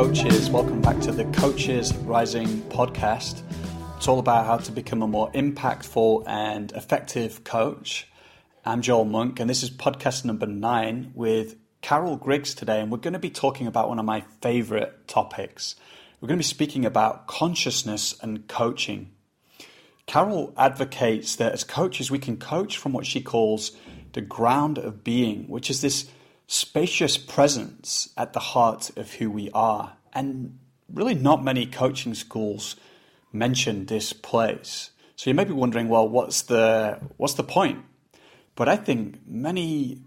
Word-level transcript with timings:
coaches. 0.00 0.48
Welcome 0.48 0.80
back 0.80 0.98
to 1.00 1.12
the 1.12 1.26
Coaches 1.26 1.94
Rising 1.94 2.62
podcast. 2.70 3.42
It's 3.98 4.08
all 4.08 4.18
about 4.18 4.46
how 4.46 4.56
to 4.56 4.72
become 4.72 5.02
a 5.02 5.06
more 5.06 5.30
impactful 5.32 6.24
and 6.26 6.72
effective 6.72 7.44
coach. 7.44 8.08
I'm 8.64 8.80
Joel 8.80 9.04
Monk, 9.04 9.40
and 9.40 9.50
this 9.50 9.62
is 9.62 9.70
podcast 9.70 10.24
number 10.24 10.46
nine 10.46 11.12
with 11.14 11.56
Carole 11.82 12.16
Griggs 12.16 12.54
today. 12.54 12.80
And 12.80 12.90
we're 12.90 12.96
going 12.96 13.12
to 13.12 13.18
be 13.18 13.28
talking 13.28 13.66
about 13.66 13.90
one 13.90 13.98
of 13.98 14.06
my 14.06 14.24
favorite 14.40 15.06
topics. 15.06 15.76
We're 16.18 16.28
going 16.28 16.38
to 16.38 16.44
be 16.44 16.48
speaking 16.48 16.86
about 16.86 17.26
consciousness 17.26 18.18
and 18.22 18.48
coaching. 18.48 19.10
Carole 20.06 20.54
advocates 20.56 21.36
that 21.36 21.52
as 21.52 21.62
coaches, 21.62 22.10
we 22.10 22.18
can 22.18 22.38
coach 22.38 22.78
from 22.78 22.94
what 22.94 23.04
she 23.04 23.20
calls 23.20 23.72
the 24.14 24.22
ground 24.22 24.78
of 24.78 25.04
being, 25.04 25.46
which 25.46 25.68
is 25.68 25.82
this 25.82 26.08
spacious 26.52 27.16
presence 27.16 28.08
at 28.16 28.32
the 28.32 28.40
heart 28.40 28.90
of 28.96 29.14
who 29.14 29.30
we 29.30 29.48
are. 29.54 29.96
And 30.12 30.58
really, 30.92 31.14
not 31.14 31.44
many 31.44 31.64
coaching 31.64 32.12
schools 32.12 32.74
mention 33.32 33.86
this 33.86 34.12
place. 34.12 34.90
So 35.14 35.30
you 35.30 35.34
may 35.34 35.44
be 35.44 35.52
wondering, 35.52 35.88
well, 35.88 36.08
what's 36.08 36.42
the 36.42 36.98
what's 37.16 37.34
the 37.34 37.44
point? 37.44 37.84
But 38.56 38.68
I 38.68 38.76
think 38.76 39.20
many 39.26 40.00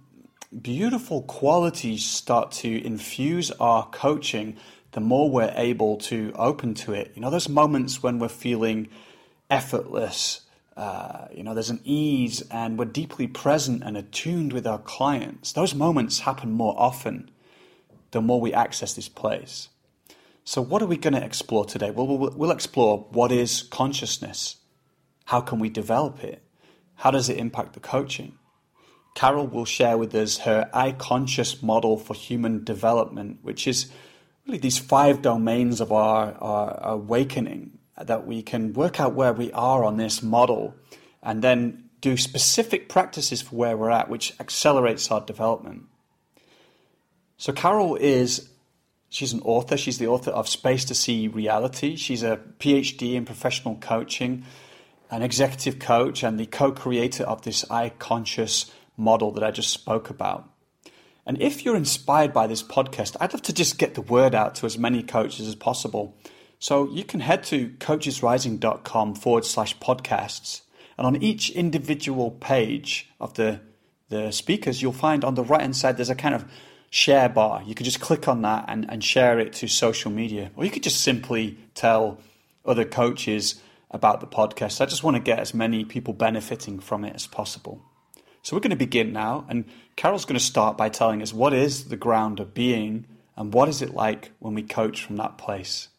beautiful 0.61 1.21
qualities 1.23 2.03
start 2.05 2.51
to 2.51 2.85
infuse 2.85 3.49
our 3.51 3.87
coaching 3.87 4.57
the 4.91 4.99
more 4.99 5.29
we're 5.29 5.53
able 5.55 5.97
to 5.97 6.33
open 6.35 6.73
to 6.75 6.93
it. 6.93 7.13
You 7.15 7.21
know, 7.21 7.31
there's 7.31 7.49
moments 7.49 8.03
when 8.03 8.19
we're 8.19 8.27
feeling 8.27 8.89
effortless 9.49 10.41
uh, 10.75 11.27
you 11.31 11.43
know, 11.43 11.53
there's 11.53 11.69
an 11.69 11.81
ease 11.83 12.41
and 12.49 12.79
we're 12.79 12.85
deeply 12.85 13.27
present 13.27 13.83
and 13.83 13.95
attuned 13.95 14.53
with 14.53 14.65
our 14.65 14.79
clients. 14.79 15.53
Those 15.53 15.75
moments 15.75 16.19
happen 16.19 16.51
more 16.51 16.73
often 16.77 17.29
the 18.11 18.21
more 18.21 18.41
we 18.41 18.53
access 18.53 18.93
this 18.93 19.09
place. 19.09 19.69
So, 20.43 20.61
what 20.61 20.81
are 20.81 20.87
we 20.87 20.97
going 20.97 21.13
to 21.13 21.23
explore 21.23 21.65
today? 21.65 21.91
Well, 21.91 22.07
well, 22.07 22.33
we'll 22.35 22.51
explore 22.51 23.07
what 23.11 23.31
is 23.31 23.63
consciousness, 23.63 24.57
how 25.25 25.41
can 25.41 25.59
we 25.59 25.69
develop 25.69 26.23
it, 26.23 26.43
how 26.95 27.11
does 27.11 27.29
it 27.29 27.37
impact 27.37 27.73
the 27.73 27.79
coaching. 27.79 28.37
Carole 29.15 29.47
will 29.47 29.65
share 29.65 29.97
with 29.97 30.13
us 30.15 30.39
her 30.39 30.69
I 30.73 30.91
conscious 30.91 31.61
model 31.61 31.97
for 31.97 32.15
human 32.15 32.63
development, 32.63 33.39
which 33.43 33.67
is 33.67 33.91
really 34.45 34.57
these 34.57 34.79
five 34.79 35.21
domains 35.21 35.79
of 35.81 35.91
our, 35.91 36.33
our 36.33 36.93
awakening 36.93 37.77
that 38.01 38.25
we 38.25 38.41
can 38.41 38.73
work 38.73 38.99
out 38.99 39.13
where 39.13 39.33
we 39.33 39.51
are 39.51 39.83
on 39.83 39.97
this 39.97 40.23
model 40.23 40.75
and 41.21 41.41
then 41.41 41.89
do 42.01 42.17
specific 42.17 42.89
practices 42.89 43.41
for 43.41 43.55
where 43.55 43.77
we're 43.77 43.89
at, 43.89 44.09
which 44.09 44.33
accelerates 44.39 45.09
our 45.09 45.21
development. 45.21 45.83
So, 47.37 47.53
Carole 47.53 47.95
is 47.95 48.49
she's 49.09 49.33
an 49.33 49.41
author. 49.41 49.77
She's 49.77 49.99
the 49.99 50.07
author 50.07 50.31
of 50.31 50.49
Space 50.49 50.85
to 50.85 50.95
See 50.95 51.27
Reality. 51.27 51.95
She's 51.95 52.23
a 52.23 52.39
PhD 52.59 53.13
in 53.13 53.25
professional 53.25 53.75
coaching, 53.75 54.43
an 55.09 55.21
executive 55.21 55.79
coach, 55.79 56.23
and 56.23 56.39
the 56.39 56.45
co 56.45 56.71
creator 56.71 57.23
of 57.23 57.43
this 57.43 57.63
I 57.71 57.89
Conscious 57.89 58.71
model 58.97 59.31
that 59.31 59.43
I 59.43 59.51
just 59.51 59.69
spoke 59.69 60.09
about. 60.09 60.49
And 61.25 61.41
if 61.41 61.63
you're 61.63 61.75
inspired 61.75 62.33
by 62.33 62.47
this 62.47 62.63
podcast, 62.63 63.15
I'd 63.19 63.33
love 63.33 63.43
to 63.43 63.53
just 63.53 63.77
get 63.77 63.95
the 63.95 64.01
word 64.01 64.35
out 64.35 64.55
to 64.55 64.65
as 64.65 64.77
many 64.77 65.03
coaches 65.03 65.47
as 65.47 65.55
possible 65.55 66.17
so 66.63 66.89
you 66.89 67.03
can 67.03 67.19
head 67.19 67.43
to 67.43 67.71
coachesrising.com 67.71 69.15
forward 69.15 69.43
slash 69.43 69.77
podcasts. 69.79 70.61
And 70.97 71.05
on 71.05 71.21
each 71.21 71.49
individual 71.49 72.31
page 72.31 73.09
of 73.19 73.33
the, 73.33 73.59
the 74.07 74.31
speakers, 74.31 74.81
you'll 74.81 74.93
find 74.93 75.25
on 75.25 75.35
the 75.35 75.43
right 75.43 75.59
hand 75.59 75.75
side 75.75 75.97
there's 75.97 76.09
a 76.09 76.15
kind 76.15 76.33
of 76.33 76.45
share 76.89 77.27
bar. 77.27 77.61
You 77.63 77.75
can 77.75 77.83
just 77.83 77.99
click 77.99 78.29
on 78.29 78.43
that 78.43 78.63
and, 78.69 78.89
and 78.89 79.03
share 79.03 79.41
it 79.41 79.51
to 79.55 79.67
social 79.67 80.09
media. 80.09 80.51
Or 80.55 80.63
you 80.63 80.71
could 80.71 80.83
just 80.83 81.01
simply 81.01 81.57
tell 81.75 82.19
other 82.65 82.85
coaches 82.85 83.61
about 83.91 84.21
the 84.21 84.27
podcast. 84.27 84.79
I 84.79 84.85
just 84.85 85.03
want 85.03 85.17
to 85.17 85.21
get 85.21 85.39
as 85.39 85.53
many 85.53 85.83
people 85.83 86.13
benefiting 86.13 86.79
from 86.79 87.03
it 87.03 87.13
as 87.13 87.27
possible. 87.27 87.81
So 88.41 88.55
we're 88.55 88.61
going 88.61 88.69
to 88.69 88.77
begin 88.77 89.11
now, 89.11 89.45
and 89.49 89.65
Carole's 89.97 90.23
going 90.23 90.39
to 90.39 90.45
start 90.45 90.77
by 90.77 90.87
telling 90.87 91.21
us 91.21 91.33
what 91.33 91.53
is 91.53 91.89
the 91.89 91.97
ground 91.97 92.39
of 92.39 92.53
being 92.53 93.05
and 93.35 93.53
what 93.53 93.67
is 93.67 93.81
it 93.81 93.93
like 93.93 94.31
when 94.39 94.53
we 94.53 94.63
coach 94.63 95.03
from 95.03 95.17
that 95.17 95.37
place. 95.37 95.89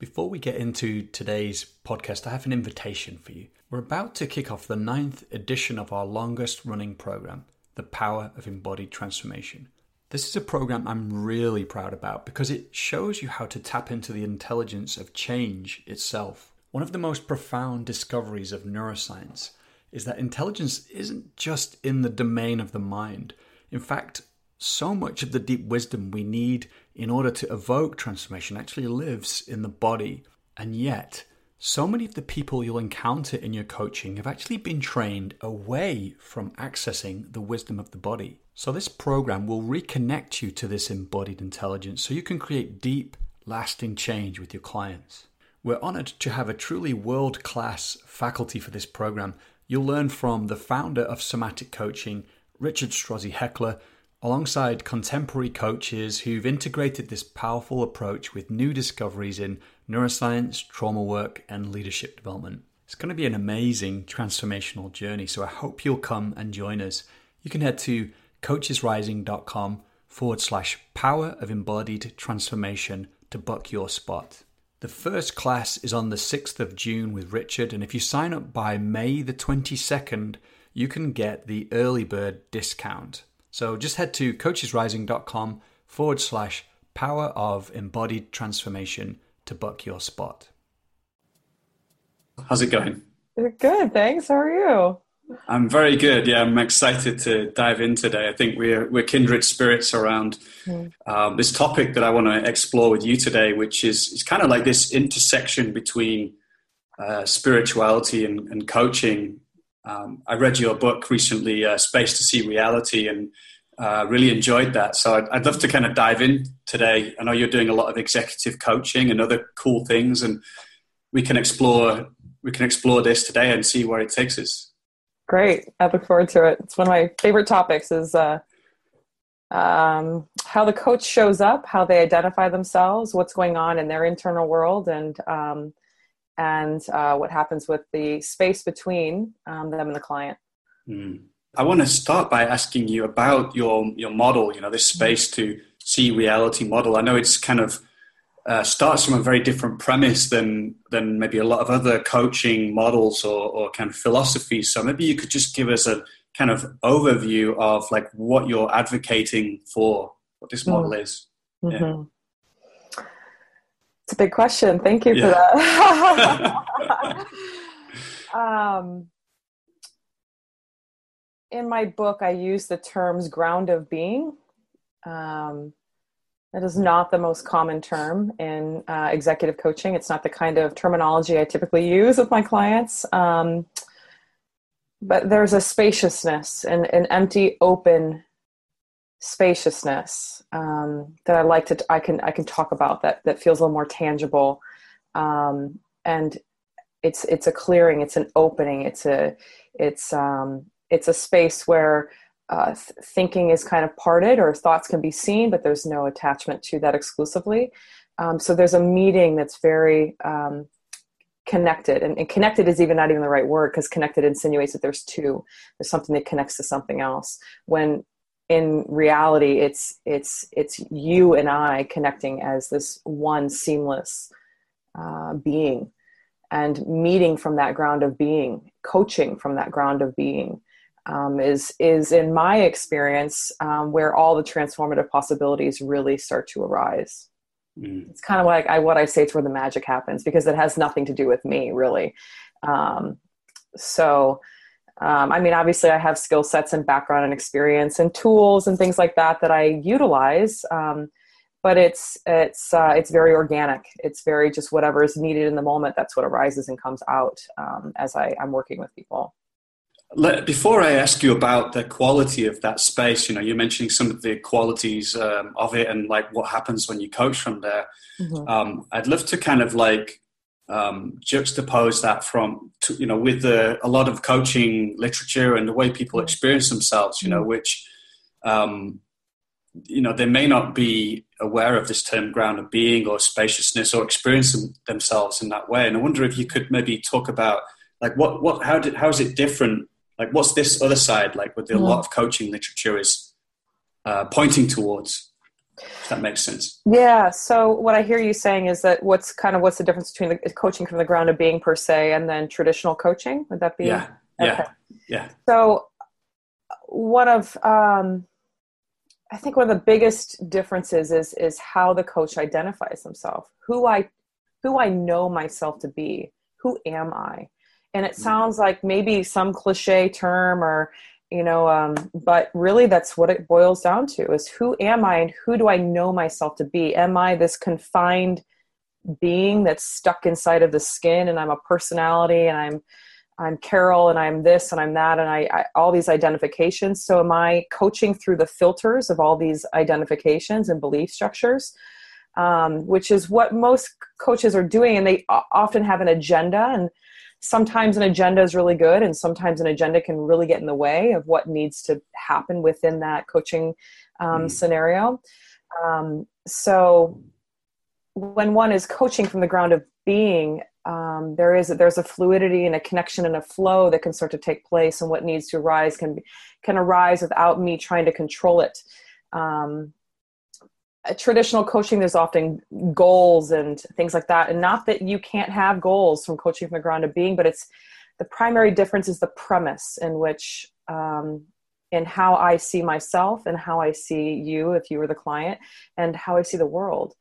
Before 0.00 0.30
we 0.30 0.38
get 0.38 0.56
into 0.56 1.02
today's 1.02 1.66
podcast, 1.84 2.26
I 2.26 2.30
have 2.30 2.46
an 2.46 2.54
invitation 2.54 3.18
for 3.18 3.32
you. 3.32 3.48
We're 3.68 3.80
about 3.80 4.14
to 4.14 4.26
kick 4.26 4.50
off 4.50 4.66
the 4.66 4.74
ninth 4.74 5.24
edition 5.30 5.78
of 5.78 5.92
our 5.92 6.06
longest 6.06 6.64
running 6.64 6.94
program, 6.94 7.44
The 7.74 7.82
Power 7.82 8.30
of 8.34 8.46
Embodied 8.46 8.90
Transformation. 8.90 9.68
This 10.08 10.26
is 10.26 10.34
a 10.34 10.40
program 10.40 10.88
I'm 10.88 11.22
really 11.22 11.66
proud 11.66 11.92
about 11.92 12.24
because 12.24 12.50
it 12.50 12.74
shows 12.74 13.20
you 13.20 13.28
how 13.28 13.44
to 13.44 13.58
tap 13.58 13.90
into 13.90 14.14
the 14.14 14.24
intelligence 14.24 14.96
of 14.96 15.12
change 15.12 15.82
itself. 15.86 16.50
One 16.70 16.82
of 16.82 16.92
the 16.92 16.98
most 16.98 17.28
profound 17.28 17.84
discoveries 17.84 18.52
of 18.52 18.62
neuroscience 18.62 19.50
is 19.92 20.06
that 20.06 20.18
intelligence 20.18 20.86
isn't 20.86 21.36
just 21.36 21.76
in 21.84 22.00
the 22.00 22.08
domain 22.08 22.58
of 22.58 22.72
the 22.72 22.78
mind. 22.78 23.34
In 23.70 23.80
fact, 23.80 24.22
so 24.56 24.94
much 24.94 25.22
of 25.22 25.32
the 25.32 25.38
deep 25.38 25.66
wisdom 25.66 26.10
we 26.10 26.24
need 26.24 26.68
in 26.94 27.10
order 27.10 27.30
to 27.30 27.52
evoke 27.52 27.96
transformation 27.96 28.56
actually 28.56 28.86
lives 28.86 29.42
in 29.46 29.62
the 29.62 29.68
body. 29.68 30.24
And 30.56 30.74
yet, 30.74 31.24
so 31.58 31.86
many 31.86 32.04
of 32.04 32.14
the 32.14 32.22
people 32.22 32.64
you'll 32.64 32.78
encounter 32.78 33.36
in 33.36 33.52
your 33.52 33.64
coaching 33.64 34.16
have 34.16 34.26
actually 34.26 34.56
been 34.56 34.80
trained 34.80 35.34
away 35.40 36.14
from 36.18 36.52
accessing 36.52 37.32
the 37.32 37.40
wisdom 37.40 37.78
of 37.78 37.90
the 37.90 37.98
body. 37.98 38.40
So, 38.54 38.72
this 38.72 38.88
program 38.88 39.46
will 39.46 39.62
reconnect 39.62 40.42
you 40.42 40.50
to 40.52 40.66
this 40.66 40.90
embodied 40.90 41.40
intelligence 41.40 42.02
so 42.02 42.14
you 42.14 42.22
can 42.22 42.38
create 42.38 42.80
deep, 42.80 43.16
lasting 43.46 43.96
change 43.96 44.38
with 44.38 44.52
your 44.52 44.60
clients. 44.60 45.26
We're 45.62 45.78
honored 45.82 46.06
to 46.06 46.30
have 46.30 46.48
a 46.48 46.54
truly 46.54 46.94
world 46.94 47.42
class 47.42 47.98
faculty 48.06 48.58
for 48.58 48.70
this 48.70 48.86
program. 48.86 49.34
You'll 49.66 49.84
learn 49.84 50.08
from 50.08 50.46
the 50.46 50.56
founder 50.56 51.02
of 51.02 51.20
Somatic 51.20 51.70
Coaching, 51.70 52.24
Richard 52.58 52.90
Strozzi 52.90 53.32
Heckler, 53.32 53.78
alongside 54.22 54.84
contemporary 54.84 55.48
coaches 55.48 56.20
who've 56.20 56.44
integrated 56.44 57.08
this 57.08 57.22
powerful 57.22 57.82
approach 57.82 58.34
with 58.34 58.50
new 58.50 58.72
discoveries 58.74 59.38
in 59.38 59.58
neuroscience, 59.88 60.66
trauma 60.68 61.02
work, 61.02 61.42
and 61.48 61.72
leadership 61.72 62.16
development. 62.16 62.62
It's 62.84 62.94
going 62.94 63.08
to 63.08 63.14
be 63.14 63.26
an 63.26 63.34
amazing 63.34 64.04
transformational 64.04 64.92
journey, 64.92 65.26
so 65.26 65.42
I 65.42 65.46
hope 65.46 65.84
you'll 65.84 65.96
come 65.96 66.34
and 66.36 66.52
join 66.52 66.80
us. 66.80 67.04
You 67.42 67.50
can 67.50 67.60
head 67.60 67.78
to 67.78 68.10
coachesrising.com 68.42 69.82
forward 70.08 70.40
slash 70.40 70.78
power 70.92 71.36
of 71.40 71.50
embodied 71.50 72.12
transformation 72.16 73.08
to 73.30 73.38
book 73.38 73.70
your 73.70 73.88
spot. 73.88 74.42
The 74.80 74.88
first 74.88 75.34
class 75.34 75.76
is 75.78 75.92
on 75.92 76.10
the 76.10 76.16
6th 76.16 76.58
of 76.58 76.74
June 76.74 77.12
with 77.12 77.32
Richard, 77.32 77.72
and 77.72 77.82
if 77.82 77.94
you 77.94 78.00
sign 78.00 78.34
up 78.34 78.52
by 78.52 78.76
May 78.76 79.22
the 79.22 79.34
22nd, 79.34 80.36
you 80.72 80.88
can 80.88 81.12
get 81.12 81.46
the 81.46 81.68
early 81.70 82.04
bird 82.04 82.50
discount. 82.50 83.22
So 83.50 83.76
just 83.76 83.96
head 83.96 84.14
to 84.14 84.32
coachesrising.com 84.34 85.60
forward 85.86 86.20
slash 86.20 86.64
power 86.94 87.26
of 87.36 87.70
embodied 87.74 88.32
transformation 88.32 89.18
to 89.46 89.54
book 89.54 89.84
your 89.84 90.00
spot. 90.00 90.48
How's 92.48 92.62
it 92.62 92.68
going? 92.68 93.02
Good, 93.36 93.92
thanks. 93.92 94.28
How 94.28 94.34
are 94.34 94.50
you? 94.50 94.98
I'm 95.46 95.68
very 95.68 95.96
good. 95.96 96.26
Yeah, 96.26 96.42
I'm 96.42 96.58
excited 96.58 97.18
to 97.20 97.50
dive 97.52 97.80
in 97.80 97.94
today. 97.94 98.28
I 98.28 98.32
think 98.32 98.58
we're 98.58 98.90
we're 98.90 99.04
kindred 99.04 99.44
spirits 99.44 99.94
around 99.94 100.38
mm. 100.66 100.92
um, 101.06 101.36
this 101.36 101.52
topic 101.52 101.94
that 101.94 102.02
I 102.02 102.10
want 102.10 102.26
to 102.26 102.48
explore 102.48 102.90
with 102.90 103.04
you 103.04 103.16
today, 103.16 103.52
which 103.52 103.84
is 103.84 104.12
it's 104.12 104.24
kind 104.24 104.42
of 104.42 104.50
like 104.50 104.64
this 104.64 104.92
intersection 104.92 105.72
between 105.72 106.34
uh, 106.98 107.24
spirituality 107.26 108.24
and, 108.24 108.48
and 108.48 108.66
coaching 108.66 109.40
um, 109.84 110.22
I 110.26 110.34
read 110.34 110.58
your 110.58 110.74
book 110.74 111.10
recently, 111.10 111.64
uh, 111.64 111.78
Space 111.78 112.18
to 112.18 112.24
See 112.24 112.46
Reality, 112.46 113.08
and 113.08 113.30
uh, 113.80 114.04
really 114.08 114.30
enjoyed 114.30 114.74
that. 114.74 114.94
So 114.94 115.14
I'd, 115.14 115.28
I'd, 115.30 115.46
love 115.46 115.58
to 115.60 115.68
kind 115.68 115.86
of 115.86 115.94
dive 115.94 116.20
in 116.20 116.44
today. 116.66 117.14
I 117.18 117.24
know 117.24 117.32
you're 117.32 117.48
doing 117.48 117.70
a 117.70 117.74
lot 117.74 117.88
of 117.88 117.96
executive 117.96 118.58
coaching 118.58 119.10
and 119.10 119.22
other 119.22 119.50
cool 119.56 119.86
things, 119.86 120.22
and 120.22 120.42
we 121.12 121.22
can 121.22 121.38
explore 121.38 122.08
we 122.42 122.50
can 122.52 122.64
explore 122.64 123.00
this 123.02 123.26
today 123.26 123.50
and 123.50 123.64
see 123.64 123.84
where 123.84 124.00
it 124.00 124.10
takes 124.10 124.38
us. 124.38 124.72
Great, 125.28 125.66
I 125.78 125.86
look 125.86 126.04
forward 126.04 126.28
to 126.30 126.44
it. 126.44 126.58
It's 126.60 126.76
one 126.76 126.88
of 126.88 126.90
my 126.90 127.10
favorite 127.20 127.46
topics. 127.46 127.90
Is 127.90 128.14
uh, 128.14 128.40
um, 129.50 130.28
how 130.44 130.66
the 130.66 130.74
coach 130.74 131.02
shows 131.02 131.40
up, 131.40 131.64
how 131.64 131.86
they 131.86 132.00
identify 132.00 132.50
themselves, 132.50 133.14
what's 133.14 133.32
going 133.32 133.56
on 133.56 133.78
in 133.78 133.88
their 133.88 134.04
internal 134.04 134.46
world, 134.46 134.88
and 134.88 135.16
um, 135.26 135.72
and 136.36 136.86
uh, 136.92 137.16
what 137.16 137.30
happens 137.30 137.66
with 137.66 137.82
the 137.94 138.20
space 138.20 138.62
between 138.62 139.32
um, 139.46 139.70
them 139.70 139.86
and 139.86 139.96
the 139.96 140.00
client. 140.00 140.36
Mm. 140.86 141.29
I 141.56 141.62
want 141.64 141.80
to 141.80 141.86
start 141.86 142.30
by 142.30 142.44
asking 142.44 142.88
you 142.88 143.04
about 143.04 143.54
your 143.56 143.92
your 143.96 144.10
model. 144.10 144.54
You 144.54 144.60
know, 144.60 144.70
this 144.70 144.86
space 144.86 145.30
to 145.32 145.60
see 145.82 146.10
reality 146.10 146.64
model. 146.64 146.96
I 146.96 147.00
know 147.00 147.16
it's 147.16 147.36
kind 147.36 147.60
of 147.60 147.80
uh, 148.46 148.62
starts 148.62 149.04
from 149.04 149.14
a 149.14 149.22
very 149.22 149.40
different 149.40 149.78
premise 149.78 150.30
than 150.30 150.76
than 150.90 151.18
maybe 151.18 151.38
a 151.38 151.44
lot 151.44 151.60
of 151.60 151.68
other 151.68 152.00
coaching 152.00 152.74
models 152.74 153.24
or, 153.24 153.48
or 153.50 153.70
kind 153.70 153.90
of 153.90 153.96
philosophies. 153.96 154.72
So 154.72 154.82
maybe 154.82 155.04
you 155.04 155.16
could 155.16 155.30
just 155.30 155.54
give 155.54 155.68
us 155.68 155.86
a 155.86 156.04
kind 156.36 156.50
of 156.50 156.62
overview 156.84 157.56
of 157.58 157.84
like 157.90 158.08
what 158.12 158.48
you're 158.48 158.72
advocating 158.72 159.60
for, 159.72 160.12
what 160.38 160.50
this 160.50 160.66
model 160.66 160.90
mm. 160.90 161.02
is. 161.02 161.26
Mm-hmm. 161.64 162.02
Yeah. 162.98 163.04
big 164.16 164.32
question. 164.32 164.78
Thank 164.78 165.04
you 165.04 165.14
yeah. 165.14 165.22
for 165.22 165.58
that. 166.98 167.26
um, 168.34 169.08
in 171.50 171.68
my 171.68 171.84
book, 171.84 172.18
I 172.20 172.30
use 172.30 172.66
the 172.66 172.76
terms 172.76 173.28
ground 173.28 173.70
of 173.70 173.88
being. 173.88 174.36
Um, 175.06 175.72
that 176.52 176.64
is 176.64 176.76
not 176.76 177.10
the 177.10 177.18
most 177.18 177.44
common 177.44 177.80
term 177.80 178.32
in 178.38 178.82
uh, 178.88 179.10
executive 179.12 179.56
coaching. 179.56 179.94
It's 179.94 180.08
not 180.08 180.22
the 180.22 180.28
kind 180.28 180.58
of 180.58 180.74
terminology 180.74 181.38
I 181.38 181.44
typically 181.44 181.88
use 181.88 182.18
with 182.18 182.30
my 182.30 182.42
clients. 182.42 183.06
Um, 183.12 183.66
but 185.00 185.30
there's 185.30 185.52
a 185.52 185.60
spaciousness 185.60 186.64
and 186.64 186.92
an 186.92 187.06
empty, 187.06 187.56
open 187.60 188.24
spaciousness 189.20 190.42
um, 190.52 191.14
that 191.24 191.36
I 191.36 191.42
like 191.42 191.66
to. 191.66 191.78
I 191.88 192.00
can 192.00 192.20
I 192.20 192.32
can 192.32 192.44
talk 192.44 192.72
about 192.72 193.02
that. 193.02 193.22
That 193.24 193.40
feels 193.40 193.60
a 193.60 193.62
little 193.62 193.72
more 193.72 193.86
tangible, 193.86 194.60
um, 195.14 195.78
and 196.04 196.36
it's 197.02 197.24
it's 197.24 197.46
a 197.46 197.52
clearing. 197.52 198.00
It's 198.00 198.16
an 198.16 198.30
opening. 198.34 198.82
It's 198.82 199.06
a 199.06 199.36
it's 199.74 200.12
um, 200.12 200.66
it's 200.90 201.08
a 201.08 201.14
space 201.14 201.66
where 201.66 202.10
uh, 202.50 202.74
th- 202.74 202.92
thinking 203.02 203.50
is 203.50 203.62
kind 203.62 203.84
of 203.84 203.96
parted 203.96 204.38
or 204.38 204.52
thoughts 204.52 204.88
can 204.88 205.00
be 205.00 205.10
seen, 205.10 205.50
but 205.50 205.62
there's 205.62 205.86
no 205.86 206.06
attachment 206.06 206.62
to 206.64 206.80
that 206.80 206.94
exclusively. 206.94 207.70
Um, 208.18 208.38
so 208.38 208.54
there's 208.54 208.74
a 208.74 208.82
meeting 208.82 209.36
that's 209.36 209.58
very 209.60 210.16
um, 210.24 210.66
connected, 211.46 212.02
and, 212.02 212.18
and, 212.18 212.28
connected 212.28 212.68
is 212.68 212.80
even 212.80 212.96
not 212.96 213.10
even 213.10 213.22
the 213.22 213.28
right 213.28 213.46
word 213.46 213.70
because 213.70 213.88
connected 213.88 214.24
insinuates 214.24 214.72
that 214.72 214.82
there's 214.82 215.04
two. 215.04 215.44
There's 215.78 215.88
something 215.88 216.14
that 216.14 216.26
connects 216.26 216.56
to 216.56 216.64
something 216.64 217.00
else. 217.00 217.38
When 217.66 218.04
in 218.48 218.84
reality, 218.88 219.60
it's 219.60 220.00
it's 220.04 220.44
it's 220.52 220.80
you 220.90 221.34
and 221.34 221.48
I 221.48 221.86
connecting 221.88 222.42
as 222.42 222.68
this 222.68 223.00
one 223.04 223.48
seamless 223.48 224.30
uh, 224.98 225.34
being, 225.34 225.92
and 226.50 226.84
meeting 226.86 227.36
from 227.36 227.56
that 227.56 227.74
ground 227.74 228.02
of 228.02 228.18
being, 228.18 228.72
coaching 228.82 229.36
from 229.36 229.54
that 229.54 229.70
ground 229.70 230.02
of 230.02 230.14
being 230.16 230.60
um, 231.06 231.40
is 231.40 231.72
is 231.78 232.12
in 232.12 232.32
my 232.34 232.58
experience 232.58 233.50
um, 233.60 233.92
where 233.92 234.14
all 234.14 234.36
the 234.36 234.42
transformative 234.42 235.08
possibilities 235.08 235.80
really 235.80 236.18
start 236.18 236.48
to 236.48 236.62
arise. 236.62 237.28
Mm. 237.78 238.10
It's 238.10 238.20
kind 238.20 238.40
of 238.40 238.46
like 238.46 238.66
I, 238.66 238.78
what 238.78 238.96
I 238.96 239.04
say 239.04 239.22
it's 239.22 239.34
where 239.34 239.42
the 239.42 239.50
magic 239.50 239.84
happens 239.84 240.22
because 240.22 240.46
it 240.46 240.56
has 240.56 240.76
nothing 240.76 241.06
to 241.06 241.14
do 241.14 241.26
with 241.26 241.44
me 241.44 241.70
really. 241.70 242.14
Um, 242.66 243.18
so, 243.76 244.40
um, 245.00 245.32
I 245.32 245.40
mean, 245.40 245.54
obviously, 245.54 245.90
I 245.90 245.98
have 245.98 246.18
skill 246.18 246.42
sets 246.42 246.72
and 246.72 246.84
background 246.84 247.24
and 247.24 247.32
experience 247.32 247.98
and 247.98 248.14
tools 248.14 248.66
and 248.66 248.76
things 248.76 248.98
like 248.98 249.14
that 249.16 249.40
that 249.40 249.50
I 249.50 249.80
utilize. 249.82 250.64
Um, 250.70 251.08
but 251.62 251.76
it's 251.76 252.16
it's 252.26 252.72
uh, 252.72 252.92
it's 252.96 253.10
very 253.10 253.32
organic. 253.32 253.84
It's 253.98 254.22
very 254.24 254.50
just 254.50 254.72
whatever 254.72 255.04
is 255.04 255.16
needed 255.16 255.46
in 255.46 255.56
the 255.56 255.62
moment. 255.62 255.94
That's 255.96 256.16
what 256.16 256.24
arises 256.24 256.68
and 256.68 256.80
comes 256.80 257.02
out 257.08 257.38
um, 257.58 257.92
as 257.96 258.16
I, 258.16 258.34
I'm 258.40 258.52
working 258.52 258.78
with 258.78 258.94
people. 258.94 259.34
Let, 260.16 260.44
before 260.44 260.82
I 260.82 260.92
ask 260.92 261.22
you 261.22 261.30
about 261.30 261.72
the 261.72 261.84
quality 261.84 262.46
of 262.46 262.60
that 262.62 262.80
space, 262.80 263.28
you 263.28 263.34
know, 263.34 263.40
you're 263.40 263.54
mentioning 263.54 263.90
some 263.90 264.10
of 264.10 264.22
the 264.22 264.36
qualities 264.36 265.14
um, 265.14 265.54
of 265.56 265.74
it 265.74 265.88
and 265.88 266.08
like 266.08 266.32
what 266.34 266.50
happens 266.50 266.88
when 266.88 267.00
you 267.00 267.08
coach 267.08 267.40
from 267.40 267.60
there. 267.60 267.86
Mm-hmm. 268.20 268.48
Um, 268.48 268.86
I'd 268.90 269.06
love 269.06 269.24
to 269.26 269.38
kind 269.38 269.62
of 269.62 269.74
like 269.74 270.20
um, 270.68 271.20
juxtapose 271.24 272.02
that 272.02 272.24
from, 272.24 272.72
to, 272.82 272.94
you 272.94 273.06
know, 273.06 273.18
with 273.18 273.42
the, 273.42 273.78
a 273.84 273.88
lot 273.88 274.08
of 274.08 274.22
coaching 274.22 274.96
literature 274.98 275.54
and 275.54 275.68
the 275.68 275.72
way 275.72 275.90
people 275.90 276.18
mm-hmm. 276.18 276.24
experience 276.24 276.70
themselves, 276.70 277.22
you 277.22 277.28
know, 277.28 277.40
mm-hmm. 277.40 277.50
which, 277.50 277.88
um, 278.44 279.00
you 279.84 280.00
know, 280.00 280.12
they 280.12 280.26
may 280.26 280.48
not 280.48 280.74
be 280.74 281.24
aware 281.40 281.76
of 281.76 281.86
this 281.86 282.02
term 282.02 282.32
ground 282.32 282.58
of 282.58 282.68
being 282.68 283.06
or 283.06 283.20
spaciousness 283.20 283.94
or 283.94 284.02
experience 284.02 284.56
themselves 284.88 285.40
in 285.40 285.50
that 285.50 285.68
way. 285.68 285.86
And 285.86 285.96
I 285.96 286.00
wonder 286.00 286.24
if 286.24 286.36
you 286.36 286.46
could 286.46 286.68
maybe 286.68 286.98
talk 286.98 287.28
about 287.28 287.62
like 288.00 288.16
what, 288.16 288.42
what, 288.42 288.64
how 288.64 288.80
did, 288.80 288.94
how 288.94 289.08
is 289.08 289.20
it 289.20 289.36
different 289.36 289.88
like 290.20 290.32
what's 290.32 290.52
this 290.52 290.82
other 290.82 290.96
side 290.96 291.34
like 291.34 291.56
with 291.56 291.66
the, 291.66 291.74
mm. 291.74 291.80
a 291.80 291.82
lot 291.82 291.98
of 291.98 292.10
coaching 292.10 292.52
literature 292.52 292.98
is 292.98 293.32
uh, 294.04 294.24
pointing 294.26 294.68
towards 294.68 295.32
if 295.82 296.08
that 296.10 296.20
makes 296.20 296.42
sense. 296.42 296.82
Yeah 296.84 297.30
so 297.30 297.72
what 297.72 297.94
i 297.94 298.02
hear 298.02 298.18
you 298.18 298.34
saying 298.34 298.66
is 298.66 298.82
that 298.82 299.02
what's 299.02 299.32
kind 299.32 299.56
of 299.56 299.62
what's 299.62 299.78
the 299.78 299.84
difference 299.84 300.12
between 300.12 300.38
the 300.44 300.50
coaching 300.50 300.86
from 300.86 300.98
the 300.98 301.06
ground 301.06 301.30
of 301.30 301.38
being 301.38 301.58
per 301.58 301.74
se 301.74 302.12
and 302.12 302.28
then 302.28 302.48
traditional 302.48 302.94
coaching? 302.94 303.46
Would 303.48 303.60
that 303.60 303.78
be 303.78 303.86
yeah 303.86 304.08
okay. 304.40 304.64
yeah. 305.08 305.08
Yeah 305.08 305.28
so 305.48 305.86
one 306.86 307.28
of 307.28 307.56
um, 307.64 308.26
i 309.32 309.38
think 309.38 309.56
one 309.56 309.70
of 309.70 309.74
the 309.74 309.82
biggest 309.82 310.28
differences 310.50 311.10
is 311.10 311.32
is 311.34 311.58
how 311.58 311.94
the 311.94 312.04
coach 312.04 312.36
identifies 312.36 313.02
himself 313.02 313.48
who 313.66 313.86
i 313.86 314.08
who 314.62 314.78
i 314.78 314.88
know 314.88 315.28
myself 315.28 315.78
to 315.80 315.88
be. 315.88 316.30
Who 316.62 316.78
am 316.84 317.14
i 317.14 317.48
and 317.94 318.06
it 318.06 318.12
mm. 318.12 318.16
sounds 318.18 318.58
like 318.58 318.82
maybe 318.84 319.22
some 319.22 319.52
cliche 319.52 320.08
term 320.08 320.62
or 320.62 320.92
you 321.30 321.42
know 321.42 321.68
um, 321.68 321.94
but 322.14 322.50
really 322.54 322.86
that's 322.86 323.16
what 323.16 323.30
it 323.30 323.46
boils 323.46 323.80
down 323.80 324.06
to 324.06 324.30
is 324.32 324.48
who 324.48 324.76
am 324.80 325.04
i 325.04 325.18
and 325.18 325.32
who 325.44 325.56
do 325.56 325.68
i 325.68 325.76
know 325.76 326.12
myself 326.12 326.56
to 326.56 326.64
be 326.64 326.94
am 326.94 327.16
i 327.16 327.34
this 327.34 327.56
confined 327.56 328.42
being 329.20 329.64
that's 329.64 329.84
stuck 329.84 330.26
inside 330.26 330.62
of 330.62 330.72
the 330.72 330.80
skin 330.80 331.28
and 331.28 331.38
i'm 331.38 331.50
a 331.50 331.56
personality 331.56 332.46
and 332.46 332.56
i'm 332.56 332.82
i'm 333.38 333.56
carole 333.58 334.10
and 334.10 334.18
i'm 334.18 334.42
this 334.42 334.72
and 334.72 334.80
i'm 334.80 334.92
that 334.92 335.18
and 335.18 335.28
I, 335.28 335.48
I 335.50 335.64
all 335.74 335.90
these 335.90 336.08
identifications 336.08 337.04
so 337.04 337.20
am 337.20 337.32
i 337.32 337.64
coaching 337.72 338.12
through 338.12 338.36
the 338.36 338.46
filters 338.46 339.08
of 339.08 339.18
all 339.18 339.36
these 339.36 339.64
identifications 339.72 340.68
and 340.68 340.80
belief 340.80 341.10
structures 341.10 341.74
um, 342.36 342.86
which 342.86 343.10
is 343.10 343.28
what 343.28 343.52
most 343.52 343.90
coaches 344.20 344.54
are 344.54 344.62
doing 344.62 344.96
and 344.96 345.06
they 345.06 345.24
often 345.52 345.82
have 345.82 346.00
an 346.00 346.08
agenda 346.08 346.68
and 346.72 346.90
sometimes 347.40 347.96
an 347.96 348.02
agenda 348.02 348.42
is 348.42 348.54
really 348.54 348.74
good 348.74 349.02
and 349.02 349.16
sometimes 349.16 349.60
an 349.60 349.66
agenda 349.66 350.00
can 350.00 350.16
really 350.16 350.46
get 350.46 350.60
in 350.60 350.66
the 350.66 350.74
way 350.74 351.12
of 351.12 351.26
what 351.26 351.48
needs 351.48 351.82
to 351.82 352.00
happen 352.14 352.62
within 352.62 353.00
that 353.00 353.26
coaching 353.26 353.74
um, 354.20 354.42
mm. 354.42 354.50
scenario 354.50 355.20
um, 355.84 356.26
so 356.46 357.22
when 358.14 358.54
one 358.54 358.72
is 358.72 358.86
coaching 358.86 359.26
from 359.26 359.40
the 359.40 359.46
ground 359.46 359.72
of 359.72 359.82
being 360.04 360.60
um, 360.86 361.34
there 361.36 361.54
is 361.54 361.70
a, 361.70 361.74
there's 361.74 361.98
a 361.98 362.04
fluidity 362.04 362.64
and 362.64 362.74
a 362.74 362.80
connection 362.80 363.26
and 363.26 363.36
a 363.36 363.42
flow 363.42 363.90
that 363.90 364.02
can 364.02 364.12
start 364.12 364.30
to 364.30 364.38
take 364.38 364.64
place 364.64 365.00
and 365.00 365.10
what 365.10 365.24
needs 365.24 365.46
to 365.48 365.58
arise 365.58 365.96
can 365.96 366.14
be, 366.14 366.22
can 366.62 366.76
arise 366.76 367.22
without 367.22 367.60
me 367.60 367.76
trying 367.76 368.06
to 368.06 368.12
control 368.12 368.60
it 368.60 368.78
um, 369.32 369.92
traditional 371.16 371.64
coaching 371.64 371.98
there's 371.98 372.14
often 372.14 372.60
goals 372.92 373.50
and 373.50 373.80
things 373.96 374.14
like 374.14 374.26
that. 374.28 374.50
And 374.50 374.60
not 374.60 374.86
that 374.86 375.02
you 375.02 375.18
can't 375.18 375.50
have 375.50 375.80
goals 375.80 376.24
from 376.24 376.36
coaching 376.36 376.68
from 376.68 376.76
the 376.76 376.82
ground 376.82 377.04
of 377.04 377.14
being 377.14 377.36
but 377.36 377.46
it's 377.46 377.66
the 378.18 378.24
primary 378.26 378.70
difference 378.70 379.08
is 379.08 379.18
the 379.18 379.28
premise 379.28 379.98
in 380.00 380.18
which 380.18 380.66
um, 380.88 381.42
in 381.90 382.04
how 382.04 382.34
i 382.36 382.56
see 382.56 382.82
myself 382.82 383.46
and 383.46 383.58
how 383.58 383.80
i 383.80 383.90
see 383.90 384.34
you 384.34 384.72
if 384.72 384.90
you 384.90 384.98
were 384.98 385.06
the 385.06 385.14
client 385.14 385.58
and 385.96 386.14
how 386.14 386.36
i 386.36 386.42
see 386.42 386.56
the 386.56 386.66
world. 386.66 387.14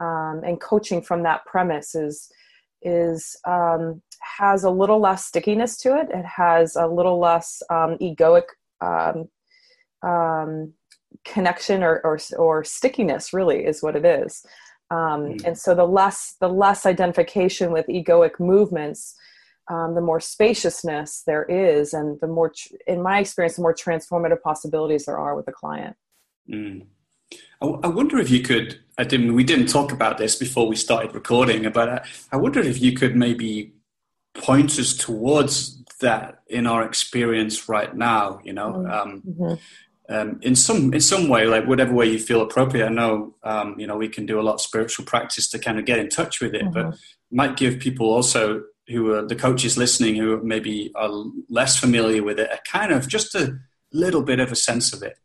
Um, 0.00 0.40
and 0.44 0.60
coaching 0.60 1.02
from 1.02 1.22
that 1.22 1.44
premise 1.44 1.94
is 1.94 2.30
is 2.82 3.36
um, 3.46 4.02
has 4.38 4.64
a 4.64 4.70
little 4.70 4.98
less 4.98 5.26
stickiness 5.26 5.76
to 5.78 5.98
it. 5.98 6.08
It 6.10 6.24
has 6.24 6.76
a 6.76 6.86
little 6.86 7.18
less 7.18 7.62
um, 7.70 7.98
egoic 7.98 8.44
um, 8.80 9.28
um, 10.02 10.72
connection 11.24 11.82
or, 11.82 12.00
or, 12.04 12.18
or 12.38 12.64
stickiness 12.64 13.32
really 13.32 13.64
is 13.64 13.82
what 13.82 13.96
it 13.96 14.04
is 14.04 14.44
um, 14.90 15.22
mm. 15.22 15.44
and 15.44 15.58
so 15.58 15.74
the 15.74 15.84
less 15.84 16.36
the 16.40 16.48
less 16.48 16.86
identification 16.86 17.72
with 17.72 17.86
egoic 17.88 18.38
movements 18.40 19.16
um, 19.68 19.94
the 19.94 20.00
more 20.00 20.20
spaciousness 20.20 21.22
there 21.26 21.44
is 21.44 21.92
and 21.92 22.18
the 22.20 22.26
more 22.26 22.52
in 22.86 23.02
my 23.02 23.20
experience 23.20 23.56
the 23.56 23.62
more 23.62 23.74
transformative 23.74 24.40
possibilities 24.42 25.06
there 25.06 25.18
are 25.18 25.36
with 25.36 25.46
the 25.46 25.52
client 25.52 25.96
mm. 26.48 26.84
I, 27.60 27.66
I, 27.66 27.88
wonder 27.88 28.18
if 28.18 28.30
you 28.30 28.40
could 28.42 28.80
i 28.98 29.04
didn't 29.04 29.34
we 29.34 29.44
didn't 29.44 29.66
talk 29.66 29.92
about 29.92 30.18
this 30.18 30.36
before 30.36 30.66
we 30.66 30.76
started 30.76 31.14
recording 31.14 31.70
but 31.70 31.88
I, 31.88 32.06
I 32.32 32.36
wonder 32.36 32.60
if 32.60 32.80
you 32.80 32.92
could 32.92 33.14
maybe 33.14 33.74
point 34.34 34.78
us 34.78 34.96
towards 34.96 35.82
that 36.00 36.40
in 36.46 36.66
our 36.66 36.82
experience 36.82 37.68
right 37.68 37.94
now 37.94 38.40
you 38.42 38.52
know 38.52 38.72
mm. 38.72 38.90
um, 38.90 39.22
mm-hmm 39.28 39.54
um, 40.10 40.40
in 40.42 40.56
some 40.56 40.92
in 40.92 41.00
some 41.00 41.28
way, 41.28 41.46
like 41.46 41.66
whatever 41.66 41.94
way 41.94 42.06
you 42.06 42.18
feel 42.18 42.42
appropriate. 42.42 42.86
I 42.86 42.90
know 42.90 43.34
um, 43.44 43.78
you 43.78 43.86
know 43.86 43.96
we 43.96 44.08
can 44.08 44.26
do 44.26 44.40
a 44.40 44.42
lot 44.42 44.54
of 44.54 44.60
spiritual 44.60 45.04
practice 45.04 45.48
to 45.50 45.58
kind 45.58 45.78
of 45.78 45.84
get 45.84 45.98
in 45.98 46.08
touch 46.08 46.40
with 46.40 46.54
it, 46.54 46.62
mm-hmm. 46.62 46.72
but 46.72 46.98
might 47.30 47.56
give 47.56 47.78
people 47.78 48.10
also 48.10 48.64
who 48.88 49.12
are 49.12 49.24
the 49.24 49.36
coaches 49.36 49.78
listening 49.78 50.16
who 50.16 50.42
maybe 50.42 50.90
are 50.96 51.10
less 51.48 51.78
familiar 51.78 52.24
with 52.24 52.40
it 52.40 52.50
a 52.52 52.58
kind 52.68 52.92
of 52.92 53.06
just 53.06 53.36
a 53.36 53.56
little 53.92 54.22
bit 54.22 54.40
of 54.40 54.50
a 54.50 54.56
sense 54.56 54.92
of 54.92 55.02
it. 55.02 55.16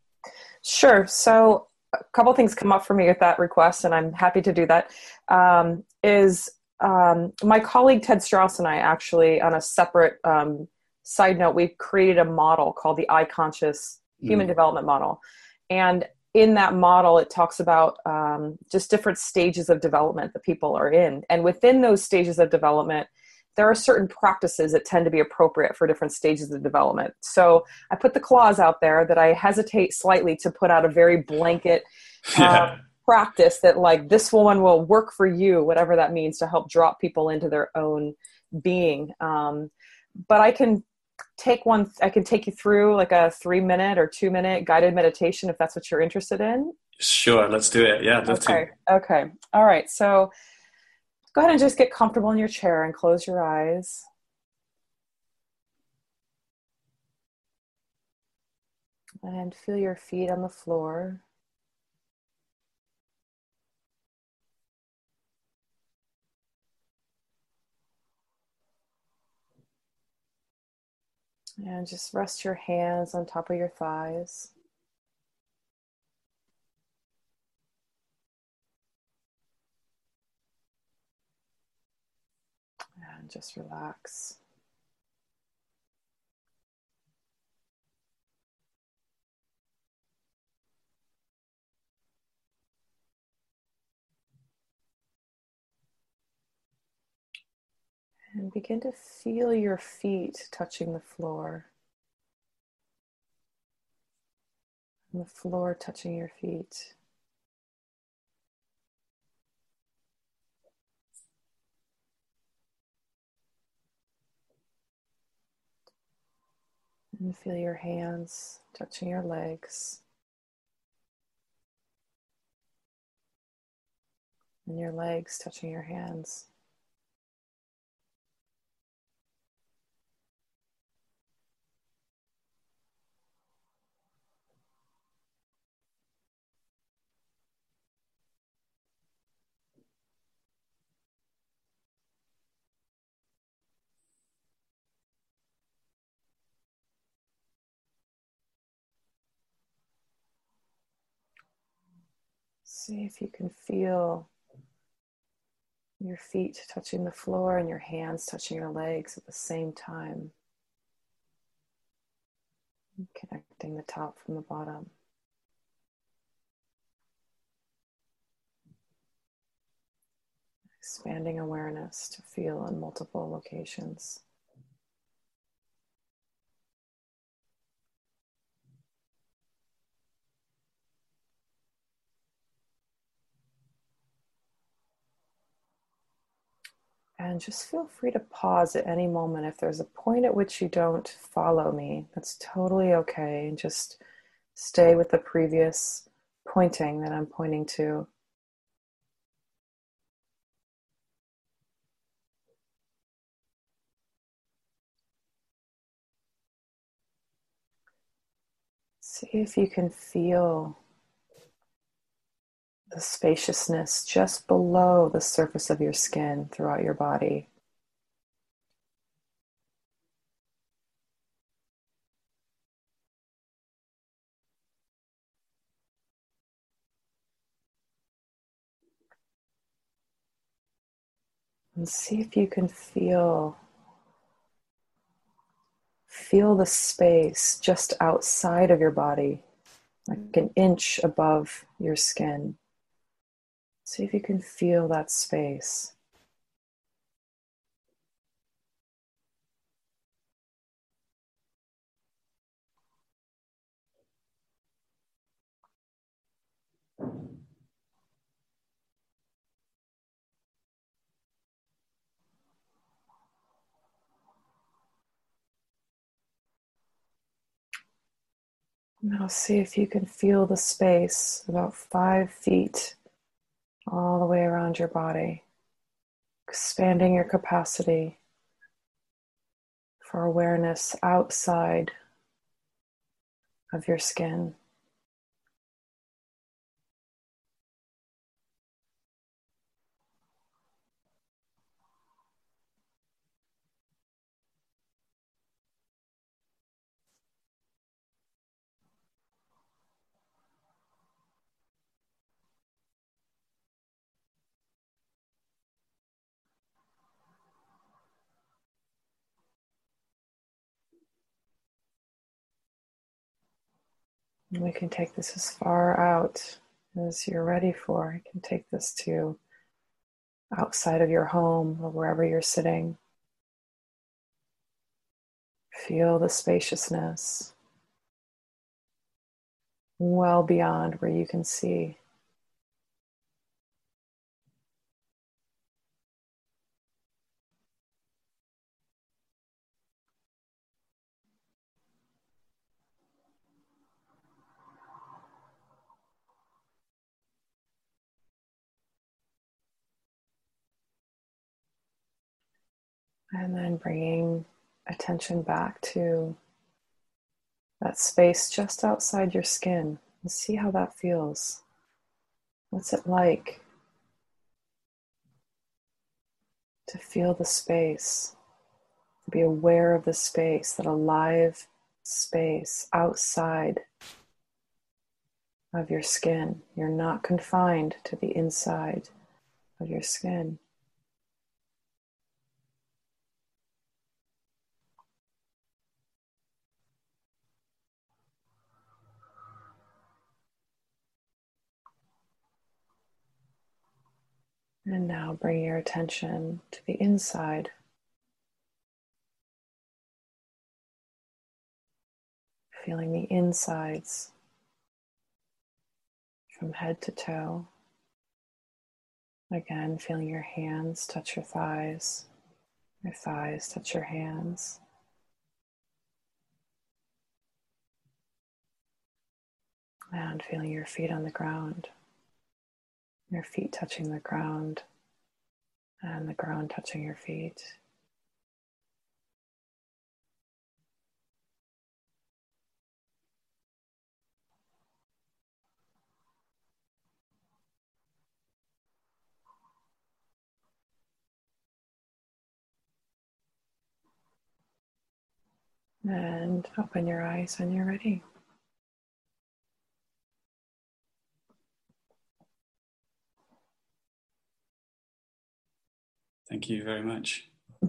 Sure. 0.62 1.04
So 1.06 1.66
a 1.92 2.04
couple 2.12 2.32
things 2.34 2.54
come 2.54 2.70
up 2.70 2.86
for 2.86 2.94
me 2.94 3.08
with 3.08 3.18
that 3.18 3.38
request, 3.40 3.84
and 3.84 3.92
I'm 3.92 4.12
happy 4.12 4.40
to 4.42 4.52
do 4.52 4.66
that. 4.66 4.90
Um, 5.28 5.82
is 6.04 6.48
um, 6.80 7.32
my 7.42 7.58
colleague 7.58 8.02
Ted 8.02 8.22
Strauss 8.22 8.60
and 8.60 8.68
I 8.68 8.76
actually 8.76 9.40
on 9.40 9.54
a 9.54 9.60
separate 9.60 10.18
um, 10.22 10.68
side 11.02 11.38
note, 11.38 11.54
we've 11.54 11.76
created 11.78 12.18
a 12.18 12.24
model 12.24 12.72
called 12.72 12.98
the 12.98 13.10
I 13.10 13.24
Conscious 13.24 14.00
human 14.26 14.46
mm. 14.46 14.50
development 14.50 14.86
model 14.86 15.20
and 15.70 16.06
in 16.36 16.52
that 16.54 16.74
model, 16.74 17.18
it 17.18 17.30
talks 17.30 17.60
about 17.60 17.96
um, 18.04 18.58
just 18.70 18.90
different 18.90 19.16
stages 19.16 19.70
of 19.70 19.80
development 19.80 20.34
that 20.34 20.42
people 20.42 20.76
are 20.76 20.90
in. 20.90 21.22
And 21.30 21.42
within 21.42 21.80
those 21.80 22.04
stages 22.04 22.38
of 22.38 22.50
development, 22.50 23.06
there 23.56 23.70
are 23.70 23.74
certain 23.74 24.06
practices 24.06 24.72
that 24.72 24.84
tend 24.84 25.06
to 25.06 25.10
be 25.10 25.18
appropriate 25.18 25.74
for 25.74 25.86
different 25.86 26.12
stages 26.12 26.50
of 26.52 26.62
development. 26.62 27.14
So 27.20 27.64
I 27.90 27.96
put 27.96 28.12
the 28.12 28.20
clause 28.20 28.60
out 28.60 28.82
there 28.82 29.06
that 29.08 29.16
I 29.16 29.32
hesitate 29.32 29.94
slightly 29.94 30.36
to 30.42 30.50
put 30.50 30.70
out 30.70 30.84
a 30.84 30.90
very 30.90 31.22
blanket 31.22 31.84
uh, 32.36 32.76
practice 33.06 33.60
that, 33.62 33.78
like, 33.78 34.10
this 34.10 34.30
one 34.30 34.62
will 34.62 34.84
work 34.84 35.14
for 35.14 35.26
you, 35.26 35.64
whatever 35.64 35.96
that 35.96 36.12
means, 36.12 36.36
to 36.38 36.46
help 36.46 36.68
drop 36.68 37.00
people 37.00 37.30
into 37.30 37.48
their 37.48 37.70
own 37.74 38.12
being. 38.60 39.08
Um, 39.20 39.70
but 40.28 40.42
I 40.42 40.52
can 40.52 40.84
take 41.36 41.66
one 41.66 41.90
i 42.02 42.08
can 42.08 42.24
take 42.24 42.46
you 42.46 42.52
through 42.52 42.96
like 42.96 43.12
a 43.12 43.30
three 43.30 43.60
minute 43.60 43.98
or 43.98 44.06
two 44.06 44.30
minute 44.30 44.64
guided 44.64 44.94
meditation 44.94 45.50
if 45.50 45.58
that's 45.58 45.76
what 45.76 45.90
you're 45.90 46.00
interested 46.00 46.40
in? 46.40 46.72
Sure 46.98 47.48
let's 47.48 47.68
do 47.68 47.84
it. 47.84 48.02
Yeah 48.02 48.24
okay 48.28 48.70
to. 48.88 48.94
okay. 48.94 49.24
All 49.52 49.64
right 49.64 49.90
so 49.90 50.30
go 51.34 51.42
ahead 51.42 51.50
and 51.50 51.60
just 51.60 51.76
get 51.76 51.90
comfortable 51.92 52.30
in 52.30 52.38
your 52.38 52.48
chair 52.48 52.84
and 52.84 52.94
close 52.94 53.26
your 53.26 53.44
eyes. 53.44 54.02
And 59.22 59.54
feel 59.54 59.76
your 59.76 59.96
feet 59.96 60.30
on 60.30 60.40
the 60.40 60.48
floor 60.48 61.20
And 71.64 71.86
just 71.86 72.12
rest 72.12 72.44
your 72.44 72.54
hands 72.54 73.14
on 73.14 73.24
top 73.26 73.50
of 73.50 73.56
your 73.56 73.68
thighs. 73.68 74.50
And 83.18 83.30
just 83.30 83.56
relax. 83.56 84.36
And 98.36 98.52
begin 98.52 98.80
to 98.82 98.92
feel 98.92 99.54
your 99.54 99.78
feet 99.78 100.48
touching 100.52 100.92
the 100.92 101.00
floor. 101.00 101.64
And 105.10 105.22
the 105.22 105.30
floor 105.30 105.74
touching 105.74 106.14
your 106.18 106.28
feet. 106.28 106.92
And 117.18 117.34
feel 117.34 117.56
your 117.56 117.76
hands 117.76 118.58
touching 118.74 119.08
your 119.08 119.22
legs. 119.22 120.02
And 124.66 124.78
your 124.78 124.92
legs 124.92 125.38
touching 125.38 125.70
your 125.70 125.82
hands. 125.82 126.44
See 152.86 153.04
if 153.04 153.20
you 153.20 153.26
can 153.26 153.50
feel 153.50 154.28
your 155.98 156.16
feet 156.16 156.60
touching 156.72 157.04
the 157.04 157.10
floor 157.10 157.58
and 157.58 157.68
your 157.68 157.80
hands 157.80 158.26
touching 158.26 158.56
your 158.58 158.70
legs 158.70 159.18
at 159.18 159.26
the 159.26 159.32
same 159.32 159.72
time. 159.72 160.30
Connecting 163.12 163.76
the 163.76 163.82
top 163.82 164.20
from 164.24 164.36
the 164.36 164.40
bottom. 164.40 164.90
Expanding 170.78 171.40
awareness 171.40 172.08
to 172.10 172.22
feel 172.22 172.68
in 172.68 172.78
multiple 172.78 173.28
locations. 173.28 174.20
And 187.18 187.40
just 187.40 187.66
feel 187.70 187.86
free 187.86 188.10
to 188.12 188.18
pause 188.20 188.76
at 188.76 188.86
any 188.86 189.06
moment. 189.06 189.46
If 189.46 189.58
there's 189.58 189.80
a 189.80 189.84
point 189.84 190.24
at 190.24 190.34
which 190.34 190.60
you 190.60 190.68
don't 190.68 191.08
follow 191.08 191.72
me, 191.72 192.06
that's 192.14 192.36
totally 192.40 192.92
okay. 192.92 193.48
And 193.48 193.58
just 193.58 194.02
stay 194.54 194.94
with 194.94 195.10
the 195.10 195.18
previous 195.18 196.08
pointing 196.46 197.00
that 197.02 197.12
I'm 197.12 197.26
pointing 197.26 197.64
to. 197.76 198.06
See 209.00 209.28
if 209.32 209.56
you 209.56 209.68
can 209.68 209.88
feel 209.88 210.78
the 212.96 213.02
spaciousness 213.02 214.06
just 214.06 214.48
below 214.48 215.10
the 215.12 215.20
surface 215.20 215.68
of 215.68 215.82
your 215.82 215.92
skin 215.92 216.48
throughout 216.50 216.82
your 216.82 216.94
body. 216.94 217.46
And 231.76 231.86
see 231.86 232.22
if 232.22 232.34
you 232.34 232.46
can 232.46 232.66
feel 232.66 233.58
feel 236.06 236.56
the 236.56 236.64
space 236.64 237.58
just 237.60 237.92
outside 238.00 238.70
of 238.70 238.80
your 238.80 238.90
body, 238.90 239.42
like 240.08 240.34
an 240.38 240.50
inch 240.56 240.98
above 241.04 241.66
your 241.78 241.94
skin. 241.94 242.56
See 243.86 244.02
if 244.02 244.12
you 244.12 244.20
can 244.20 244.40
feel 244.40 244.88
that 244.88 245.12
space. 245.12 245.92
Now 269.00 269.28
see 269.28 269.58
if 269.58 269.78
you 269.78 269.86
can 269.86 270.06
feel 270.06 270.44
the 270.44 270.56
space 270.56 271.44
about 271.46 271.76
five 271.76 272.32
feet 272.32 272.96
all 273.86 274.18
the 274.18 274.26
way 274.26 274.40
around 274.40 274.78
your 274.78 274.88
body, 274.88 275.42
expanding 276.48 277.14
your 277.14 277.24
capacity 277.24 278.18
for 280.00 280.22
awareness 280.24 280.96
outside 281.02 281.92
of 283.72 283.88
your 283.88 283.98
skin. 283.98 284.54
And 314.52 314.62
we 314.62 314.72
can 314.72 314.88
take 314.88 315.14
this 315.14 315.36
as 315.36 315.50
far 315.50 315.98
out 315.98 316.58
as 317.06 317.26
you're 317.26 317.44
ready 317.44 317.72
for. 317.72 318.20
You 318.24 318.30
can 318.30 318.40
take 318.40 318.68
this 318.70 318.94
to 319.04 319.38
outside 320.56 321.02
of 321.02 321.10
your 321.10 321.24
home 321.24 321.78
or 321.82 321.90
wherever 321.90 322.24
you're 322.24 322.42
sitting. 322.42 322.96
Feel 325.72 326.18
the 326.18 326.28
spaciousness 326.28 327.52
well 329.98 330.42
beyond 330.42 330.94
where 330.96 331.10
you 331.10 331.26
can 331.26 331.44
see. 331.44 331.98
And 353.38 353.54
then 353.54 353.76
bringing 353.76 354.46
attention 354.86 355.42
back 355.42 355.82
to 355.82 356.36
that 357.82 357.98
space 357.98 358.48
just 358.48 358.82
outside 358.82 359.34
your 359.34 359.42
skin 359.42 359.98
and 360.22 360.32
see 360.32 360.54
how 360.54 360.70
that 360.70 360.96
feels. 360.96 361.60
What's 362.70 362.94
it 362.94 363.06
like 363.06 363.60
to 366.88 366.96
feel 366.96 367.34
the 367.34 367.44
space, 367.44 368.34
to 369.26 369.30
be 369.30 369.42
aware 369.42 369.94
of 369.94 370.06
the 370.06 370.14
space, 370.14 370.72
that 370.72 370.86
alive 370.86 371.66
space 372.04 372.88
outside 372.94 373.80
of 375.74 375.90
your 375.90 376.02
skin? 376.02 376.62
You're 376.74 376.88
not 376.88 377.22
confined 377.22 377.96
to 378.04 378.16
the 378.16 378.34
inside 378.34 379.10
of 379.78 379.90
your 379.90 380.02
skin. 380.02 380.58
And 394.88 395.08
now 395.08 395.36
bring 395.40 395.64
your 395.64 395.76
attention 395.76 396.60
to 396.70 396.78
the 396.86 396.92
inside. 396.92 397.70
Feeling 402.84 403.12
the 403.12 403.26
insides 403.28 404.30
from 406.56 406.72
head 406.72 407.02
to 407.02 407.10
toe. 407.10 407.66
Again, 409.52 409.98
feeling 409.98 410.28
your 410.28 410.42
hands 410.42 411.04
touch 411.04 411.34
your 411.34 411.44
thighs, 411.44 412.26
your 413.02 413.12
thighs 413.12 413.68
touch 413.68 413.92
your 413.92 414.04
hands. 414.04 414.78
And 420.12 420.40
feeling 420.44 420.70
your 420.70 420.86
feet 420.86 421.10
on 421.10 421.24
the 421.24 421.30
ground 421.30 421.88
your 423.30 423.42
feet 423.42 423.72
touching 423.72 424.10
the 424.10 424.20
ground 424.20 424.82
and 426.02 426.28
the 426.28 426.34
ground 426.34 426.70
touching 426.74 427.02
your 427.02 427.16
feet. 427.16 427.62
And 446.04 446.68
open 446.78 447.08
your 447.08 447.26
eyes 447.26 447.56
when 447.58 447.72
you're 447.72 447.84
ready. 447.84 448.22
Thank 456.48 456.68
you 456.68 456.82
very 456.84 457.02
much. 457.02 457.48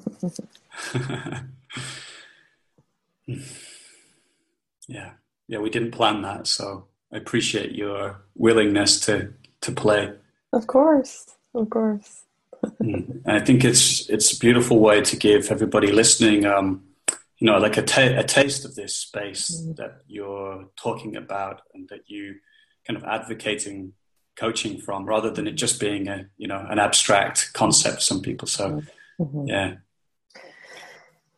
yeah, 4.87 5.11
yeah, 5.47 5.59
we 5.59 5.69
didn't 5.69 5.91
plan 5.91 6.21
that, 6.23 6.47
so 6.47 6.87
I 7.11 7.17
appreciate 7.17 7.73
your 7.73 8.21
willingness 8.35 8.99
to 9.01 9.33
to 9.61 9.71
play. 9.71 10.13
Of 10.53 10.67
course, 10.67 11.35
of 11.53 11.69
course. 11.69 12.23
Mm. 12.81 13.21
and 13.25 13.37
I 13.37 13.39
think 13.39 13.63
it's 13.63 14.09
it's 14.09 14.33
a 14.33 14.39
beautiful 14.39 14.79
way 14.79 15.01
to 15.01 15.15
give 15.15 15.51
everybody 15.51 15.91
listening, 15.91 16.45
um, 16.45 16.83
you 17.37 17.45
know, 17.45 17.59
like 17.59 17.77
a, 17.77 17.83
ta- 17.83 18.17
a 18.17 18.23
taste 18.23 18.65
of 18.65 18.73
this 18.73 18.95
space 18.95 19.61
mm. 19.61 19.75
that 19.75 20.01
you're 20.07 20.67
talking 20.75 21.15
about 21.15 21.61
and 21.75 21.87
that 21.89 22.09
you 22.09 22.35
kind 22.85 22.97
of 22.97 23.03
advocating 23.03 23.93
coaching 24.37 24.79
from 24.79 25.05
rather 25.05 25.31
than 25.31 25.47
it 25.47 25.53
just 25.53 25.79
being 25.79 26.07
a 26.07 26.25
you 26.37 26.47
know 26.47 26.65
an 26.69 26.79
abstract 26.79 27.51
concept 27.53 27.95
for 27.97 28.01
some 28.01 28.21
people 28.21 28.47
so 28.47 28.81
mm-hmm. 29.19 29.47
yeah. 29.47 29.73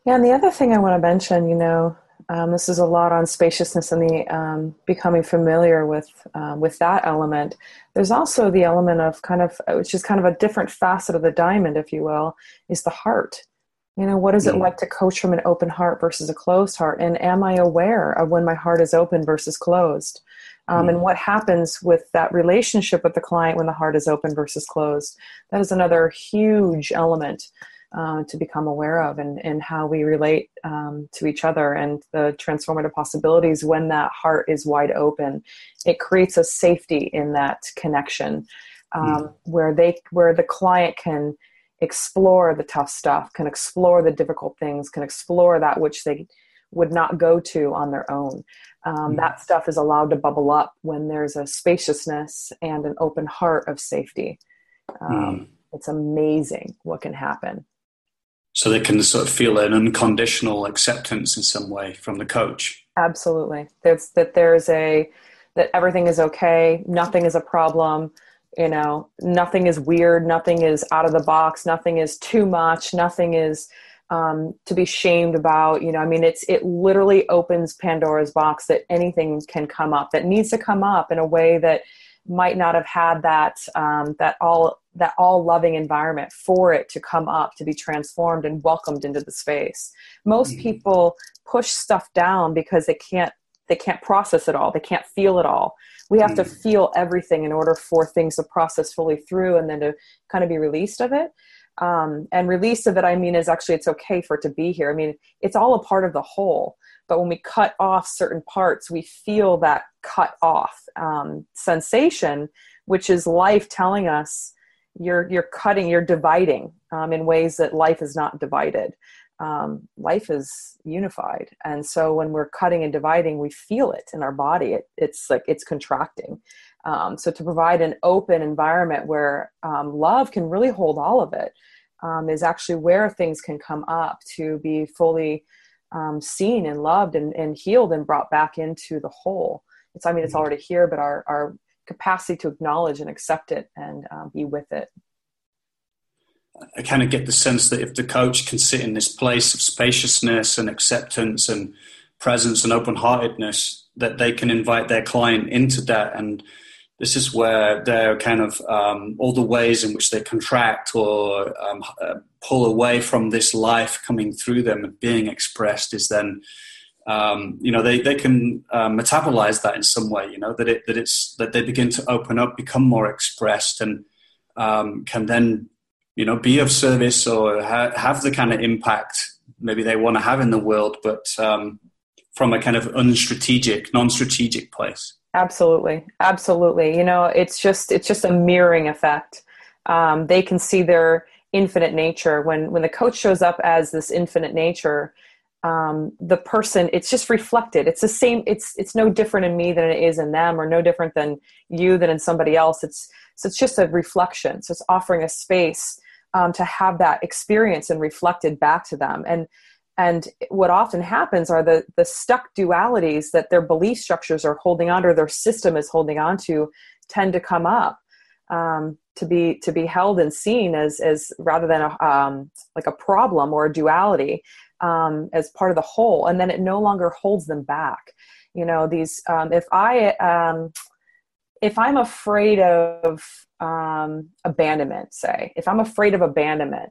Yeah 0.05 0.15
and 0.15 0.25
the 0.25 0.31
other 0.31 0.51
thing 0.51 0.73
i 0.73 0.77
want 0.77 0.95
to 0.95 0.99
mention 0.99 1.49
you 1.49 1.55
know 1.55 1.95
um, 2.29 2.51
this 2.51 2.69
is 2.69 2.77
a 2.77 2.85
lot 2.85 3.11
on 3.11 3.25
spaciousness 3.25 3.91
and 3.91 4.07
the 4.07 4.27
um, 4.27 4.75
becoming 4.85 5.23
familiar 5.23 5.85
with 5.85 6.27
um, 6.35 6.59
with 6.59 6.77
that 6.77 7.05
element. 7.05 7.55
There's 7.95 8.11
also 8.11 8.51
the 8.51 8.63
element 8.63 9.01
of 9.01 9.21
kind 9.23 9.41
of 9.41 9.59
which 9.69 9.95
is 9.95 10.03
kind 10.03 10.19
of 10.19 10.25
a 10.25 10.37
different 10.37 10.69
facet 10.69 11.15
of 11.15 11.23
the 11.23 11.31
diamond 11.31 11.75
if 11.75 11.91
you 11.91 12.03
will 12.03 12.37
is 12.69 12.83
the 12.83 12.91
heart. 12.91 13.41
You 13.97 14.05
know 14.05 14.17
what 14.17 14.35
is 14.35 14.45
it 14.45 14.53
mm. 14.53 14.59
like 14.59 14.77
to 14.77 14.85
coach 14.85 15.19
from 15.19 15.33
an 15.33 15.41
open 15.43 15.69
heart 15.69 15.99
versus 15.99 16.29
a 16.29 16.33
closed 16.35 16.77
heart? 16.77 17.01
And 17.01 17.19
am 17.21 17.43
i 17.43 17.55
aware 17.55 18.11
of 18.11 18.29
when 18.29 18.45
my 18.45 18.53
heart 18.53 18.79
is 18.79 18.93
open 18.93 19.25
versus 19.25 19.57
closed 19.57 20.21
um, 20.69 20.89
and 20.89 21.01
what 21.01 21.17
happens 21.17 21.79
with 21.81 22.03
that 22.13 22.31
relationship 22.33 23.03
with 23.03 23.15
the 23.15 23.21
client 23.21 23.57
when 23.57 23.65
the 23.65 23.73
heart 23.73 23.95
is 23.95 24.07
open 24.07 24.35
versus 24.35 24.65
closed. 24.65 25.17
That 25.51 25.61
is 25.61 25.71
another 25.71 26.09
huge 26.09 26.91
element 26.91 27.43
uh, 27.97 28.23
to 28.27 28.37
become 28.37 28.67
aware 28.67 29.01
of 29.01 29.17
and, 29.17 29.43
and 29.43 29.63
how 29.63 29.87
we 29.87 30.03
relate 30.03 30.51
um, 30.63 31.09
to 31.13 31.25
each 31.25 31.43
other 31.43 31.73
and 31.73 32.03
the 32.13 32.35
transformative 32.37 32.93
possibilities 32.93 33.63
when 33.63 33.87
that 33.87 34.11
heart 34.11 34.45
is 34.47 34.65
wide 34.65 34.91
open. 34.91 35.41
It 35.85 35.99
creates 35.99 36.37
a 36.37 36.43
safety 36.43 37.09
in 37.13 37.33
that 37.33 37.63
connection 37.75 38.45
um, 38.91 39.03
mm. 39.05 39.33
where 39.43 39.73
they 39.73 39.97
where 40.11 40.33
the 40.33 40.43
client 40.43 40.97
can 40.97 41.35
explore 41.81 42.53
the 42.53 42.63
tough 42.63 42.89
stuff, 42.89 43.31
can 43.33 43.47
explore 43.47 44.03
the 44.03 44.11
difficult 44.11 44.57
things, 44.59 44.89
can 44.89 45.01
explore 45.01 45.59
that 45.59 45.79
which 45.79 46.03
they 46.03 46.27
would 46.71 46.91
not 46.91 47.17
go 47.17 47.39
to 47.39 47.73
on 47.73 47.91
their 47.91 48.09
own. 48.11 48.43
Um, 48.85 49.13
mm 49.13 49.15
That 49.17 49.39
stuff 49.41 49.67
is 49.67 49.77
allowed 49.77 50.09
to 50.11 50.15
bubble 50.15 50.51
up 50.51 50.73
when 50.81 51.07
there's 51.07 51.35
a 51.35 51.45
spaciousness 51.45 52.51
and 52.61 52.85
an 52.85 52.95
open 52.99 53.25
heart 53.25 53.67
of 53.67 53.79
safety. 53.79 54.39
Um, 55.01 55.11
mm. 55.11 55.47
It's 55.73 55.87
amazing 55.87 56.75
what 56.83 57.01
can 57.01 57.13
happen. 57.13 57.65
So 58.53 58.69
they 58.69 58.79
can 58.79 59.01
sort 59.03 59.27
of 59.27 59.33
feel 59.33 59.59
an 59.59 59.73
unconditional 59.73 60.65
acceptance 60.65 61.37
in 61.37 61.43
some 61.43 61.69
way 61.69 61.93
from 61.93 62.17
the 62.17 62.25
coach. 62.25 62.85
Absolutely. 62.97 63.67
There's 63.83 64.09
that 64.15 64.33
there's 64.33 64.67
a 64.69 65.09
that 65.55 65.69
everything 65.73 66.07
is 66.07 66.19
okay, 66.19 66.83
nothing 66.87 67.25
is 67.25 67.35
a 67.35 67.41
problem, 67.41 68.11
you 68.57 68.67
know, 68.67 69.09
nothing 69.21 69.67
is 69.67 69.79
weird, 69.79 70.25
nothing 70.25 70.61
is 70.61 70.83
out 70.91 71.05
of 71.05 71.11
the 71.11 71.23
box, 71.23 71.65
nothing 71.65 71.97
is 71.97 72.17
too 72.17 72.45
much, 72.45 72.93
nothing 72.93 73.33
is 73.33 73.69
um, 74.09 74.53
to 74.65 74.73
be 74.73 74.85
shamed 74.85 75.35
about. 75.35 75.81
You 75.81 75.91
know, 75.91 75.99
I 75.99 76.05
mean, 76.05 76.23
it's 76.23 76.43
it 76.49 76.63
literally 76.63 77.27
opens 77.29 77.75
Pandora's 77.75 78.31
box 78.31 78.67
that 78.67 78.81
anything 78.89 79.41
can 79.47 79.67
come 79.67 79.93
up 79.93 80.09
that 80.11 80.25
needs 80.25 80.49
to 80.49 80.57
come 80.57 80.83
up 80.83 81.11
in 81.11 81.19
a 81.19 81.25
way 81.25 81.57
that 81.59 81.81
might 82.27 82.57
not 82.57 82.75
have 82.75 82.85
had 82.85 83.21
that 83.23 83.57
um, 83.75 84.15
that 84.19 84.35
all 84.41 84.79
that 84.95 85.13
all 85.17 85.43
loving 85.43 85.75
environment 85.75 86.31
for 86.31 86.73
it 86.73 86.89
to 86.89 86.99
come 86.99 87.27
up 87.27 87.55
to 87.57 87.63
be 87.63 87.73
transformed 87.73 88.45
and 88.45 88.63
welcomed 88.63 89.05
into 89.05 89.21
the 89.21 89.31
space. 89.31 89.91
Most 90.25 90.53
mm-hmm. 90.53 90.61
people 90.61 91.15
push 91.49 91.67
stuff 91.67 92.07
down 92.13 92.53
because 92.53 92.85
they 92.85 92.95
can't 92.95 93.31
they 93.67 93.75
can't 93.75 94.01
process 94.01 94.47
it 94.47 94.55
all. 94.55 94.71
They 94.71 94.79
can't 94.79 95.05
feel 95.05 95.39
it 95.39 95.45
all. 95.45 95.75
We 96.09 96.19
have 96.19 96.31
mm-hmm. 96.31 96.43
to 96.43 96.55
feel 96.61 96.91
everything 96.95 97.43
in 97.43 97.51
order 97.51 97.75
for 97.75 98.05
things 98.05 98.35
to 98.35 98.43
process 98.43 98.93
fully 98.93 99.17
through 99.17 99.57
and 99.57 99.69
then 99.69 99.79
to 99.81 99.93
kind 100.31 100.43
of 100.43 100.49
be 100.49 100.57
released 100.57 101.01
of 101.01 101.13
it 101.13 101.31
um, 101.81 102.27
and 102.31 102.47
release 102.47 102.85
of 102.85 102.97
it 102.97 103.03
i 103.03 103.15
mean 103.15 103.35
is 103.35 103.49
actually 103.49 103.75
it's 103.75 103.87
okay 103.87 104.21
for 104.21 104.35
it 104.35 104.41
to 104.41 104.49
be 104.49 104.71
here. 104.71 104.91
I 104.91 104.93
mean 104.93 105.15
it's 105.41 105.55
all 105.55 105.75
a 105.75 105.83
part 105.83 106.05
of 106.05 106.13
the 106.13 106.21
whole. 106.21 106.77
But 107.07 107.19
when 107.19 107.29
we 107.29 107.37
cut 107.37 107.75
off 107.79 108.07
certain 108.07 108.41
parts 108.43 108.89
we 108.89 109.01
feel 109.01 109.57
that 109.57 109.83
cut 110.03 110.35
off 110.41 110.77
um, 110.95 111.45
sensation 111.53 112.49
which 112.85 113.09
is 113.09 113.27
life 113.27 113.69
telling 113.69 114.07
us 114.07 114.53
you're 114.99 115.27
you're 115.31 115.49
cutting 115.53 115.87
you're 115.87 116.01
dividing 116.05 116.73
um, 116.91 117.13
in 117.13 117.25
ways 117.25 117.57
that 117.57 117.73
life 117.73 118.01
is 118.01 118.15
not 118.15 118.39
divided. 118.39 118.93
Um, 119.41 119.87
life 119.95 120.29
is 120.29 120.51
unified. 120.83 121.47
And 121.63 121.85
so 121.85 122.13
when 122.13 122.31
we're 122.31 122.49
cutting 122.49 122.83
and 122.83 122.91
dividing 122.91 123.39
we 123.39 123.51
feel 123.51 123.91
it 123.91 124.09
in 124.13 124.21
our 124.21 124.33
body. 124.33 124.73
It, 124.73 124.83
it's 124.97 125.27
like 125.29 125.43
it's 125.47 125.63
contracting 125.63 126.41
um, 126.85 127.17
so 127.17 127.31
to 127.31 127.43
provide 127.43 127.81
an 127.81 127.95
open 128.03 128.41
environment 128.41 129.05
where 129.05 129.51
um, 129.63 129.93
love 129.93 130.31
can 130.31 130.49
really 130.49 130.69
hold 130.69 130.97
all 130.97 131.21
of 131.21 131.33
it 131.33 131.53
um, 132.01 132.29
is 132.29 132.43
actually 132.43 132.75
where 132.75 133.09
things 133.09 133.41
can 133.41 133.59
come 133.59 133.83
up 133.87 134.19
to 134.35 134.59
be 134.59 134.85
fully 134.85 135.43
um, 135.91 136.21
seen 136.21 136.65
and 136.65 136.83
loved 136.83 137.15
and, 137.15 137.33
and 137.35 137.57
healed 137.57 137.91
and 137.91 138.05
brought 138.05 138.29
back 138.29 138.57
into 138.57 138.99
the 138.99 139.09
whole 139.09 139.63
it's 139.95 140.05
i 140.05 140.11
mean 140.11 140.23
it's 140.23 140.33
mm-hmm. 140.33 140.41
already 140.41 140.61
here 140.61 140.87
but 140.87 140.99
our, 140.99 141.23
our 141.27 141.55
capacity 141.87 142.37
to 142.37 142.47
acknowledge 142.47 142.99
and 142.99 143.09
accept 143.09 143.51
it 143.51 143.69
and 143.75 144.05
um, 144.11 144.31
be 144.33 144.45
with 144.45 144.71
it 144.71 144.89
I 146.77 146.81
kind 146.81 147.03
of 147.03 147.09
get 147.09 147.25
the 147.25 147.31
sense 147.31 147.69
that 147.69 147.81
if 147.81 147.95
the 147.95 148.03
coach 148.03 148.45
can 148.45 148.59
sit 148.59 148.81
in 148.81 148.93
this 148.93 149.07
place 149.07 149.53
of 149.53 149.61
spaciousness 149.61 150.57
and 150.57 150.69
acceptance 150.69 151.47
and 151.49 151.73
presence 152.19 152.63
and 152.63 152.73
open 152.73 152.95
heartedness, 152.95 153.87
that 153.95 154.17
they 154.17 154.31
can 154.31 154.49
invite 154.49 154.87
their 154.87 155.03
client 155.03 155.49
into 155.49 155.81
that. 155.81 156.15
And 156.15 156.43
this 156.99 157.15
is 157.15 157.33
where 157.33 157.83
they're 157.83 158.17
kind 158.17 158.41
of 158.41 158.61
um, 158.61 159.15
all 159.19 159.33
the 159.33 159.41
ways 159.41 159.83
in 159.83 159.93
which 159.93 160.09
they 160.09 160.21
contract 160.21 160.93
or 160.95 161.59
um, 161.61 161.83
uh, 162.01 162.15
pull 162.41 162.65
away 162.65 163.01
from 163.01 163.29
this 163.29 163.53
life 163.53 164.01
coming 164.05 164.33
through 164.33 164.63
them 164.63 164.83
and 164.83 164.99
being 164.99 165.27
expressed 165.27 165.93
is 165.93 166.07
then. 166.07 166.41
Um, 167.07 167.57
you 167.59 167.71
know 167.71 167.81
they, 167.81 168.01
they 168.01 168.13
can 168.13 168.63
uh, 168.69 168.89
metabolize 168.89 169.63
that 169.63 169.75
in 169.75 169.81
some 169.81 170.11
way 170.11 170.29
you 170.29 170.37
know 170.37 170.53
that 170.59 170.67
it 170.67 170.85
that 170.85 170.95
it's 170.95 171.33
that 171.39 171.53
they 171.53 171.63
begin 171.63 171.89
to 171.91 172.07
open 172.07 172.37
up 172.37 172.55
become 172.55 172.83
more 172.83 173.09
expressed 173.09 173.81
and 173.81 174.05
um, 174.57 175.05
can 175.05 175.25
then 175.25 175.69
you 176.19 176.25
know, 176.25 176.35
be 176.35 176.59
of 176.59 176.69
service 176.69 177.25
or 177.25 177.63
ha- 177.63 177.93
have 177.95 178.21
the 178.23 178.29
kind 178.29 178.51
of 178.51 178.59
impact 178.59 179.17
maybe 179.57 179.83
they 179.83 179.95
want 179.95 180.17
to 180.17 180.21
have 180.21 180.41
in 180.41 180.51
the 180.51 180.59
world, 180.59 180.97
but 181.01 181.25
um, 181.37 181.79
from 182.33 182.51
a 182.51 182.61
kind 182.61 182.75
of 182.75 182.87
unstrategic, 182.87 183.93
non-strategic 183.93 184.69
place. 184.73 185.13
Absolutely, 185.33 186.05
absolutely. 186.19 186.97
You 186.97 187.03
know, 187.03 187.25
it's 187.25 187.59
just 187.59 187.91
it's 187.91 188.07
just 188.07 188.25
a 188.25 188.31
mirroring 188.31 188.87
effect. 188.87 189.43
Um, 189.85 190.27
they 190.27 190.41
can 190.41 190.57
see 190.57 190.81
their 190.81 191.25
infinite 191.53 191.93
nature 191.93 192.41
when 192.41 192.71
when 192.71 192.81
the 192.81 192.89
coach 192.89 193.15
shows 193.17 193.41
up 193.41 193.59
as 193.63 193.91
this 193.91 194.09
infinite 194.11 194.53
nature. 194.53 195.13
Um, 195.63 196.13
the 196.21 196.37
person 196.37 196.89
it's 196.93 197.09
just 197.09 197.29
reflected 197.29 197.85
it's 197.85 197.99
the 197.99 198.07
same 198.07 198.43
it's 198.47 198.73
it's 198.77 198.95
no 198.95 199.09
different 199.09 199.45
in 199.45 199.57
me 199.57 199.73
than 199.73 199.89
it 199.89 200.01
is 200.01 200.17
in 200.17 200.31
them 200.31 200.57
or 200.59 200.65
no 200.65 200.81
different 200.81 201.15
than 201.15 201.37
you 201.67 201.97
than 201.97 202.09
in 202.09 202.17
somebody 202.17 202.55
else 202.55 202.81
it's 202.81 203.09
so 203.35 203.47
it's 203.47 203.57
just 203.57 203.77
a 203.77 203.87
reflection 203.87 204.61
so 204.61 204.71
it's 204.71 204.81
offering 204.87 205.21
a 205.21 205.27
space 205.27 205.99
um, 206.33 206.53
to 206.53 206.63
have 206.63 206.97
that 206.99 207.21
experience 207.23 207.89
and 207.89 207.99
reflected 207.99 208.57
back 208.57 208.85
to 208.85 208.95
them 208.95 209.25
and 209.27 209.47
and 209.99 210.29
what 210.47 210.69
often 210.69 211.01
happens 211.01 211.49
are 211.49 211.61
the 211.61 211.83
the 211.97 212.05
stuck 212.05 212.55
dualities 212.55 213.31
that 213.33 213.49
their 213.49 213.61
belief 213.61 213.97
structures 213.99 214.45
are 214.45 214.57
holding 214.63 214.89
on 214.89 215.05
or 215.05 215.13
their 215.13 215.27
system 215.27 215.75
is 215.75 215.89
holding 215.89 216.17
on 216.17 216.37
to 216.37 216.71
tend 217.09 217.33
to 217.33 217.39
come 217.39 217.65
up 217.65 217.99
um, 218.49 218.97
to 219.17 219.25
be 219.25 219.59
to 219.59 219.71
be 219.73 219.85
held 219.85 220.19
and 220.19 220.33
seen 220.33 220.73
as 220.73 221.01
as 221.01 221.31
rather 221.37 221.67
than 221.67 221.81
a 221.81 222.03
um, 222.03 222.49
like 222.77 222.87
a 222.87 222.93
problem 222.93 223.53
or 223.53 223.65
a 223.65 223.73
duality 223.73 224.41
um, 224.79 225.29
as 225.33 225.51
part 225.51 225.69
of 225.69 225.75
the 225.75 225.81
whole. 225.81 226.27
And 226.27 226.39
then 226.39 226.49
it 226.49 226.61
no 226.61 226.79
longer 226.79 227.09
holds 227.09 227.45
them 227.45 227.63
back. 227.63 228.13
You 228.53 228.65
know 228.65 228.87
these 228.87 229.21
um, 229.27 229.51
if 229.51 229.65
i 229.71 230.11
um, 230.31 230.71
if 231.61 231.77
i'm 231.77 231.97
afraid 231.97 232.59
of 232.59 233.21
um, 233.59 234.29
abandonment 234.45 235.13
say 235.13 235.51
if 235.55 235.67
i'm 235.67 235.81
afraid 235.81 236.13
of 236.13 236.21
abandonment 236.21 236.89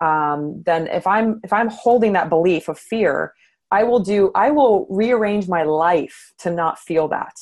um, 0.00 0.62
then 0.64 0.86
if 0.88 1.06
i'm 1.06 1.40
if 1.44 1.52
i'm 1.52 1.68
holding 1.68 2.12
that 2.12 2.28
belief 2.28 2.68
of 2.68 2.78
fear 2.78 3.34
i 3.70 3.82
will 3.82 4.00
do 4.00 4.30
i 4.34 4.50
will 4.50 4.86
rearrange 4.90 5.48
my 5.48 5.62
life 5.62 6.32
to 6.38 6.50
not 6.50 6.78
feel 6.78 7.08
that. 7.08 7.34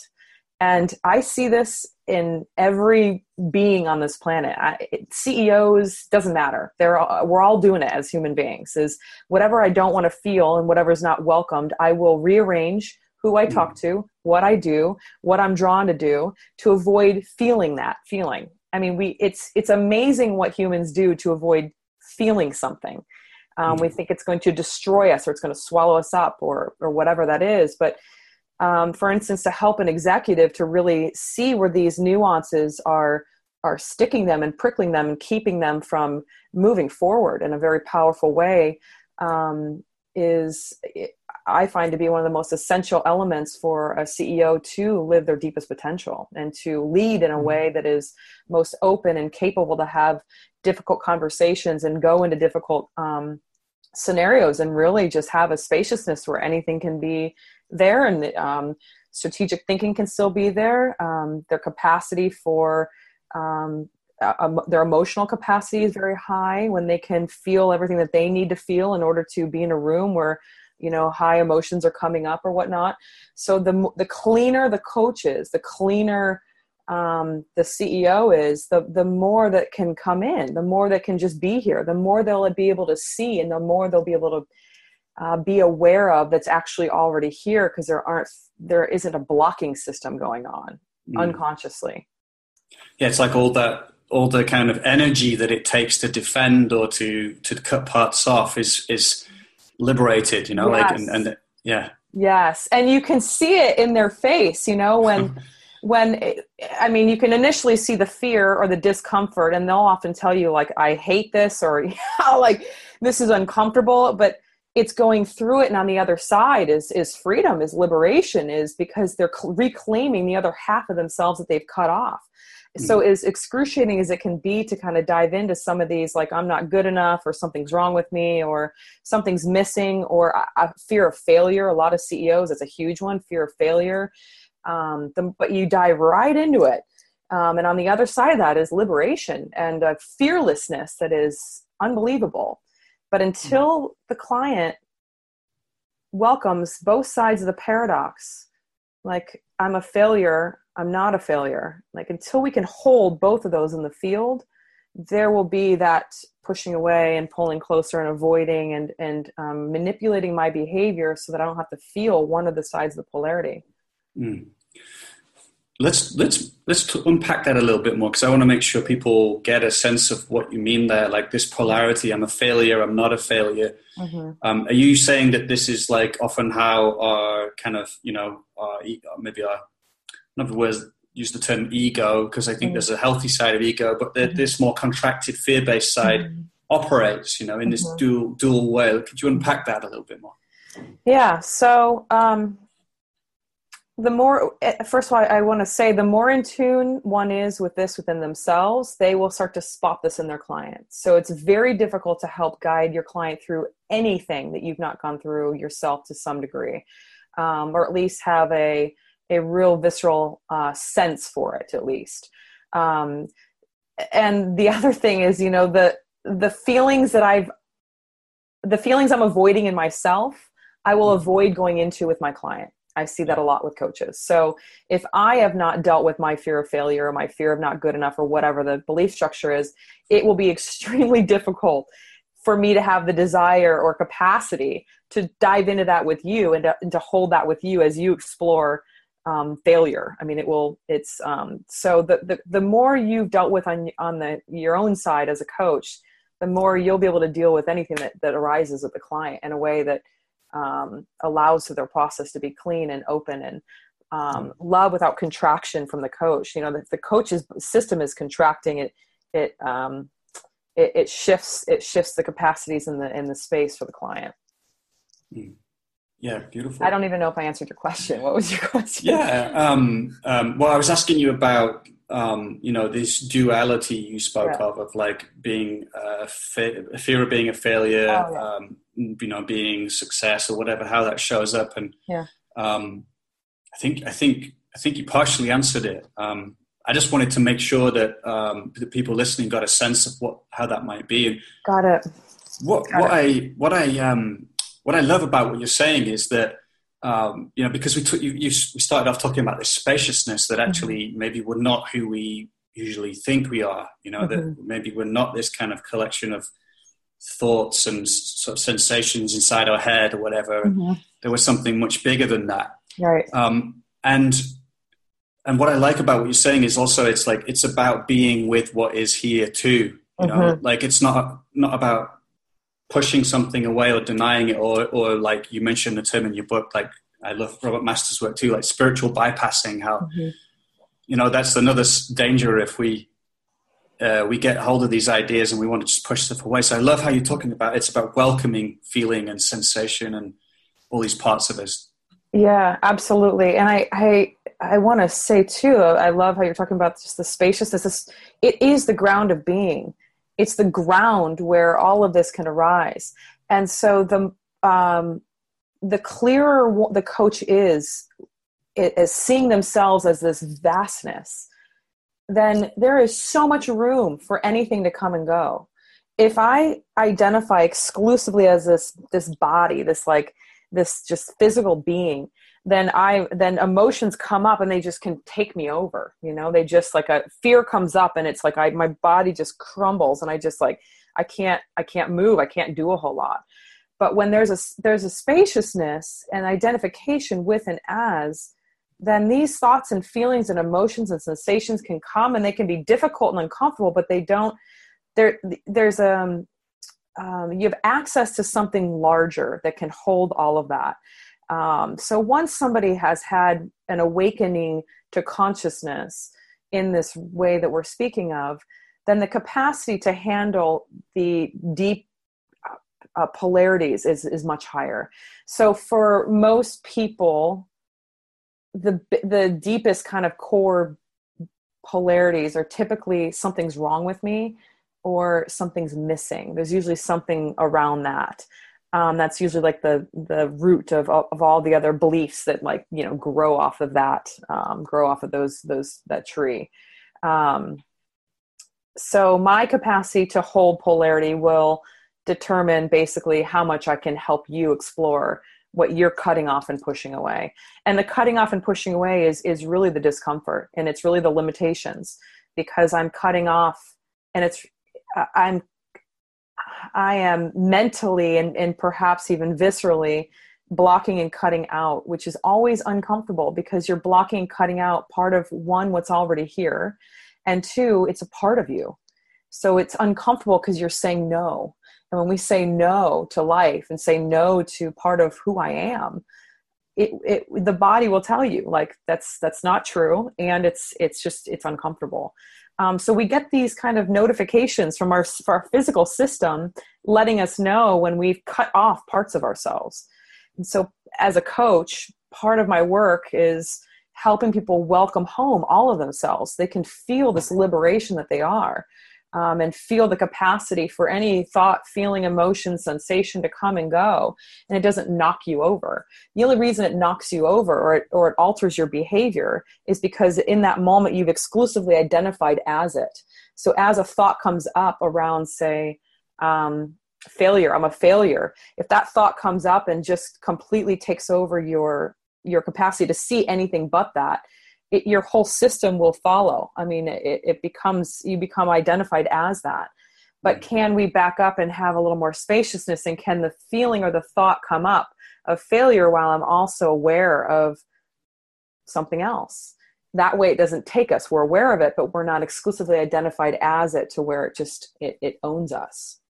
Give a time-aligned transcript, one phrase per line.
[0.61, 4.57] And i see this in every being on this planet.
[4.59, 4.79] I,
[5.13, 6.73] ceos doesn't matter.
[6.79, 10.11] They're all, we're all doing it as human beings is whatever i don't want to
[10.11, 14.97] feel and whatever's not welcomed i will rearrange who I talk to, what I do,
[15.23, 18.49] what I'm drawn to do to avoid feeling that feeling.
[18.73, 21.71] I mean, we it's it's amazing what humans do to avoid
[22.19, 23.03] feeling something.
[23.57, 23.95] Um, we mm.
[23.95, 26.91] think it's going to destroy us or it's going to swallow us up or or
[26.91, 27.77] whatever that is.
[27.79, 27.97] But
[28.61, 33.25] um, for instance, to help an executive to really see where these nuances are
[33.65, 36.23] are sticking them and prickling them and keeping them from
[36.55, 38.79] moving forward in a very powerful way
[39.19, 39.83] um,
[40.15, 40.73] is
[41.49, 45.27] I find to be one of the most essential elements for a CEO to live
[45.27, 47.45] their deepest potential and to lead in a mm-hmm.
[47.45, 48.15] way that is
[48.49, 50.21] most open and capable to have
[50.63, 53.41] difficult conversations and go into difficult um,
[53.95, 57.35] scenarios and really just have a spaciousness where anything can be
[57.71, 58.77] there and um,
[59.11, 61.01] strategic thinking can still be there.
[61.03, 62.91] Um, their capacity for
[63.35, 63.89] um,
[64.21, 68.49] uh, their emotional capacity is very high when they can feel everything that they need
[68.49, 70.41] to feel in order to be in a room where
[70.79, 72.97] you know high emotions are coming up or whatnot
[73.35, 76.43] so the the cleaner the coach is the cleaner
[76.89, 81.19] um, the ceo is the the more that can come in the more that can
[81.19, 84.13] just be here the more they'll be able to see and the more they'll be
[84.13, 84.47] able to
[85.21, 89.75] uh, be aware of that's actually already here because there aren't there isn't a blocking
[89.75, 90.79] system going on
[91.11, 91.21] mm.
[91.21, 92.09] unconsciously
[92.99, 96.73] yeah it's like all that all the kind of energy that it takes to defend
[96.73, 99.29] or to to cut parts off is is
[99.79, 100.91] liberated you know yes.
[100.91, 101.91] like and, and yeah.
[102.15, 102.67] Yes.
[102.73, 105.41] And you can see it in their face you know when
[105.83, 109.77] when it, i mean you can initially see the fear or the discomfort and they'll
[109.77, 111.87] often tell you like i hate this or
[112.37, 112.67] like
[113.01, 114.41] this is uncomfortable but
[114.75, 118.75] it's going through it and on the other side is is freedom is liberation is
[118.75, 122.21] because they're reclaiming the other half of themselves that they've cut off
[122.77, 123.11] so mm-hmm.
[123.11, 126.33] as excruciating as it can be to kind of dive into some of these like
[126.33, 131.09] i'm not good enough or something's wrong with me or something's missing or a fear
[131.09, 134.11] of failure a lot of ceos it's a huge one fear of failure
[134.65, 136.83] um, the, but you dive right into it
[137.31, 141.63] um, and on the other side of that is liberation and a fearlessness that is
[141.81, 142.61] unbelievable
[143.11, 143.93] but until mm-hmm.
[144.09, 144.77] the client
[146.13, 148.49] welcomes both sides of the paradox
[149.05, 151.83] like i'm a failure I'm not a failure.
[151.93, 154.45] Like until we can hold both of those in the field,
[154.95, 156.15] there will be that
[156.45, 161.41] pushing away and pulling closer and avoiding and and um, manipulating my behavior so that
[161.41, 163.65] I don't have to feel one of the sides of the polarity.
[164.19, 164.47] Mm.
[165.79, 168.81] let's let's let's unpack that a little bit more because I want to make sure
[168.83, 171.09] people get a sense of what you mean there.
[171.09, 173.77] Like this polarity: I'm a failure, I'm not a failure.
[173.99, 174.31] Mm-hmm.
[174.43, 178.45] Um, are you saying that this is like often how our kind of you know
[178.57, 178.79] our,
[179.19, 179.61] maybe our
[180.41, 182.75] other words use the term ego because I think mm-hmm.
[182.75, 184.37] there's a healthy side of ego, but mm-hmm.
[184.37, 186.43] this more contracted, fear-based side mm-hmm.
[186.71, 187.97] operates, you know, in this mm-hmm.
[187.97, 189.03] dual dual way.
[189.03, 190.35] Could you unpack that a little bit more?
[191.05, 191.41] Yeah.
[191.41, 192.59] So um,
[193.99, 197.33] the more eh, first of all i want to say the more in tune one
[197.33, 201.17] is with this within themselves they will start to spot this in their clients so
[201.17, 205.55] it's very difficult to help guide your client through anything that you've not gone through
[205.55, 206.85] yourself to some degree
[207.39, 208.95] um, or at least have a
[209.31, 212.31] a real visceral uh, sense for it at least.
[212.73, 213.29] Um,
[214.13, 217.51] and the other thing is you know the the feelings that i've
[218.63, 220.51] the feelings i'm avoiding in myself
[220.85, 222.71] i will avoid going into with my client.
[222.97, 224.21] I see that a lot with coaches.
[224.21, 224.57] So
[224.89, 227.81] if I have not dealt with my fear of failure or my fear of not
[227.81, 229.73] good enough or whatever the belief structure is,
[230.11, 231.87] it will be extremely difficult
[232.43, 236.65] for me to have the desire or capacity to dive into that with you and
[236.65, 238.83] to, and to hold that with you as you explore
[239.29, 240.17] um, failure.
[240.21, 240.79] I mean, it will.
[240.89, 244.97] It's um, so the, the the more you've dealt with on on the your own
[244.97, 245.99] side as a coach,
[246.41, 249.41] the more you'll be able to deal with anything that that arises with the client
[249.43, 250.03] in a way that
[250.55, 253.61] um, allows for their process to be clean and open and
[254.13, 256.57] um, love without contraction from the coach.
[256.57, 258.79] You know, the, the coach's system is contracting.
[258.79, 258.95] It
[259.35, 260.09] it, um,
[260.75, 264.35] it it shifts it shifts the capacities in the in the space for the client.
[265.35, 265.51] Hmm.
[266.21, 266.85] Yeah, beautiful.
[266.85, 268.23] I don't even know if I answered your question.
[268.23, 269.15] What was your question?
[269.15, 269.53] Yeah.
[269.55, 274.57] Um, um, well, I was asking you about um, you know this duality you spoke
[274.59, 274.67] yeah.
[274.67, 278.43] of of like being a, fa- fear of being a failure oh, yeah.
[278.43, 282.27] um, you know being success or whatever how that shows up and yeah
[282.57, 283.05] um,
[283.75, 287.41] i think i think i think you partially answered it um, i just wanted to
[287.41, 291.07] make sure that um, the people listening got a sense of what how that might
[291.09, 292.07] be got it
[292.63, 293.15] what got what it.
[293.15, 294.47] i what i um
[294.89, 296.57] what i love about what you're saying is that
[297.03, 300.49] um, you know, because we took you, you, we started off talking about this spaciousness
[300.49, 301.19] that actually mm-hmm.
[301.19, 303.89] maybe we're not who we usually think we are.
[304.03, 304.35] You know, mm-hmm.
[304.35, 306.49] that maybe we're not this kind of collection of
[307.39, 310.65] thoughts and sort of sensations inside our head or whatever.
[310.65, 310.95] Mm-hmm.
[311.23, 312.73] There was something much bigger than that.
[312.99, 313.29] Right.
[313.33, 314.35] Um, and
[315.47, 318.49] and what I like about what you're saying is also it's like it's about being
[318.49, 319.99] with what is here too.
[320.21, 320.65] You know, mm-hmm.
[320.65, 322.18] like it's not not about
[322.91, 326.47] pushing something away or denying it or or like you mentioned the term in your
[326.47, 326.91] book like
[327.23, 330.31] i love Robert Masters' work too like spiritual bypassing how mm-hmm.
[331.07, 333.09] you know that's another danger if we
[334.01, 336.63] uh, we get hold of these ideas and we want to just push stuff away.
[336.63, 340.35] So i love how you're talking about it's about welcoming feeling and sensation and
[340.91, 341.91] all these parts of us.
[342.33, 343.57] Yeah absolutely.
[343.57, 347.17] And i i i want to say too i love how you're talking about just
[347.17, 348.09] the spaciousness.
[348.41, 349.95] It is the ground of being
[350.39, 353.13] it's the ground where all of this can arise.
[353.51, 355.21] And so the um,
[355.83, 358.07] the clearer the coach is
[358.77, 361.49] is seeing themselves as this vastness
[362.29, 365.69] then there is so much room for anything to come and go.
[366.19, 370.35] If i identify exclusively as this this body this like
[370.73, 372.29] this just physical being
[372.69, 376.53] then i then emotions come up and they just can take me over you know?
[376.53, 380.23] They just like a fear comes up and it's like i my body just crumbles
[380.23, 380.81] and i just like
[381.17, 383.41] i can't i can't move i can't do a whole lot.
[383.99, 388.51] But when there's a there's a spaciousness and identification with and as
[389.01, 392.79] then these thoughts and feelings and emotions and sensations can come and they can be
[392.79, 394.57] difficult and uncomfortable but they don't
[395.17, 396.43] there there's a
[397.21, 400.97] um you have access to something larger that can hold all of that
[401.51, 404.83] um, so once somebody has had an awakening
[405.13, 406.31] to consciousness
[406.73, 408.61] in this way that we're speaking of,
[409.07, 412.07] then the capacity to handle the deep
[413.17, 415.11] uh, polarities is, is much higher.
[415.47, 417.69] So for most people,
[418.75, 420.99] the the deepest kind of core
[421.87, 424.57] polarities are typically something's wrong with me
[425.03, 426.55] or something's missing.
[426.55, 428.45] There's usually something around that
[428.93, 432.87] um, that's usually like the the root of of all the other beliefs that like
[432.91, 436.71] you know grow off of that um, grow off of those those that tree.
[437.23, 437.79] Um,
[438.97, 441.83] so my capacity to hold polarity will
[442.27, 447.15] determine basically how much i can help you explore what you're cutting off and pushing
[447.15, 447.55] away.
[447.87, 451.21] And the cutting off and pushing away is is really the discomfort and it's really
[451.21, 452.19] the limitations
[452.57, 453.95] because i'm cutting off
[454.35, 454.65] and it's
[455.35, 455.63] i'm
[456.95, 460.29] I am mentally and, and perhaps even viscerally
[460.71, 465.35] blocking and cutting out, which is always uncomfortable because you're blocking and cutting out part
[465.35, 466.99] of one, what's already here,
[467.47, 468.97] and two, it's a part of you.
[469.51, 471.75] So it's uncomfortable because you're saying no.
[472.11, 475.71] And when we say no to life and say no to part of who I
[475.71, 476.25] am,
[476.97, 481.23] it, it the body will tell you like that's that's not true and it's it's
[481.23, 482.35] just it's uncomfortable
[482.79, 486.73] um, so we get these kind of notifications from our, our physical system
[487.05, 490.07] letting us know when we've cut off parts of ourselves.
[490.57, 493.81] And so as a coach part of my work is
[494.13, 496.57] helping people welcome home all of themselves.
[496.57, 498.85] They can feel this liberation that they are
[499.33, 504.35] um, and feel the capacity for any thought, feeling, emotion, sensation to come and go.
[504.69, 506.07] And it doesn't knock you over.
[506.35, 510.01] The only reason it knocks you over or it, or it alters your behavior is
[510.01, 513.23] because in that moment you've exclusively identified as it.
[513.55, 515.99] So as a thought comes up around, say,
[516.41, 516.95] um,
[517.29, 522.17] failure, I'm a failure, if that thought comes up and just completely takes over your
[522.45, 524.41] your capacity to see anything but that
[524.91, 526.71] it, your whole system will follow.
[526.77, 529.89] I mean, it, it becomes, you become identified as that.
[530.43, 530.63] But mm.
[530.63, 533.07] can we back up and have a little more spaciousness?
[533.07, 535.11] And can the feeling or the thought come up
[535.47, 537.79] of failure while I'm also aware of
[538.87, 539.75] something else?
[540.15, 541.31] That way it doesn't take us.
[541.31, 544.97] We're aware of it, but we're not exclusively identified as it to where it just,
[545.01, 546.21] it, it owns us.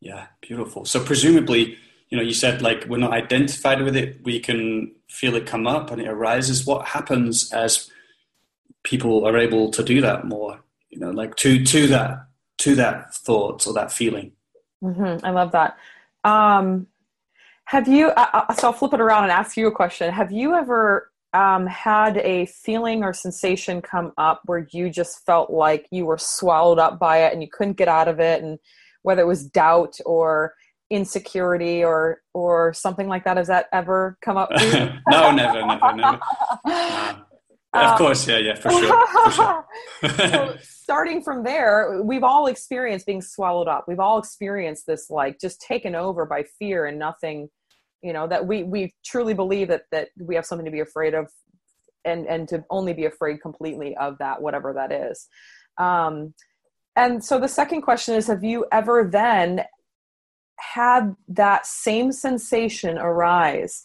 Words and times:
Yeah, 0.00 0.26
beautiful. 0.40 0.84
So 0.84 1.04
presumably, 1.04 1.78
you 2.08 2.16
know, 2.18 2.24
you 2.24 2.34
said 2.34 2.60
like 2.60 2.86
we're 2.88 2.98
not 2.98 3.12
identified 3.12 3.82
with 3.82 3.96
it. 3.96 4.24
We 4.24 4.40
can 4.40 4.92
feel 5.08 5.36
it 5.36 5.46
come 5.46 5.66
up 5.66 5.90
and 5.90 6.00
it 6.02 6.08
arises. 6.08 6.66
What 6.66 6.86
happens 6.86 7.52
as 7.52 7.88
people 8.82 9.26
are 9.26 9.36
able 9.36 9.70
to 9.70 9.82
do 9.82 10.00
that 10.00 10.24
more 10.24 10.60
you 10.90 10.98
know 10.98 11.10
like 11.10 11.36
to 11.36 11.64
to 11.64 11.86
that 11.86 12.26
to 12.58 12.74
that 12.74 13.14
thought 13.14 13.66
or 13.66 13.72
that 13.72 13.90
feeling. 13.90 14.32
Mm-hmm. 14.82 15.24
i 15.24 15.30
love 15.30 15.52
that. 15.52 15.76
Um 16.24 16.86
have 17.64 17.86
you 17.86 18.08
uh, 18.08 18.52
so 18.54 18.68
i'll 18.68 18.72
flip 18.72 18.92
it 18.92 19.00
around 19.00 19.24
and 19.24 19.32
ask 19.32 19.56
you 19.56 19.66
a 19.66 19.72
question. 19.72 20.12
Have 20.12 20.32
you 20.32 20.54
ever 20.54 21.10
um, 21.32 21.66
had 21.68 22.16
a 22.16 22.46
feeling 22.46 23.04
or 23.04 23.12
sensation 23.12 23.80
come 23.80 24.12
up 24.18 24.42
where 24.46 24.66
you 24.72 24.90
just 24.90 25.24
felt 25.24 25.50
like 25.50 25.86
you 25.92 26.04
were 26.04 26.18
swallowed 26.18 26.80
up 26.80 26.98
by 26.98 27.18
it 27.24 27.32
and 27.32 27.40
you 27.40 27.48
couldn't 27.48 27.76
get 27.76 27.86
out 27.86 28.08
of 28.08 28.18
it? 28.18 28.42
And 28.42 28.58
whether 29.02 29.22
it 29.22 29.26
was 29.26 29.46
doubt 29.46 29.96
or 30.04 30.54
insecurity 30.90 31.84
or 31.84 32.20
or 32.34 32.72
something 32.72 33.06
like 33.06 33.24
that 33.24 33.36
has 33.36 33.46
that 33.46 33.66
ever 33.72 34.18
come 34.20 34.36
up 34.36 34.50
no 35.08 35.30
never 35.30 35.64
never 35.64 35.92
never. 35.94 36.20
No. 36.66 37.24
Of 37.72 37.92
um, 37.92 37.98
course, 37.98 38.26
yeah, 38.26 38.38
yeah, 38.38 38.54
for 38.56 38.70
sure. 38.70 39.06
For 39.06 39.30
sure. 39.30 39.66
so 40.18 40.56
starting 40.62 41.22
from 41.22 41.44
there, 41.44 42.02
we've 42.02 42.24
all 42.24 42.46
experienced 42.48 43.06
being 43.06 43.22
swallowed 43.22 43.68
up. 43.68 43.84
We've 43.86 44.00
all 44.00 44.18
experienced 44.18 44.86
this 44.86 45.08
like 45.08 45.38
just 45.38 45.60
taken 45.60 45.94
over 45.94 46.26
by 46.26 46.44
fear 46.58 46.86
and 46.86 46.98
nothing, 46.98 47.48
you 48.02 48.12
know, 48.12 48.26
that 48.26 48.44
we 48.44 48.64
we 48.64 48.92
truly 49.04 49.34
believe 49.34 49.68
that 49.68 49.84
that 49.92 50.08
we 50.18 50.34
have 50.34 50.44
something 50.44 50.64
to 50.64 50.72
be 50.72 50.80
afraid 50.80 51.14
of 51.14 51.30
and 52.04 52.26
and 52.26 52.48
to 52.48 52.64
only 52.70 52.92
be 52.92 53.04
afraid 53.04 53.40
completely 53.40 53.96
of 53.98 54.18
that 54.18 54.42
whatever 54.42 54.72
that 54.72 54.90
is. 54.90 55.28
Um 55.78 56.34
and 56.96 57.22
so 57.24 57.38
the 57.38 57.48
second 57.48 57.82
question 57.82 58.16
is 58.16 58.26
have 58.26 58.42
you 58.42 58.66
ever 58.72 59.08
then 59.10 59.62
had 60.58 61.14
that 61.28 61.66
same 61.66 62.10
sensation 62.10 62.98
arise 62.98 63.84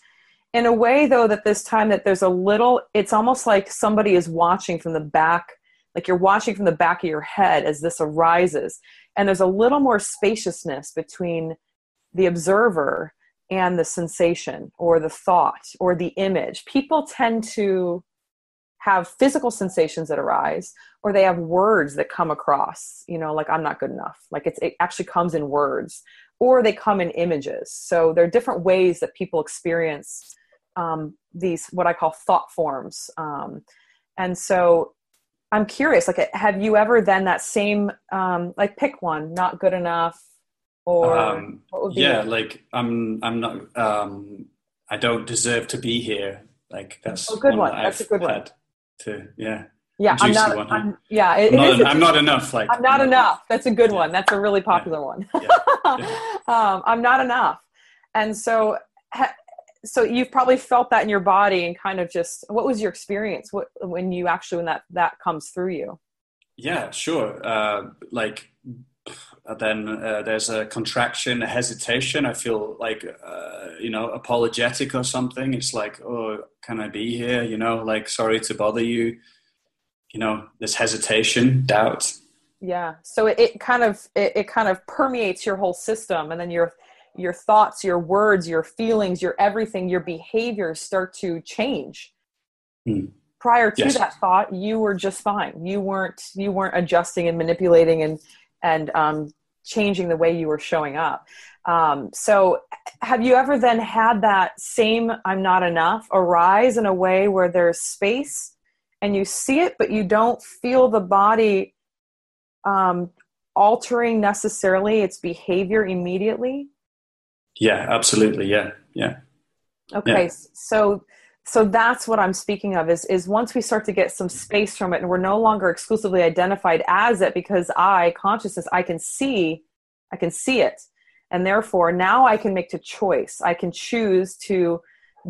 in 0.55 0.65
a 0.65 0.73
way 0.73 1.05
though 1.05 1.27
that 1.27 1.43
this 1.43 1.63
time 1.63 1.89
that 1.89 2.05
there's 2.05 2.21
a 2.21 2.29
little 2.29 2.81
it's 2.93 3.13
almost 3.13 3.45
like 3.45 3.69
somebody 3.69 4.15
is 4.15 4.29
watching 4.29 4.79
from 4.79 4.93
the 4.93 4.99
back 4.99 5.51
like 5.95 6.07
you're 6.07 6.17
watching 6.17 6.55
from 6.55 6.65
the 6.65 6.71
back 6.71 7.03
of 7.03 7.09
your 7.09 7.21
head 7.21 7.63
as 7.63 7.81
this 7.81 8.01
arises. 8.01 8.79
And 9.15 9.27
there's 9.27 9.39
a 9.39 9.45
little 9.45 9.79
more 9.79 9.97
spaciousness 9.97 10.91
between 10.91 11.55
the 12.13 12.25
observer 12.25 13.13
and 13.49 13.79
the 13.79 13.85
sensation 13.85 14.71
or 14.77 14.99
the 14.99 15.09
thought 15.09 15.61
or 15.79 15.95
the 15.95 16.13
image. 16.17 16.65
People 16.65 17.07
tend 17.07 17.45
to 17.45 18.03
have 18.79 19.07
physical 19.07 19.51
sensations 19.51 20.09
that 20.09 20.19
arise 20.19 20.73
or 21.01 21.13
they 21.13 21.23
have 21.23 21.37
words 21.37 21.95
that 21.95 22.07
come 22.07 22.29
across 22.29 23.03
you 23.07 23.17
know 23.17 23.33
like 23.33 23.49
i'm 23.49 23.63
not 23.63 23.79
good 23.79 23.91
enough. 23.91 24.17
Like 24.31 24.45
it 24.45 24.75
actually 24.79 25.05
comes 25.05 25.33
in 25.33 25.49
words 25.49 26.03
or 26.39 26.61
they 26.61 26.73
come 26.73 26.99
in 26.99 27.11
images. 27.11 27.71
So 27.71 28.13
there 28.13 28.23
are 28.25 28.29
different 28.29 28.63
ways 28.63 28.99
that 28.99 29.15
people 29.15 29.39
experience 29.39 30.35
um, 30.75 31.15
these 31.33 31.67
what 31.71 31.87
I 31.87 31.93
call 31.93 32.11
thought 32.11 32.51
forms. 32.51 33.09
Um, 33.17 33.63
and 34.17 34.37
so 34.37 34.93
I'm 35.51 35.65
curious, 35.65 36.07
like, 36.07 36.29
have 36.33 36.61
you 36.61 36.75
ever 36.75 37.01
then 37.01 37.25
that 37.25 37.41
same, 37.41 37.91
um, 38.11 38.53
like, 38.57 38.77
pick 38.77 39.01
one, 39.01 39.33
not 39.33 39.59
good 39.59 39.73
enough, 39.73 40.21
or 40.85 41.17
um, 41.17 41.61
yeah, 41.91 42.21
like 42.21 42.63
I'm, 42.71 43.19
I'm 43.23 43.39
not, 43.39 43.77
um, 43.77 44.45
I 44.89 44.97
don't 44.97 45.25
deserve 45.25 45.67
to 45.69 45.77
be 45.77 45.99
here. 46.01 46.45
Like 46.69 46.99
that's 47.03 47.31
a 47.31 47.37
good 47.37 47.55
one. 47.55 47.71
one. 47.71 47.83
That's 47.83 48.01
I've 48.01 48.07
a 48.07 48.09
good 48.09 48.21
one. 48.21 48.43
To 48.99 49.27
yeah. 49.37 49.65
Yeah, 49.97 50.17
I'm 50.19 50.33
not. 50.33 50.55
One, 50.55 50.71
I'm, 50.71 50.97
yeah, 51.09 51.37
it, 51.37 51.53
I'm, 51.53 51.77
not, 51.77 51.87
I'm 51.87 51.99
not 51.99 52.17
enough. 52.17 52.53
Like 52.53 52.69
I'm 52.69 52.81
not 52.81 52.99
enough. 52.99 53.43
That's 53.47 53.65
a 53.65 53.71
good 53.71 53.91
yeah. 53.91 53.95
one. 53.95 54.11
That's 54.11 54.31
a 54.31 54.39
really 54.39 54.61
popular 54.61 54.99
yeah. 54.99 55.05
one. 55.05 55.29
Yeah. 55.85 56.37
um, 56.47 56.83
I'm 56.85 57.01
not 57.01 57.21
enough, 57.21 57.59
and 58.13 58.35
so 58.35 58.77
ha- 59.13 59.33
so 59.85 60.03
you've 60.03 60.31
probably 60.31 60.57
felt 60.57 60.89
that 60.89 61.03
in 61.03 61.09
your 61.09 61.19
body 61.19 61.65
and 61.65 61.77
kind 61.77 61.99
of 61.99 62.09
just 62.09 62.45
what 62.49 62.65
was 62.65 62.81
your 62.81 62.89
experience? 62.89 63.51
What, 63.51 63.67
when 63.81 64.11
you 64.11 64.27
actually 64.27 64.57
when 64.57 64.65
that 64.65 64.83
that 64.91 65.19
comes 65.23 65.49
through 65.49 65.73
you? 65.73 65.99
Yeah 66.57 66.91
sure. 66.91 67.45
Uh, 67.45 67.91
like 68.11 68.51
then 69.59 69.87
uh, 69.87 70.23
there's 70.23 70.49
a 70.49 70.65
contraction 70.65 71.41
a 71.43 71.47
hesitation. 71.47 72.25
I 72.25 72.33
feel 72.33 72.77
like 72.79 73.05
uh, 73.23 73.67
you 73.79 73.89
know 73.89 74.09
apologetic 74.09 74.95
or 74.95 75.03
something. 75.03 75.53
It's 75.53 75.73
like 75.73 76.01
oh 76.01 76.43
can 76.63 76.79
i 76.79 76.87
be 76.87 77.15
here? 77.15 77.43
You 77.43 77.57
know 77.57 77.83
like 77.83 78.09
sorry 78.09 78.39
to 78.41 78.53
bother 78.53 78.83
you. 78.83 79.17
You 80.13 80.19
know 80.19 80.47
there's 80.59 80.75
hesitation 80.75 81.65
doubt. 81.65 82.11
Yeah. 82.61 82.95
So 83.03 83.27
it, 83.27 83.39
it 83.39 83.59
kind 83.59 83.83
of 83.83 84.07
it, 84.15 84.33
it 84.35 84.47
kind 84.47 84.67
of 84.67 84.85
permeates 84.87 85.45
your 85.45 85.55
whole 85.55 85.73
system 85.73 86.31
and 86.31 86.39
then 86.39 86.49
you're 86.49 86.73
your 87.17 87.33
thoughts, 87.33 87.83
your 87.83 87.99
words, 87.99 88.47
your 88.47 88.63
feelings, 88.63 89.21
your 89.21 89.35
everything, 89.39 89.89
your 89.89 89.99
behaviors 89.99 90.79
start 90.79 91.13
to 91.13 91.41
change. 91.41 92.13
Mm. 92.87 93.11
Prior 93.39 93.71
to 93.71 93.83
yes. 93.83 93.97
that 93.97 94.15
thought, 94.15 94.53
you 94.53 94.79
were 94.79 94.95
just 94.95 95.21
fine. 95.21 95.65
You 95.65 95.79
weren't 95.79 96.21
you 96.33 96.51
weren't 96.51 96.75
adjusting 96.75 97.27
and 97.27 97.37
manipulating 97.37 98.01
and 98.01 98.19
and 98.63 98.89
um, 98.95 99.33
changing 99.63 100.09
the 100.09 100.17
way 100.17 100.37
you 100.37 100.47
were 100.47 100.59
showing 100.59 100.97
up. 100.97 101.27
Um, 101.65 102.09
so, 102.13 102.61
have 103.01 103.23
you 103.23 103.35
ever 103.35 103.59
then 103.59 103.79
had 103.79 104.21
that 104.21 104.59
same 104.59 105.11
"I'm 105.25 105.41
not 105.41 105.63
enough" 105.63 106.07
arise 106.11 106.77
in 106.77 106.85
a 106.85 106.93
way 106.93 107.27
where 107.27 107.49
there's 107.49 107.79
space 107.79 108.55
and 109.01 109.15
you 109.15 109.25
see 109.25 109.59
it, 109.59 109.75
but 109.77 109.91
you 109.91 110.03
don't 110.03 110.41
feel 110.41 110.89
the 110.89 110.99
body 110.99 111.75
um, 112.65 113.11
altering 113.55 114.19
necessarily 114.19 115.01
its 115.01 115.19
behavior 115.19 115.85
immediately? 115.85 116.69
Yeah, 117.59 117.87
absolutely. 117.89 118.47
Yeah, 118.47 118.71
yeah. 118.93 119.17
Okay, 119.93 120.23
yeah. 120.23 120.29
so 120.53 121.05
so 121.47 121.63
that's 121.63 122.07
what 122.07 122.19
I'm 122.19 122.33
speaking 122.33 122.75
of 122.75 122.89
is 122.89 123.05
is 123.05 123.27
once 123.27 123.53
we 123.53 123.61
start 123.61 123.85
to 123.85 123.91
get 123.91 124.11
some 124.11 124.29
space 124.29 124.75
from 124.75 124.93
it 124.93 125.01
and 125.01 125.09
we're 125.09 125.17
no 125.17 125.39
longer 125.39 125.69
exclusively 125.69 126.23
identified 126.23 126.83
as 126.87 127.21
it 127.21 127.33
because 127.33 127.69
I 127.75 128.13
consciousness 128.17 128.67
I 128.71 128.81
can 128.81 128.97
see 128.99 129.63
I 130.11 130.17
can 130.17 130.31
see 130.31 130.61
it 130.61 130.81
and 131.31 131.45
therefore 131.45 131.91
now 131.91 132.25
I 132.25 132.37
can 132.37 132.53
make 132.53 132.73
a 132.73 132.79
choice. 132.79 133.41
I 133.41 133.53
can 133.53 133.71
choose 133.71 134.35
to 134.37 134.81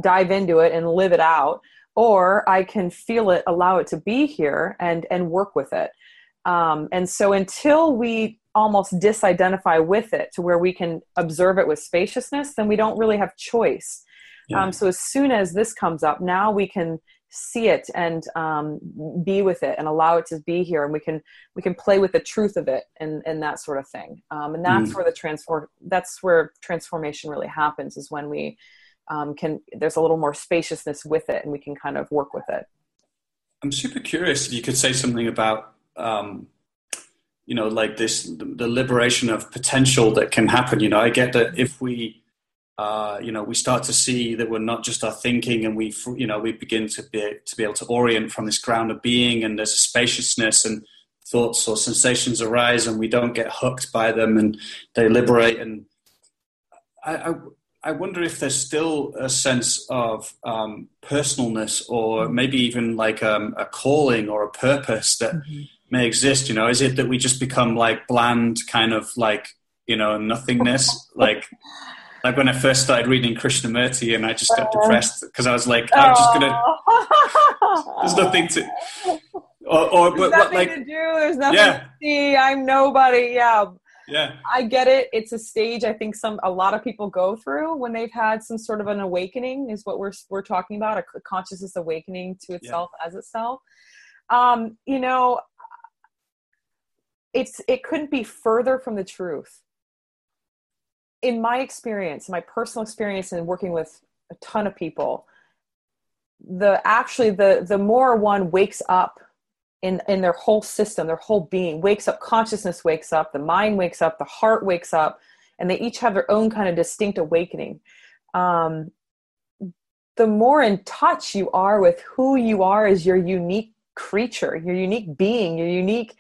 dive 0.02 0.32
into 0.32 0.60
it 0.60 0.72
and 0.72 0.90
live 0.90 1.12
it 1.12 1.20
out 1.20 1.62
or 1.96 2.48
I 2.50 2.64
can 2.64 2.90
feel 2.90 3.32
it, 3.32 3.44
allow 3.48 3.78
it 3.78 3.88
to 3.88 3.98
be 3.98 4.26
here 4.26 4.78
and 4.80 5.06
and 5.12 5.30
work 5.30 5.56
with 5.56 5.74
it. 5.74 5.92
Um, 6.46 6.88
and 6.92 7.10
so 7.10 7.34
until 7.34 7.96
we 7.96 8.40
almost 8.56 8.94
disidentify 8.94 9.86
with 9.86 10.14
it 10.14 10.30
to 10.34 10.42
where 10.42 10.58
we 10.58 10.74
can 10.74 11.02
observe 11.18 11.60
it 11.60 11.68
with 11.68 11.78
spaciousness, 11.78 12.56
then 12.56 12.68
we 12.68 12.76
don't 12.76 12.98
really 12.98 13.18
have 13.18 13.36
choice. 13.36 14.04
Yeah. 14.48 14.64
Um, 14.64 14.72
so 14.72 14.88
as 14.88 15.00
soon 15.00 15.32
as 15.32 15.54
this 15.54 15.74
comes 15.74 16.04
up, 16.04 16.22
now 16.22 16.52
we 16.52 16.68
can 16.68 17.00
see 17.36 17.68
it 17.68 17.90
and 17.94 18.24
um, 18.36 18.80
be 19.26 19.42
with 19.42 19.62
it 19.62 19.76
and 19.78 19.88
allow 19.88 20.18
it 20.18 20.26
to 20.26 20.40
be 20.46 20.64
here 20.64 20.86
and 20.86 20.94
we 20.94 21.02
can 21.02 21.22
we 21.54 21.62
can 21.62 21.76
play 21.76 22.00
with 22.00 22.14
the 22.14 22.20
truth 22.20 22.56
of 22.56 22.70
it 22.70 22.86
and 23.02 23.22
and 23.26 23.44
that 23.44 23.60
sort 23.60 23.78
of 23.78 23.86
thing 23.90 24.22
um, 24.32 24.56
and 24.56 24.64
that's 24.64 24.92
mm. 24.92 24.96
where 24.96 25.04
the 25.04 25.12
transform 25.12 25.68
that's 25.88 26.24
where 26.24 26.54
transformation 26.62 27.30
really 27.30 27.48
happens 27.48 27.98
is 27.98 28.10
when 28.10 28.30
we 28.30 28.58
um, 29.10 29.36
can 29.36 29.60
there's 29.74 29.98
a 29.98 30.02
little 30.02 30.18
more 30.18 30.34
spaciousness 30.34 31.04
with 31.04 31.30
it 31.30 31.44
and 31.44 31.52
we 31.52 31.60
can 31.60 31.76
kind 31.76 31.98
of 31.98 32.10
work 32.10 32.34
with 32.34 32.46
it 32.48 32.66
i'm 33.64 33.72
super 33.72 34.00
curious 34.00 34.48
if 34.48 34.54
you 34.54 34.62
could 34.62 34.78
say 34.78 34.94
something 34.94 35.28
about 35.28 35.74
um, 35.98 36.48
you 37.46 37.56
know 37.56 37.68
like 37.68 37.98
this 37.98 38.24
the 38.24 38.68
liberation 38.68 39.30
of 39.30 39.52
potential 39.52 40.12
that 40.12 40.32
can 40.32 40.48
happen 40.48 40.80
you 40.80 40.90
know 40.90 41.00
i 41.00 41.10
get 41.10 41.34
that 41.34 41.58
if 41.58 41.80
we 41.82 42.22
uh, 42.78 43.20
you 43.22 43.32
know, 43.32 43.44
we 43.44 43.56
start 43.56 43.84
to 43.84 43.94
see 43.94 44.36
that 44.36 44.50
we're 44.50 44.60
not 44.60 44.84
just 44.84 45.04
our 45.04 45.12
thinking, 45.12 45.66
and 45.66 45.78
we, 45.78 45.94
you 46.18 46.28
know, 46.28 46.40
we 46.40 46.52
begin 46.52 46.90
to 46.90 47.04
be 47.04 47.36
to 47.46 47.56
be 47.56 47.64
able 47.64 47.74
to 47.74 47.86
orient 47.86 48.32
from 48.32 48.46
this 48.46 48.58
ground 48.58 48.92
of 48.92 49.02
being, 49.02 49.44
and 49.44 49.58
there's 49.58 49.74
a 49.74 49.78
spaciousness, 49.78 50.66
and 50.66 50.86
thoughts 51.26 51.68
or 51.68 51.78
sensations 51.78 52.42
arise, 52.42 52.86
and 52.86 53.00
we 53.00 53.08
don't 53.08 53.34
get 53.34 53.48
hooked 53.50 53.94
by 53.94 54.12
them, 54.12 54.38
and 54.38 54.58
they 54.94 55.08
liberate. 55.08 55.58
And 55.58 55.86
I, 57.06 57.16
I, 57.16 57.34
I 57.86 57.92
wonder 57.94 58.22
if 58.22 58.40
there's 58.40 58.58
still 58.58 59.14
a 59.18 59.30
sense 59.30 59.86
of 59.90 60.34
um, 60.44 60.90
personalness, 61.02 61.90
or 61.90 62.28
maybe 62.28 62.58
even 62.58 62.98
like 62.98 63.24
um, 63.24 63.56
a 63.58 63.66
calling 63.66 64.28
or 64.28 64.44
a 64.44 64.52
purpose 64.52 65.18
that 65.20 65.36
mm-hmm. 65.36 65.62
May 65.90 66.06
exist. 66.06 66.50
You 66.50 66.56
know, 66.56 66.68
is 66.68 66.82
it 66.82 66.96
that 66.96 67.08
we 67.08 67.18
just 67.18 67.40
become 67.40 67.76
like 67.76 68.08
bland, 68.08 68.60
kind 68.68 68.94
of 68.94 69.10
like 69.18 69.48
you 69.88 69.96
know, 69.96 70.18
nothingness, 70.18 71.12
like 71.16 71.46
like 72.24 72.38
when 72.38 72.48
I 72.48 72.54
first 72.54 72.84
started 72.84 73.08
reading 73.08 73.36
Krishnamurti 73.36 74.16
and 74.16 74.26
I 74.26 74.34
just 74.34 74.52
got 74.58 74.72
depressed 74.72 75.22
because 75.22 75.46
I 75.46 75.54
was 75.54 75.68
like, 75.68 75.90
I'm 75.94 76.16
just 76.16 76.34
gonna. 76.34 76.62
There's 78.02 78.16
nothing 78.16 78.48
to. 78.50 78.70
Or, 79.68 79.90
or 79.92 80.16
There's 80.16 80.30
but, 80.30 80.38
nothing 80.38 80.58
like, 80.60 80.70
to 80.76 80.86
do. 80.86 80.86
There's 80.86 81.38
nothing 81.38 81.58
yeah. 81.58 81.80
to 81.80 81.90
see. 82.00 82.36
I'm 82.36 82.68
nobody. 82.68 83.32
Yeah. 83.34 83.66
Yeah. 84.08 84.36
I 84.54 84.62
get 84.62 84.88
it. 84.88 85.10
It's 85.12 85.32
a 85.32 85.40
stage 85.40 85.84
I 85.84 85.92
think 85.92 86.16
some 86.16 86.40
a 86.44 86.52
lot 86.52 86.76
of 86.76 86.84
people 86.84 87.10
go 87.10 87.36
through 87.36 87.76
when 87.76 87.92
they've 87.92 88.12
had 88.12 88.44
some 88.44 88.60
sort 88.60 88.80
of 88.80 88.86
an 88.86 89.00
awakening 89.00 89.72
is 89.72 89.84
what 89.84 89.98
we're 89.98 90.12
we're 90.30 90.44
talking 90.44 90.78
about 90.78 91.00
a 91.00 91.04
consciousness 91.22 91.76
awakening 91.76 92.38
to 92.42 92.54
itself 92.54 92.92
yeah. 93.00 93.08
as 93.08 93.16
itself. 93.16 93.60
Um, 94.30 94.78
you 94.86 95.00
know, 95.00 95.40
it's 97.36 97.62
it 97.68 97.84
couldn't 97.84 98.10
be 98.10 98.24
further 98.24 98.80
from 98.80 98.96
the 98.96 99.04
truth 99.04 99.62
in 101.26 101.42
my 101.42 101.58
experience, 101.60 102.30
my 102.30 102.40
personal 102.40 102.84
experience 102.84 103.34
in 103.34 103.46
working 103.48 103.72
with 103.72 104.02
a 104.32 104.36
ton 104.36 104.68
of 104.68 104.76
people, 104.76 105.26
the 106.40 106.80
actually 106.86 107.32
the 107.32 107.66
the 107.68 107.78
more 107.78 108.16
one 108.16 108.52
wakes 108.52 108.82
up 108.90 109.20
in 109.82 110.02
in 110.08 110.22
their 110.22 110.34
whole 110.34 110.62
system, 110.62 111.08
their 111.08 111.16
whole 111.16 111.42
being 111.42 111.82
wakes 111.82 112.08
up, 112.08 112.20
consciousness 112.20 112.84
wakes 112.84 113.12
up, 113.12 113.34
the 113.34 113.40
mind 113.40 113.78
wakes 113.78 114.02
up, 114.02 114.20
the 114.20 114.26
heart 114.26 114.64
wakes 114.64 114.94
up, 114.94 115.20
and 115.58 115.70
they 115.70 115.80
each 115.80 115.98
have 116.00 116.14
their 116.14 116.30
own 116.30 116.50
kind 116.52 116.70
of 116.70 116.76
distinct 116.76 117.18
awakening. 117.18 117.80
Um, 118.36 118.92
the 120.18 120.28
more 120.28 120.62
in 120.62 120.84
touch 120.84 121.34
you 121.34 121.50
are 121.52 121.82
with 121.82 122.02
who 122.02 122.36
you 122.36 122.62
are 122.62 122.86
as 122.86 123.06
your 123.06 123.18
unique 123.18 123.74
creature, 123.96 124.56
your 124.56 124.76
unique 124.76 125.18
being, 125.18 125.58
your 125.58 125.68
unique 125.68 126.16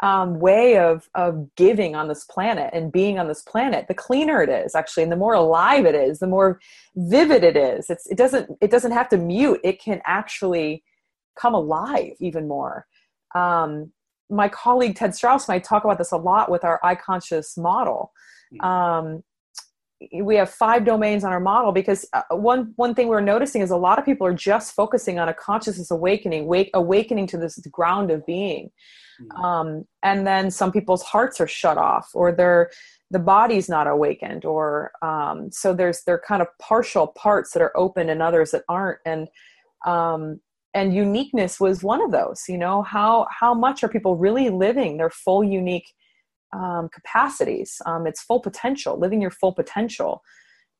um, 0.00 0.38
way 0.38 0.78
of 0.78 1.08
of 1.14 1.54
giving 1.56 1.96
on 1.96 2.08
this 2.08 2.24
planet 2.24 2.70
and 2.72 2.92
being 2.92 3.18
on 3.18 3.26
this 3.26 3.42
planet, 3.42 3.88
the 3.88 3.94
cleaner 3.94 4.42
it 4.42 4.48
is 4.48 4.74
actually, 4.74 5.02
and 5.02 5.12
the 5.12 5.16
more 5.16 5.34
alive 5.34 5.84
it 5.84 5.94
is, 5.94 6.20
the 6.20 6.26
more 6.26 6.60
vivid 6.96 7.42
it 7.42 7.56
is. 7.56 7.90
It's, 7.90 8.06
it 8.06 8.16
doesn't 8.16 8.50
it 8.60 8.70
doesn't 8.70 8.92
have 8.92 9.08
to 9.10 9.16
mute. 9.16 9.60
It 9.64 9.80
can 9.80 10.00
actually 10.06 10.84
come 11.38 11.54
alive 11.54 12.12
even 12.20 12.46
more. 12.46 12.86
Um, 13.34 13.92
my 14.30 14.48
colleague 14.48 14.96
Ted 14.96 15.14
Strauss 15.14 15.48
and 15.48 15.54
I 15.54 15.58
talk 15.58 15.84
about 15.84 15.98
this 15.98 16.12
a 16.12 16.16
lot 16.16 16.50
with 16.50 16.64
our 16.64 16.78
I 16.82 16.94
conscious 16.94 17.56
model. 17.56 18.12
Hmm. 18.52 18.64
Um, 18.64 19.24
we 20.22 20.36
have 20.36 20.50
five 20.50 20.84
domains 20.84 21.24
on 21.24 21.32
our 21.32 21.40
model 21.40 21.72
because 21.72 22.06
uh, 22.12 22.22
one 22.30 22.72
one 22.76 22.94
thing 22.94 23.08
we're 23.08 23.20
noticing 23.20 23.62
is 23.62 23.70
a 23.70 23.76
lot 23.76 23.98
of 23.98 24.04
people 24.04 24.26
are 24.26 24.34
just 24.34 24.74
focusing 24.74 25.18
on 25.18 25.28
a 25.28 25.34
consciousness 25.34 25.90
awakening, 25.90 26.46
wake, 26.46 26.70
awakening 26.74 27.26
to 27.28 27.36
this 27.36 27.58
ground 27.72 28.10
of 28.10 28.24
being 28.24 28.70
Mm-hmm. 29.20 29.44
Um, 29.44 29.84
and 30.02 30.26
then 30.26 30.50
some 30.50 30.72
people's 30.72 31.02
hearts 31.02 31.40
are 31.40 31.48
shut 31.48 31.78
off 31.78 32.10
or 32.14 32.32
their 32.32 32.70
the 33.10 33.18
body's 33.18 33.68
not 33.68 33.86
awakened 33.86 34.44
or 34.44 34.92
um, 35.02 35.50
so 35.50 35.72
there's 35.72 36.02
they're 36.04 36.22
kind 36.26 36.42
of 36.42 36.48
partial 36.60 37.08
parts 37.08 37.52
that 37.52 37.62
are 37.62 37.76
open 37.76 38.10
and 38.10 38.22
others 38.22 38.52
that 38.52 38.64
aren't 38.68 38.98
and 39.04 39.28
um, 39.86 40.40
and 40.74 40.94
uniqueness 40.94 41.58
was 41.58 41.82
one 41.82 42.02
of 42.02 42.12
those 42.12 42.44
you 42.48 42.58
know 42.58 42.82
how 42.82 43.26
how 43.30 43.54
much 43.54 43.82
are 43.82 43.88
people 43.88 44.16
really 44.16 44.50
living 44.50 44.98
their 44.98 45.10
full 45.10 45.42
unique 45.42 45.92
um, 46.52 46.88
capacities. 46.92 47.80
Um, 47.86 48.06
it's 48.06 48.22
full 48.22 48.40
potential 48.40 48.98
living 48.98 49.20
your 49.20 49.30
full 49.30 49.52
potential. 49.52 50.22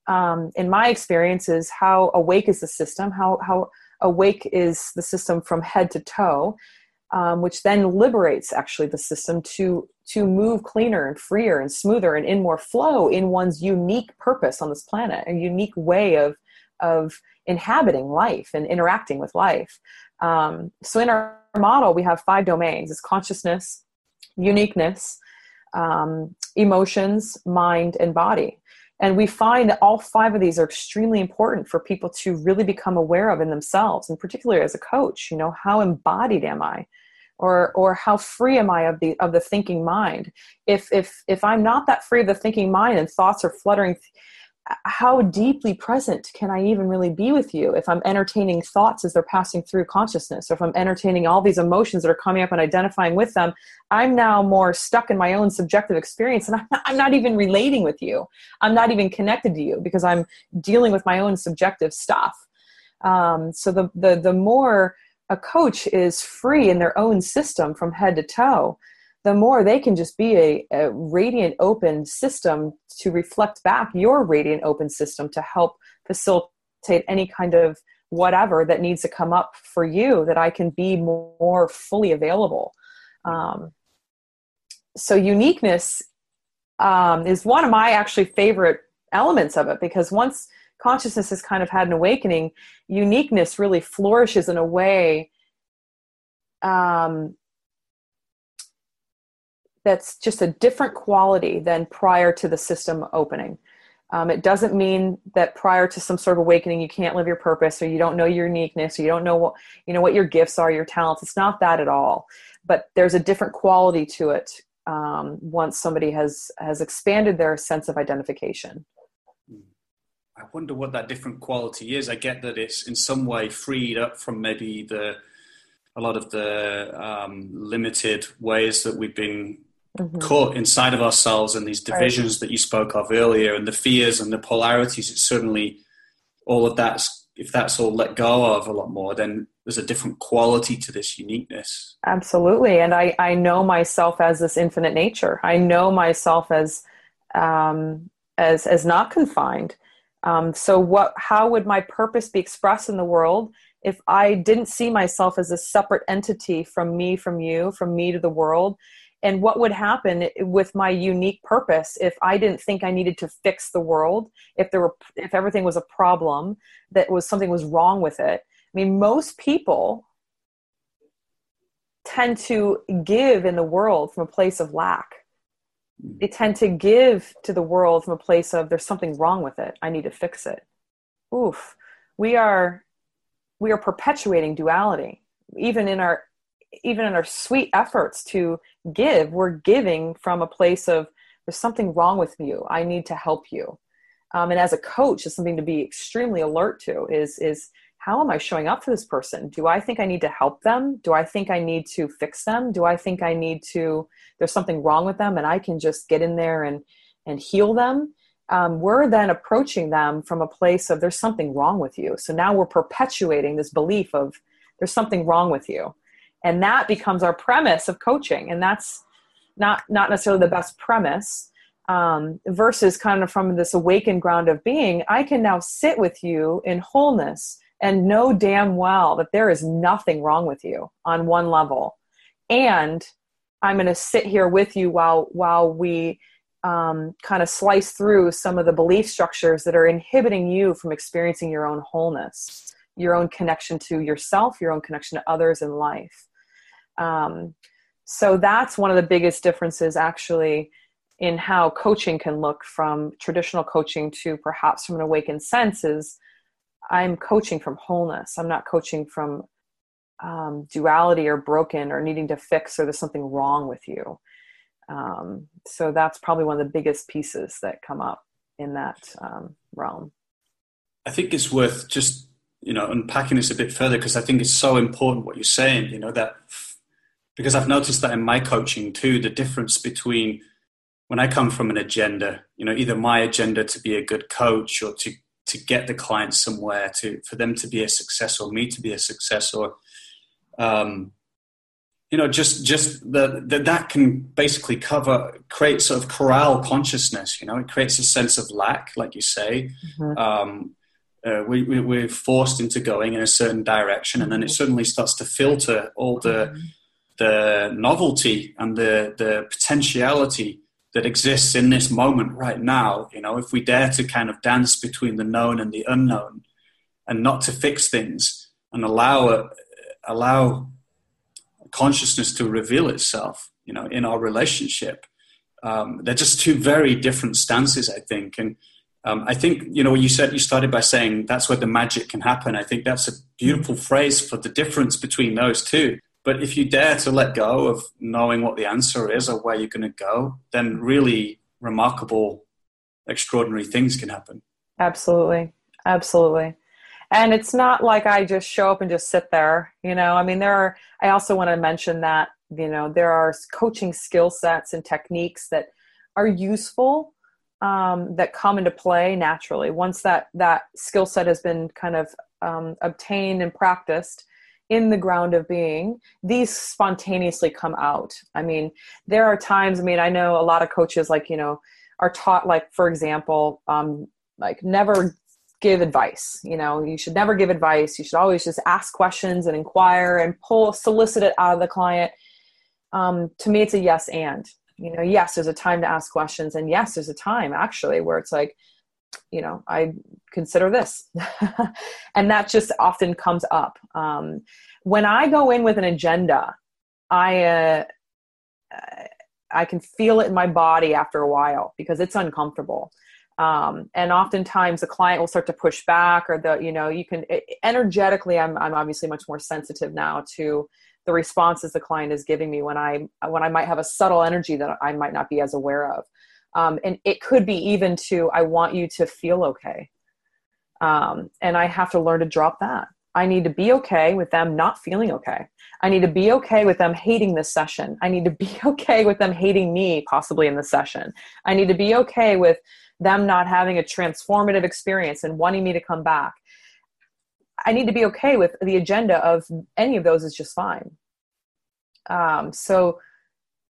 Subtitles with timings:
[0.06, 3.68] Um, in my experience is how awake is the system how how
[4.00, 6.56] awake is the system from head to toe
[7.10, 12.14] um, which then liberates actually the system to to move cleaner and freer and smoother
[12.14, 16.36] and in more flow in one's unique purpose on this planet, a unique way of
[16.80, 19.80] of inhabiting life and interacting with life.
[20.20, 23.84] Um, so in our model, we have five domains: it's consciousness,
[24.36, 25.18] uniqueness,
[25.74, 28.58] um, emotions, mind, and body.
[29.00, 32.64] And we find that all five of these are extremely important for people to really
[32.64, 35.28] become aware of in themselves, and particularly as a coach.
[35.30, 36.86] You know, how embodied am I?
[37.38, 40.32] Or, or how free am I of the of the thinking mind?
[40.66, 43.94] If if if I'm not that free of the thinking mind and thoughts are fluttering,
[44.84, 49.12] how deeply present can I even really be with you if I'm entertaining thoughts as
[49.12, 52.52] they're passing through consciousness, or if I'm entertaining all these emotions that are coming up
[52.52, 53.54] and identifying with them?
[53.90, 57.36] I'm now more stuck in my own subjective experience, and I'm not, I'm not even
[57.36, 58.26] relating with you.
[58.60, 60.26] I'm not even connected to you because I'm
[60.60, 62.36] dealing with my own subjective stuff.
[63.02, 64.96] Um, so the the the more
[65.30, 68.78] a coach is free in their own system from head to toe,
[69.24, 74.24] the more they can just be a, a, radiant open system to reflect back your
[74.24, 77.78] radiant open system to help facilitate any kind of
[78.10, 82.72] whatever that needs to come up for you that i can be more, fully available.
[83.24, 83.72] Um,
[84.96, 86.02] so uniqueness
[86.78, 88.80] um, is one of my actually favorite
[89.12, 90.48] elements of it because once
[90.80, 92.50] consciousness has kind of had an awakening
[92.86, 95.30] uniqueness really flourishes in a way
[96.62, 97.34] um,
[99.88, 103.56] that's just a different quality than prior to the system opening.
[104.10, 107.36] Um, it doesn't mean that prior to some sort of awakening you can't live your
[107.36, 109.54] purpose or you don't know your uniqueness or you don't know what
[109.86, 111.22] you know what your gifts are, your talents.
[111.22, 112.26] It's not that at all.
[112.66, 114.50] But there's a different quality to it
[114.86, 118.84] um, once somebody has has expanded their sense of identification.
[120.36, 122.10] I wonder what that different quality is.
[122.10, 125.16] I get that it's in some way freed up from maybe the
[125.96, 129.58] a lot of the um, limited ways that we've been
[129.98, 130.18] mm-hmm.
[130.18, 132.40] caught inside of ourselves and these divisions right.
[132.40, 135.78] that you spoke of earlier and the fears and the polarities it certainly
[136.46, 139.86] all of that's if that's all let go of a lot more, then there's a
[139.86, 141.96] different quality to this uniqueness.
[142.04, 145.40] Absolutely, and I I know myself as this infinite nature.
[145.44, 146.82] I know myself as
[147.34, 149.76] um, as as not confined.
[150.24, 151.14] Um, so what?
[151.16, 155.52] How would my purpose be expressed in the world if I didn't see myself as
[155.52, 158.76] a separate entity from me, from you, from me to the world?
[159.22, 163.28] And what would happen with my unique purpose if i didn't think i needed to
[163.28, 166.56] fix the world if there were if everything was a problem
[166.90, 168.42] that was something was wrong with it?
[168.42, 170.06] I mean most people
[172.04, 175.14] tend to give in the world from a place of lack.
[176.00, 179.58] They tend to give to the world from a place of there's something wrong with
[179.58, 179.76] it.
[179.82, 180.64] I need to fix it.
[181.34, 181.76] Oof.
[182.16, 182.84] We are
[183.60, 185.22] we are perpetuating duality.
[185.56, 186.22] Even in our
[186.84, 188.60] even in our sweet efforts to
[188.92, 191.08] give, we're giving from a place of
[191.46, 192.66] there's something wrong with you.
[192.68, 193.78] I need to help you.
[194.34, 197.06] Um, and as a coach, is something to be extremely alert to.
[197.06, 199.48] Is is how am I showing up for this person?
[199.48, 201.00] Do I think I need to help them?
[201.02, 202.70] Do I think I need to fix them?
[202.70, 204.06] Do I think I need to?
[204.38, 206.82] There's something wrong with them, and I can just get in there and
[207.26, 208.14] and heal them.
[208.50, 212.16] Um, we're then approaching them from a place of there's something wrong with you.
[212.18, 214.34] So now we're perpetuating this belief of
[214.78, 215.94] there's something wrong with you
[216.44, 218.50] and that becomes our premise of coaching.
[218.50, 219.04] And that's
[219.58, 221.50] not not necessarily the best premise
[221.88, 226.22] um, versus kind of from this awakened ground of being i can now sit with
[226.22, 231.26] you in wholeness and know damn well that there is nothing wrong with you on
[231.26, 231.96] one level.
[232.48, 233.04] And
[233.62, 236.18] i'm going to sit here with you while while we
[236.64, 240.90] um, kind of slice through some of the belief structures that are inhibiting you from
[240.90, 245.70] experiencing your own wholeness your own connection to yourself your own connection to others in
[245.70, 246.26] life.
[246.98, 247.54] Um,
[248.04, 250.70] so that's one of the biggest differences actually
[251.18, 256.16] in how coaching can look from traditional coaching to perhaps from an awakened sense is
[256.90, 258.38] i'm coaching from wholeness.
[258.38, 259.42] I'm not coaching from
[260.22, 264.18] um, duality or broken or needing to fix or there's something wrong with you.
[264.88, 268.22] Um, so that's probably one of the biggest pieces that come up
[268.58, 270.12] in that um, realm.
[271.06, 272.27] I think it's worth just
[272.62, 275.44] you know unpacking this a bit further because i think it's so important what you're
[275.44, 276.36] saying you know that
[277.38, 280.42] because I've noticed that in my coaching too, the difference between
[281.06, 284.28] when I come from an agenda, you know, either my agenda to be a good
[284.28, 285.12] coach or to
[285.46, 288.80] to get the client somewhere, to for them to be a success or me to
[288.82, 289.76] be a success, or
[290.58, 291.12] um,
[292.10, 297.40] you know, just just that that can basically cover create sort of corral consciousness.
[297.40, 299.70] You know, it creates a sense of lack, like you say.
[299.96, 300.18] Mm-hmm.
[300.18, 300.74] Um,
[301.26, 304.52] uh, we, we, are forced into going in a certain direction, and then it mm-hmm.
[304.52, 306.58] suddenly starts to filter all the mm-hmm.
[307.18, 310.60] the novelty and the the potentiality
[310.94, 313.08] that exists in this moment right now.
[313.12, 316.42] You know if we dare to kind of dance between the known and the unknown
[317.06, 319.48] and not to fix things and allow a,
[320.06, 320.70] allow
[321.70, 325.04] consciousness to reveal itself you know in our relationship
[325.62, 328.38] um, they're just two very different stances i think.
[328.38, 328.56] And
[329.04, 332.08] um, i think you know you said you started by saying that's where the magic
[332.08, 336.42] can happen i think that's a beautiful phrase for the difference between those two but
[336.42, 339.66] if you dare to let go of knowing what the answer is or where you're
[339.66, 342.44] going to go, then really remarkable,
[343.06, 344.42] extraordinary things can happen.
[344.78, 345.54] Absolutely.
[345.86, 346.54] Absolutely.
[347.10, 349.72] And it's not like I just show up and just sit there.
[349.82, 353.10] You know, I mean, there are, I also want to mention that, you know, there
[353.10, 355.68] are coaching skill sets and techniques that
[356.14, 357.14] are useful
[357.60, 362.06] um, that come into play naturally once that that skill set has been kind of
[362.42, 364.24] um, obtained and practiced
[364.70, 368.12] in the ground of being, these spontaneously come out.
[368.34, 368.70] I mean,
[369.06, 371.60] there are times, I mean, I know a lot of coaches, like, you know,
[372.00, 374.06] are taught, like, for example, um,
[374.38, 375.16] like, never
[375.60, 376.38] give advice.
[376.44, 377.98] You know, you should never give advice.
[377.98, 381.66] You should always just ask questions and inquire and pull, solicit it out of the
[381.66, 382.12] client.
[382.92, 384.46] Um, to me, it's a yes and.
[384.78, 388.00] You know, yes, there's a time to ask questions, and yes, there's a time actually
[388.00, 388.56] where it's like,
[389.30, 389.92] you know i
[390.32, 391.08] consider this.
[392.14, 393.78] And that just often comes up.
[393.94, 394.42] Um,
[394.82, 396.54] when i go in with an agenda
[397.10, 397.84] i uh,
[399.50, 402.90] i can feel it in my body after a while because it's uncomfortable.
[403.38, 407.04] Um, and oftentimes the client will start to push back or the you know you
[407.04, 407.24] can
[407.62, 410.68] energetically I'm, I'm obviously much more sensitive now to
[411.08, 414.22] the responses the client is giving me when i when i might have a subtle
[414.22, 416.04] energy that i might not be as aware of.
[416.54, 419.88] Um, and it could be even to i want you to feel okay.
[420.82, 422.88] Um, and i have to learn to drop that.
[423.14, 425.46] I need to be okay with them not feeling okay.
[425.82, 427.96] I need to be okay with them hating this session.
[428.02, 431.14] I need to be okay with them hating me possibly in the session.
[431.46, 432.58] I need to be okay with
[433.00, 436.34] them not having a transformative experience and wanting me to come back
[437.66, 439.44] i need to be okay with the agenda of
[439.76, 440.90] any of those is just fine.
[442.10, 442.98] Um, so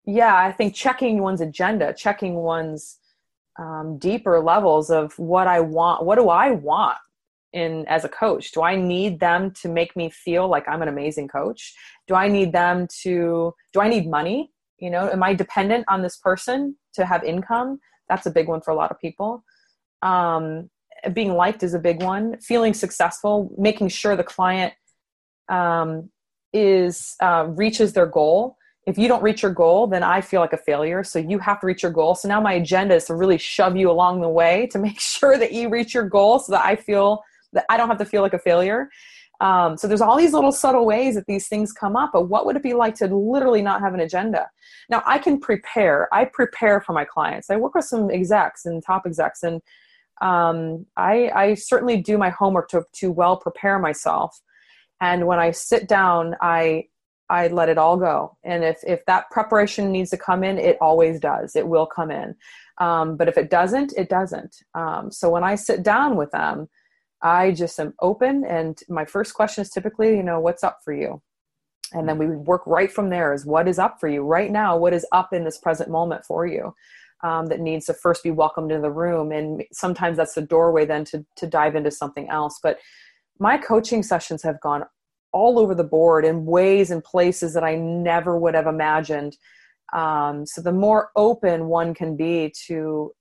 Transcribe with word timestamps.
yeah 0.06 0.36
i 0.36 0.50
think 0.50 0.74
checking 0.74 1.20
one's 1.20 1.42
agenda 1.42 1.92
checking 1.92 2.36
one's 2.36 2.98
um, 3.58 3.98
deeper 3.98 4.40
levels 4.40 4.90
of 4.90 5.18
what 5.18 5.46
i 5.46 5.60
want 5.60 6.04
what 6.04 6.16
do 6.16 6.30
i 6.30 6.50
want 6.50 6.96
in 7.52 7.84
as 7.88 8.04
a 8.04 8.08
coach? 8.08 8.52
Do 8.52 8.62
i 8.62 8.76
need 8.76 9.20
them 9.20 9.50
to 9.62 9.68
make 9.68 9.96
me 9.96 10.10
feel 10.10 10.48
like 10.48 10.68
i'm 10.68 10.82
an 10.82 10.88
amazing 10.88 11.28
coach? 11.28 11.74
Do 12.06 12.14
i 12.14 12.28
need 12.28 12.52
them 12.52 12.86
to 13.02 13.54
do 13.72 13.80
i 13.80 13.88
need 13.88 14.08
money? 14.08 14.52
You 14.78 14.90
know 14.90 15.10
am 15.10 15.22
i 15.22 15.34
dependent 15.34 15.84
on 15.88 16.02
this 16.02 16.16
person 16.16 16.76
to 16.94 17.04
have 17.04 17.24
income? 17.24 17.80
That's 18.08 18.26
a 18.26 18.30
big 18.30 18.48
one 18.48 18.60
for 18.60 18.70
a 18.70 18.76
lot 18.76 18.90
of 18.90 18.98
people. 19.00 19.44
Um, 20.02 20.70
being 21.12 21.34
liked 21.34 21.62
is 21.62 21.74
a 21.74 21.78
big 21.78 22.02
one 22.02 22.38
feeling 22.40 22.74
successful 22.74 23.50
making 23.58 23.88
sure 23.88 24.16
the 24.16 24.24
client 24.24 24.72
um, 25.48 26.10
is 26.52 27.16
uh, 27.22 27.46
reaches 27.48 27.92
their 27.92 28.06
goal 28.06 28.56
if 28.86 28.96
you 28.98 29.08
don't 29.08 29.22
reach 29.22 29.42
your 29.42 29.52
goal 29.52 29.86
then 29.86 30.02
i 30.02 30.20
feel 30.20 30.40
like 30.40 30.52
a 30.52 30.58
failure 30.58 31.02
so 31.04 31.18
you 31.18 31.38
have 31.38 31.60
to 31.60 31.66
reach 31.66 31.82
your 31.82 31.92
goal 31.92 32.14
so 32.14 32.28
now 32.28 32.40
my 32.40 32.54
agenda 32.54 32.94
is 32.94 33.04
to 33.04 33.14
really 33.14 33.38
shove 33.38 33.76
you 33.76 33.90
along 33.90 34.20
the 34.20 34.28
way 34.28 34.66
to 34.70 34.78
make 34.86 35.00
sure 35.00 35.38
that 35.38 35.52
you 35.52 35.68
reach 35.68 35.94
your 35.94 36.08
goal 36.08 36.38
so 36.38 36.52
that 36.52 36.64
i 36.64 36.74
feel 36.76 37.22
that 37.52 37.64
I 37.68 37.76
don't 37.76 37.88
have 37.88 37.98
to 37.98 38.04
feel 38.04 38.22
like 38.22 38.34
a 38.34 38.38
failure. 38.38 38.88
Um, 39.40 39.78
so 39.78 39.88
there's 39.88 40.02
all 40.02 40.18
these 40.18 40.34
little 40.34 40.52
subtle 40.52 40.84
ways 40.84 41.14
that 41.14 41.26
these 41.26 41.48
things 41.48 41.72
come 41.72 41.96
up. 41.96 42.10
But 42.12 42.28
what 42.28 42.44
would 42.44 42.56
it 42.56 42.62
be 42.62 42.74
like 42.74 42.94
to 42.96 43.06
literally 43.06 43.62
not 43.62 43.80
have 43.80 43.94
an 43.94 44.00
agenda? 44.00 44.50
Now 44.90 45.02
I 45.06 45.18
can 45.18 45.40
prepare. 45.40 46.08
I 46.12 46.26
prepare 46.26 46.80
for 46.80 46.92
my 46.92 47.04
clients. 47.04 47.48
I 47.48 47.56
work 47.56 47.74
with 47.74 47.86
some 47.86 48.10
execs 48.10 48.66
and 48.66 48.84
top 48.84 49.02
execs, 49.06 49.42
and 49.42 49.62
um, 50.20 50.86
I, 50.96 51.30
I 51.34 51.54
certainly 51.54 51.98
do 51.98 52.18
my 52.18 52.30
homework 52.30 52.68
to 52.70 52.84
to 52.94 53.10
well 53.10 53.36
prepare 53.36 53.78
myself. 53.78 54.38
And 55.00 55.26
when 55.26 55.38
I 55.38 55.50
sit 55.50 55.88
down, 55.88 56.36
I 56.40 56.84
I 57.28 57.48
let 57.48 57.68
it 57.68 57.78
all 57.78 57.96
go. 57.96 58.36
And 58.44 58.64
if 58.64 58.78
if 58.86 59.04
that 59.06 59.30
preparation 59.30 59.92
needs 59.92 60.10
to 60.10 60.18
come 60.18 60.44
in, 60.44 60.58
it 60.58 60.76
always 60.80 61.20
does. 61.20 61.56
It 61.56 61.68
will 61.68 61.86
come 61.86 62.10
in. 62.10 62.34
Um, 62.78 63.16
but 63.16 63.28
if 63.28 63.38
it 63.38 63.50
doesn't, 63.50 63.92
it 63.96 64.08
doesn't. 64.08 64.56
Um, 64.74 65.10
so 65.10 65.30
when 65.30 65.44
I 65.44 65.54
sit 65.54 65.82
down 65.82 66.16
with 66.16 66.30
them, 66.30 66.68
I 67.22 67.52
just 67.52 67.78
am 67.78 67.94
open. 68.00 68.44
And 68.44 68.78
my 68.88 69.04
first 69.04 69.34
question 69.34 69.62
is 69.62 69.70
typically, 69.70 70.16
you 70.16 70.22
know, 70.22 70.40
what's 70.40 70.64
up 70.64 70.78
for 70.84 70.92
you? 70.92 71.22
And 71.92 72.08
then 72.08 72.18
we 72.18 72.26
work 72.26 72.62
right 72.66 72.90
from 72.90 73.10
there 73.10 73.34
is 73.34 73.44
what 73.44 73.68
is 73.68 73.78
up 73.78 73.98
for 74.00 74.08
you 74.08 74.22
right 74.22 74.50
now? 74.50 74.76
What 74.76 74.94
is 74.94 75.06
up 75.12 75.32
in 75.32 75.44
this 75.44 75.58
present 75.58 75.90
moment 75.90 76.24
for 76.24 76.46
you? 76.46 76.74
Um, 77.22 77.48
that 77.48 77.60
needs 77.60 77.84
to 77.84 77.92
first 77.92 78.22
be 78.22 78.30
welcomed 78.30 78.72
into 78.72 78.80
the 78.80 78.90
room. 78.90 79.30
And 79.30 79.62
sometimes 79.72 80.16
that's 80.16 80.32
the 80.32 80.40
doorway 80.40 80.86
then 80.86 81.04
to, 81.06 81.26
to 81.36 81.46
dive 81.46 81.76
into 81.76 81.90
something 81.90 82.30
else. 82.30 82.58
But 82.62 82.78
my 83.38 83.58
coaching 83.58 84.02
sessions 84.02 84.42
have 84.42 84.58
gone 84.62 84.84
all 85.32 85.58
over 85.58 85.74
the 85.74 85.84
board 85.84 86.24
in 86.24 86.46
ways 86.46 86.90
and 86.90 87.04
places 87.04 87.52
that 87.54 87.62
I 87.62 87.74
never 87.74 88.38
would 88.38 88.54
have 88.54 88.66
imagined. 88.66 89.36
Um, 89.92 90.46
so 90.46 90.62
the 90.62 90.72
more 90.72 91.10
open 91.14 91.66
one 91.66 91.94
can 91.94 92.16
be 92.16 92.54
to 92.66 93.12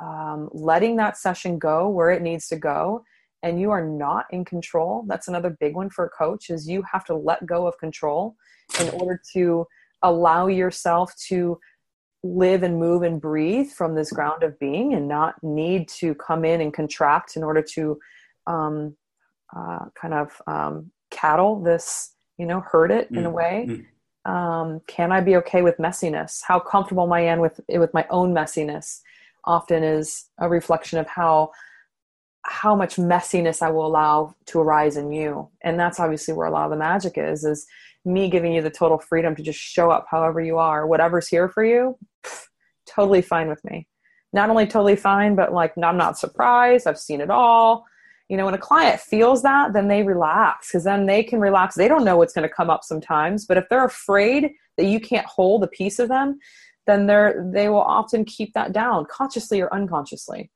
um, 0.00 0.48
letting 0.52 0.96
that 0.96 1.16
session 1.16 1.58
go 1.58 1.88
where 1.88 2.10
it 2.10 2.22
needs 2.22 2.48
to 2.48 2.56
go 2.56 3.04
and 3.42 3.60
you 3.60 3.70
are 3.70 3.84
not 3.86 4.24
in 4.30 4.44
control 4.44 5.04
that's 5.06 5.28
another 5.28 5.56
big 5.60 5.76
one 5.76 5.88
for 5.88 6.06
a 6.06 6.10
coach 6.10 6.50
is 6.50 6.68
you 6.68 6.82
have 6.90 7.04
to 7.04 7.14
let 7.14 7.46
go 7.46 7.66
of 7.66 7.78
control 7.78 8.34
in 8.80 8.88
order 8.90 9.20
to 9.32 9.64
allow 10.02 10.48
yourself 10.48 11.12
to 11.28 11.58
live 12.24 12.62
and 12.62 12.78
move 12.78 13.02
and 13.02 13.20
breathe 13.20 13.70
from 13.70 13.94
this 13.94 14.10
ground 14.10 14.42
of 14.42 14.58
being 14.58 14.94
and 14.94 15.06
not 15.06 15.34
need 15.42 15.86
to 15.88 16.14
come 16.14 16.44
in 16.44 16.60
and 16.60 16.72
contract 16.72 17.36
in 17.36 17.44
order 17.44 17.62
to 17.62 17.98
um, 18.46 18.96
uh, 19.54 19.84
kind 19.94 20.14
of 20.14 20.40
um, 20.46 20.90
cattle 21.10 21.62
this 21.62 22.14
you 22.38 22.46
know 22.46 22.60
hurt 22.60 22.90
it 22.90 23.12
mm. 23.12 23.18
in 23.18 23.26
a 23.26 23.30
mm, 23.30 23.34
way 23.34 23.66
mm. 23.68 24.30
um, 24.30 24.80
can 24.88 25.12
i 25.12 25.20
be 25.20 25.36
okay 25.36 25.62
with 25.62 25.76
messiness 25.76 26.40
how 26.42 26.58
comfortable 26.58 27.04
am 27.04 27.12
i 27.12 27.20
in 27.20 27.40
with 27.40 27.60
with 27.68 27.92
my 27.94 28.04
own 28.10 28.34
messiness 28.34 29.00
often 29.44 29.84
is 29.84 30.24
a 30.38 30.48
reflection 30.48 30.98
of 30.98 31.06
how 31.06 31.50
how 32.46 32.74
much 32.74 32.96
messiness 32.96 33.62
I 33.62 33.70
will 33.70 33.86
allow 33.86 34.34
to 34.46 34.60
arise 34.60 34.96
in 34.96 35.12
you. 35.12 35.48
And 35.62 35.80
that's 35.80 35.98
obviously 35.98 36.34
where 36.34 36.46
a 36.46 36.50
lot 36.50 36.66
of 36.66 36.70
the 36.70 36.76
magic 36.76 37.16
is, 37.16 37.44
is 37.44 37.66
me 38.04 38.28
giving 38.28 38.52
you 38.52 38.62
the 38.62 38.70
total 38.70 38.98
freedom 38.98 39.34
to 39.36 39.42
just 39.42 39.58
show 39.58 39.90
up 39.90 40.06
however 40.10 40.40
you 40.40 40.58
are. 40.58 40.86
Whatever's 40.86 41.28
here 41.28 41.48
for 41.48 41.64
you, 41.64 41.96
pff, 42.24 42.44
totally 42.86 43.22
fine 43.22 43.48
with 43.48 43.64
me. 43.64 43.86
Not 44.32 44.50
only 44.50 44.66
totally 44.66 44.96
fine, 44.96 45.34
but 45.34 45.52
like 45.52 45.72
I'm 45.80 45.96
not 45.96 46.18
surprised. 46.18 46.86
I've 46.86 46.98
seen 46.98 47.20
it 47.20 47.30
all. 47.30 47.86
You 48.28 48.36
know, 48.36 48.46
when 48.46 48.54
a 48.54 48.58
client 48.58 49.00
feels 49.00 49.42
that, 49.42 49.74
then 49.74 49.88
they 49.88 50.02
relax 50.02 50.68
because 50.68 50.84
then 50.84 51.06
they 51.06 51.22
can 51.22 51.40
relax. 51.40 51.74
They 51.74 51.88
don't 51.88 52.04
know 52.04 52.16
what's 52.16 52.32
going 52.32 52.48
to 52.48 52.54
come 52.54 52.70
up 52.70 52.82
sometimes, 52.82 53.46
but 53.46 53.58
if 53.58 53.64
they're 53.68 53.84
afraid 53.84 54.52
that 54.76 54.86
you 54.86 54.98
can't 54.98 55.26
hold 55.26 55.62
a 55.62 55.68
piece 55.68 55.98
of 55.98 56.08
them, 56.08 56.38
then 56.86 57.06
they're 57.06 57.48
they 57.52 57.68
will 57.68 57.82
often 57.82 58.24
keep 58.24 58.52
that 58.54 58.72
down 58.72 59.06
consciously 59.10 59.60
or 59.60 59.72
unconsciously. 59.72 60.50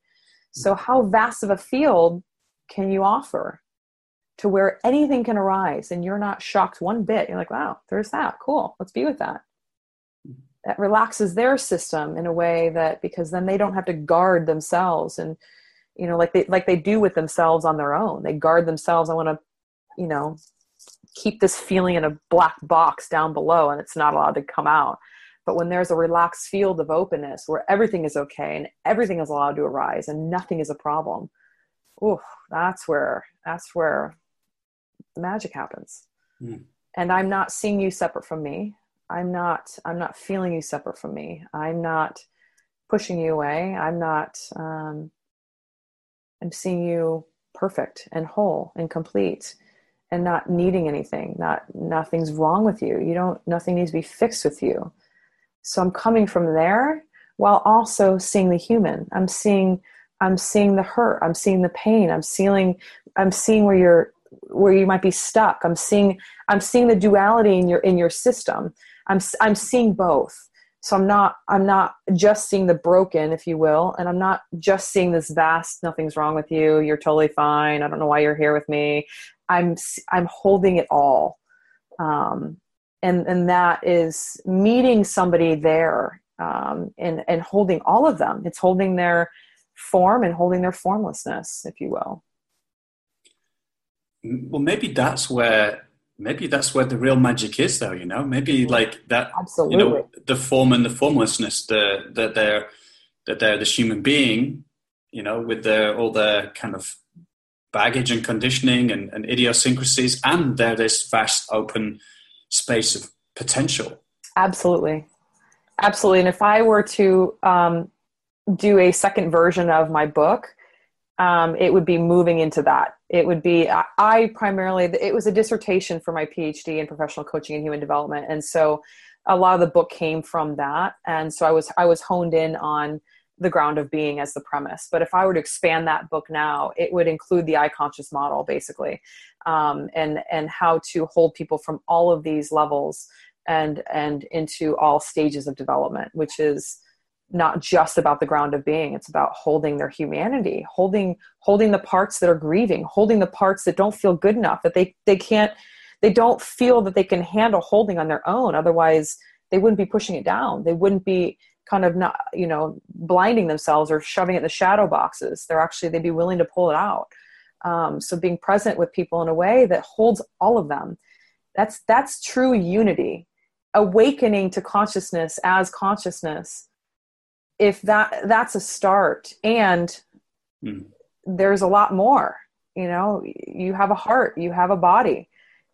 So, 0.51 0.75
how 0.75 1.03
vast 1.03 1.43
of 1.43 1.51
a 1.51 1.57
field 1.57 2.23
can 2.69 2.91
you 2.91 3.03
offer 3.03 3.61
to 4.39 4.49
where 4.49 4.79
anything 4.83 5.23
can 5.23 5.37
arise 5.37 5.91
and 5.91 6.03
you're 6.03 6.19
not 6.19 6.41
shocked 6.41 6.81
one 6.81 7.03
bit? 7.03 7.29
You're 7.29 7.37
like, 7.37 7.51
wow, 7.51 7.79
there's 7.89 8.09
that. 8.09 8.37
Cool. 8.39 8.75
Let's 8.79 8.91
be 8.91 9.05
with 9.05 9.19
that. 9.19 9.41
That 10.65 10.79
relaxes 10.79 11.35
their 11.35 11.57
system 11.57 12.17
in 12.17 12.25
a 12.25 12.33
way 12.33 12.69
that 12.69 13.01
because 13.01 13.31
then 13.31 13.45
they 13.45 13.57
don't 13.57 13.73
have 13.73 13.85
to 13.85 13.93
guard 13.93 14.45
themselves 14.45 15.17
and 15.17 15.37
you 15.95 16.05
know 16.05 16.17
like 16.17 16.33
they 16.33 16.45
like 16.45 16.65
they 16.65 16.75
do 16.75 16.99
with 16.99 17.15
themselves 17.15 17.65
on 17.65 17.77
their 17.77 17.93
own 17.93 18.23
they 18.23 18.33
guard 18.33 18.65
themselves 18.65 19.09
i 19.09 19.13
want 19.13 19.27
to 19.27 19.39
you 19.97 20.07
know 20.07 20.37
keep 21.15 21.39
this 21.39 21.57
feeling 21.57 21.95
in 21.95 22.05
a 22.05 22.17
black 22.29 22.55
box 22.61 23.09
down 23.09 23.33
below 23.33 23.69
and 23.69 23.81
it's 23.81 23.95
not 23.95 24.13
allowed 24.13 24.35
to 24.35 24.41
come 24.41 24.67
out 24.67 24.99
but 25.49 25.55
when 25.55 25.69
there's 25.69 25.89
a 25.89 25.95
relaxed 25.95 26.47
field 26.47 26.79
of 26.79 26.91
openness 26.91 27.45
where 27.47 27.65
everything 27.71 28.05
is 28.05 28.15
okay 28.15 28.55
and 28.55 28.67
everything 28.85 29.19
is 29.19 29.29
allowed 29.31 29.55
to 29.55 29.63
arise 29.63 30.07
and 30.07 30.29
nothing 30.29 30.59
is 30.59 30.69
a 30.69 30.75
problem, 30.75 31.31
ooh, 32.03 32.19
that's 32.51 32.87
where 32.87 33.25
that's 33.43 33.73
where 33.73 34.15
magic 35.19 35.53
happens. 35.53 36.03
Mm. 36.41 36.63
And 36.95 37.11
I'm 37.11 37.29
not 37.29 37.51
seeing 37.51 37.79
you 37.79 37.91
separate 37.91 38.25
from 38.25 38.43
me. 38.43 38.75
I'm 39.09 39.31
not 39.31 39.77
I'm 39.85 39.97
not 39.97 40.15
feeling 40.15 40.53
you 40.53 40.61
separate 40.61 40.97
from 40.97 41.13
me. 41.13 41.43
I'm 41.53 41.81
not 41.81 42.19
pushing 42.89 43.19
you 43.19 43.33
away. 43.33 43.75
I'm 43.75 43.99
not 43.99 44.39
um, 44.55 45.11
I'm 46.41 46.51
seeing 46.51 46.87
you 46.87 47.25
perfect 47.53 48.07
and 48.11 48.25
whole 48.25 48.71
and 48.75 48.89
complete 48.89 49.55
and 50.11 50.23
not 50.23 50.49
needing 50.49 50.87
anything. 50.87 51.35
Not 51.37 51.63
nothing's 51.73 52.31
wrong 52.31 52.65
with 52.65 52.81
you. 52.81 52.99
You 52.99 53.13
don't 53.13 53.39
nothing 53.47 53.75
needs 53.75 53.91
to 53.91 53.97
be 53.97 54.01
fixed 54.01 54.45
with 54.45 54.61
you. 54.61 54.91
So 55.61 55.81
I'm 55.81 55.91
coming 55.91 56.27
from 56.27 56.53
there 56.53 57.03
while 57.37 57.61
also 57.65 58.17
seeing 58.17 58.49
the 58.49 58.57
human. 58.57 59.07
I'm 59.11 59.27
seeing 59.27 59.81
I'm 60.21 60.37
seeing 60.37 60.75
the 60.75 60.83
hurt. 60.83 61.19
I'm 61.21 61.33
seeing 61.33 61.61
the 61.61 61.69
pain. 61.69 62.09
I'm 62.11 62.21
seeing 62.21 62.75
I'm 63.17 63.31
seeing 63.31 63.65
where 63.65 63.75
you're 63.75 64.13
where 64.29 64.73
you 64.73 64.85
might 64.85 65.01
be 65.01 65.11
stuck. 65.11 65.61
I'm 65.63 65.75
seeing 65.75 66.19
I'm 66.47 66.61
seeing 66.61 66.87
the 66.87 66.95
duality 66.95 67.57
in 67.57 67.67
your 67.67 67.79
in 67.79 67.97
your 67.97 68.09
system. 68.09 68.73
I'm 69.07 69.19
I'm 69.41 69.55
seeing 69.55 69.93
both. 69.93 70.35
So 70.81 70.95
I'm 70.95 71.07
not 71.07 71.35
I'm 71.49 71.65
not 71.65 71.95
just 72.13 72.49
seeing 72.49 72.67
the 72.67 72.73
broken, 72.73 73.33
if 73.33 73.45
you 73.45 73.57
will, 73.57 73.95
and 73.97 74.07
I'm 74.07 74.19
not 74.19 74.41
just 74.59 74.91
seeing 74.91 75.11
this 75.11 75.29
vast 75.29 75.83
nothing's 75.83 76.15
wrong 76.15 76.35
with 76.35 76.51
you. 76.51 76.79
You're 76.79 76.97
totally 76.97 77.27
fine. 77.27 77.83
I 77.83 77.87
don't 77.87 77.99
know 77.99 78.07
why 78.07 78.19
you're 78.19 78.35
here 78.35 78.53
with 78.53 78.67
me. 78.69 79.07
I'm 79.49 79.75
I'm 80.11 80.27
holding 80.31 80.77
it 80.77 80.87
all. 80.89 81.37
Um, 81.99 82.57
and 83.01 83.27
and 83.27 83.49
that 83.49 83.85
is 83.85 84.39
meeting 84.45 85.03
somebody 85.03 85.55
there 85.55 86.21
um, 86.39 86.93
and 86.97 87.23
and 87.27 87.41
holding 87.41 87.81
all 87.81 88.07
of 88.07 88.17
them 88.17 88.43
it's 88.45 88.57
holding 88.57 88.95
their 88.95 89.29
form 89.75 90.23
and 90.23 90.33
holding 90.33 90.61
their 90.61 90.71
formlessness 90.71 91.65
if 91.65 91.79
you 91.79 91.89
will 91.89 92.23
well 94.23 94.61
maybe 94.61 94.91
that's 94.91 95.29
where 95.29 95.87
maybe 96.17 96.47
that's 96.47 96.73
where 96.73 96.85
the 96.85 96.97
real 96.97 97.15
magic 97.15 97.59
is 97.59 97.79
though 97.79 97.91
you 97.91 98.05
know 98.05 98.23
maybe 98.23 98.65
like 98.65 98.99
that 99.07 99.31
absolutely 99.39 99.77
you 99.77 99.89
know 99.89 100.09
the 100.27 100.35
form 100.35 100.73
and 100.73 100.85
the 100.85 100.89
formlessness 100.89 101.65
the 101.67 102.11
that 102.11 102.35
they're 102.35 102.67
that 103.25 103.39
they're 103.39 103.57
this 103.57 103.77
human 103.77 104.01
being 104.01 104.63
you 105.11 105.23
know 105.23 105.41
with 105.41 105.63
their 105.63 105.97
all 105.97 106.11
their 106.11 106.51
kind 106.51 106.75
of 106.75 106.95
baggage 107.71 108.11
and 108.11 108.23
conditioning 108.23 108.91
and, 108.91 109.09
and 109.13 109.29
idiosyncrasies 109.29 110.19
and 110.23 110.57
they're 110.57 110.75
this 110.75 111.07
vast 111.09 111.47
open 111.51 111.99
space 112.49 112.95
of 112.95 113.11
potential. 113.35 114.01
Absolutely. 114.35 115.05
Absolutely. 115.81 116.19
And 116.19 116.27
if 116.27 116.41
I 116.41 116.61
were 116.61 116.83
to 116.83 117.35
um, 117.43 117.89
do 118.55 118.79
a 118.79 118.91
second 118.91 119.31
version 119.31 119.69
of 119.69 119.89
my 119.89 120.05
book, 120.05 120.47
um, 121.19 121.55
it 121.55 121.73
would 121.73 121.85
be 121.85 121.97
moving 121.97 122.39
into 122.39 122.61
that. 122.63 122.95
It 123.09 123.25
would 123.25 123.41
be, 123.41 123.69
I, 123.69 123.85
I 123.97 124.31
primarily, 124.35 124.85
it 124.85 125.13
was 125.13 125.27
a 125.27 125.31
dissertation 125.31 125.99
for 125.99 126.11
my 126.11 126.25
PhD 126.25 126.79
in 126.79 126.87
professional 126.87 127.25
coaching 127.25 127.55
and 127.55 127.63
human 127.63 127.79
development. 127.79 128.27
And 128.29 128.43
so 128.43 128.81
a 129.27 129.35
lot 129.35 129.55
of 129.55 129.59
the 129.59 129.67
book 129.67 129.89
came 129.89 130.21
from 130.21 130.55
that. 130.57 130.93
And 131.07 131.33
so 131.33 131.45
I 131.45 131.51
was, 131.51 131.71
I 131.77 131.85
was 131.85 132.01
honed 132.01 132.33
in 132.33 132.55
on 132.55 133.01
the 133.39 133.49
ground 133.49 133.77
of 133.77 133.89
being 133.89 134.19
as 134.19 134.33
the 134.33 134.41
premise. 134.41 134.87
But 134.91 135.01
if 135.01 135.13
I 135.13 135.25
were 135.25 135.33
to 135.33 135.39
expand 135.39 135.87
that 135.87 136.09
book 136.09 136.25
now, 136.29 136.71
it 136.77 136.91
would 136.91 137.07
include 137.07 137.45
the 137.45 137.57
I 137.57 137.69
conscious 137.69 138.11
model, 138.11 138.43
basically, 138.43 139.01
um, 139.45 139.89
and 139.95 140.19
and 140.31 140.49
how 140.49 140.81
to 140.91 141.05
hold 141.07 141.33
people 141.33 141.57
from 141.57 141.79
all 141.87 142.11
of 142.11 142.23
these 142.23 142.51
levels 142.51 143.07
and 143.47 143.81
and 143.91 144.25
into 144.31 144.77
all 144.77 144.99
stages 144.99 145.47
of 145.47 145.55
development, 145.55 146.09
which 146.13 146.39
is 146.39 146.79
not 147.31 147.61
just 147.61 147.97
about 147.97 148.19
the 148.19 148.25
ground 148.25 148.53
of 148.53 148.65
being 148.65 148.93
it's 148.93 149.09
about 149.09 149.31
holding 149.33 149.77
their 149.77 149.89
humanity 149.89 150.65
holding 150.71 151.15
holding 151.39 151.71
the 151.71 151.79
parts 151.79 152.19
that 152.19 152.29
are 152.29 152.35
grieving 152.35 152.83
holding 152.83 153.19
the 153.19 153.27
parts 153.27 153.63
that 153.63 153.77
don't 153.77 153.95
feel 153.95 154.15
good 154.15 154.35
enough 154.35 154.61
that 154.63 154.73
they 154.73 154.95
they 155.05 155.15
can't 155.15 155.51
they 156.01 156.11
don't 156.11 156.41
feel 156.41 156.81
that 156.81 156.95
they 156.95 157.03
can 157.03 157.21
handle 157.21 157.61
holding 157.61 157.99
on 157.99 158.07
their 158.07 158.27
own 158.27 158.55
otherwise 158.55 159.17
they 159.51 159.57
wouldn't 159.57 159.77
be 159.77 159.85
pushing 159.85 160.15
it 160.15 160.23
down. 160.25 160.63
They 160.63 160.73
wouldn't 160.73 161.05
be 161.05 161.37
kind 161.69 161.85
of 161.85 161.95
not 161.95 162.19
you 162.33 162.47
know 162.47 162.81
blinding 162.89 163.47
themselves 163.47 163.91
or 163.91 164.01
shoving 164.01 164.35
it 164.35 164.39
in 164.39 164.43
the 164.43 164.49
shadow 164.49 164.87
boxes. 164.87 165.45
They're 165.47 165.59
actually 165.59 165.89
they'd 165.89 166.03
be 166.03 166.11
willing 166.11 166.37
to 166.39 166.45
pull 166.45 166.69
it 166.69 166.75
out. 166.75 167.07
Um, 167.65 167.99
so 167.99 168.17
being 168.17 168.37
present 168.37 168.77
with 168.77 168.93
people 168.93 169.21
in 169.21 169.27
a 169.27 169.33
way 169.33 169.65
that 169.65 169.83
holds 169.83 170.21
all 170.39 170.57
of 170.57 170.69
them 170.69 170.97
that's 171.55 171.81
that's 171.87 172.21
true 172.21 172.53
unity. 172.53 173.27
Awakening 173.75 174.49
to 174.51 174.61
consciousness 174.61 175.39
as 175.43 175.69
consciousness 175.69 176.68
if 177.59 177.81
that 177.83 178.21
that's 178.25 178.55
a 178.55 178.59
start 178.59 179.33
and 179.43 180.01
mm. 180.63 180.85
there's 181.25 181.61
a 181.61 181.67
lot 181.67 181.93
more 181.93 182.37
you 182.75 182.87
know 182.87 183.21
you 183.47 183.73
have 183.73 183.91
a 183.91 183.95
heart 183.95 184.37
you 184.37 184.51
have 184.51 184.71
a 184.71 184.77
body 184.77 185.29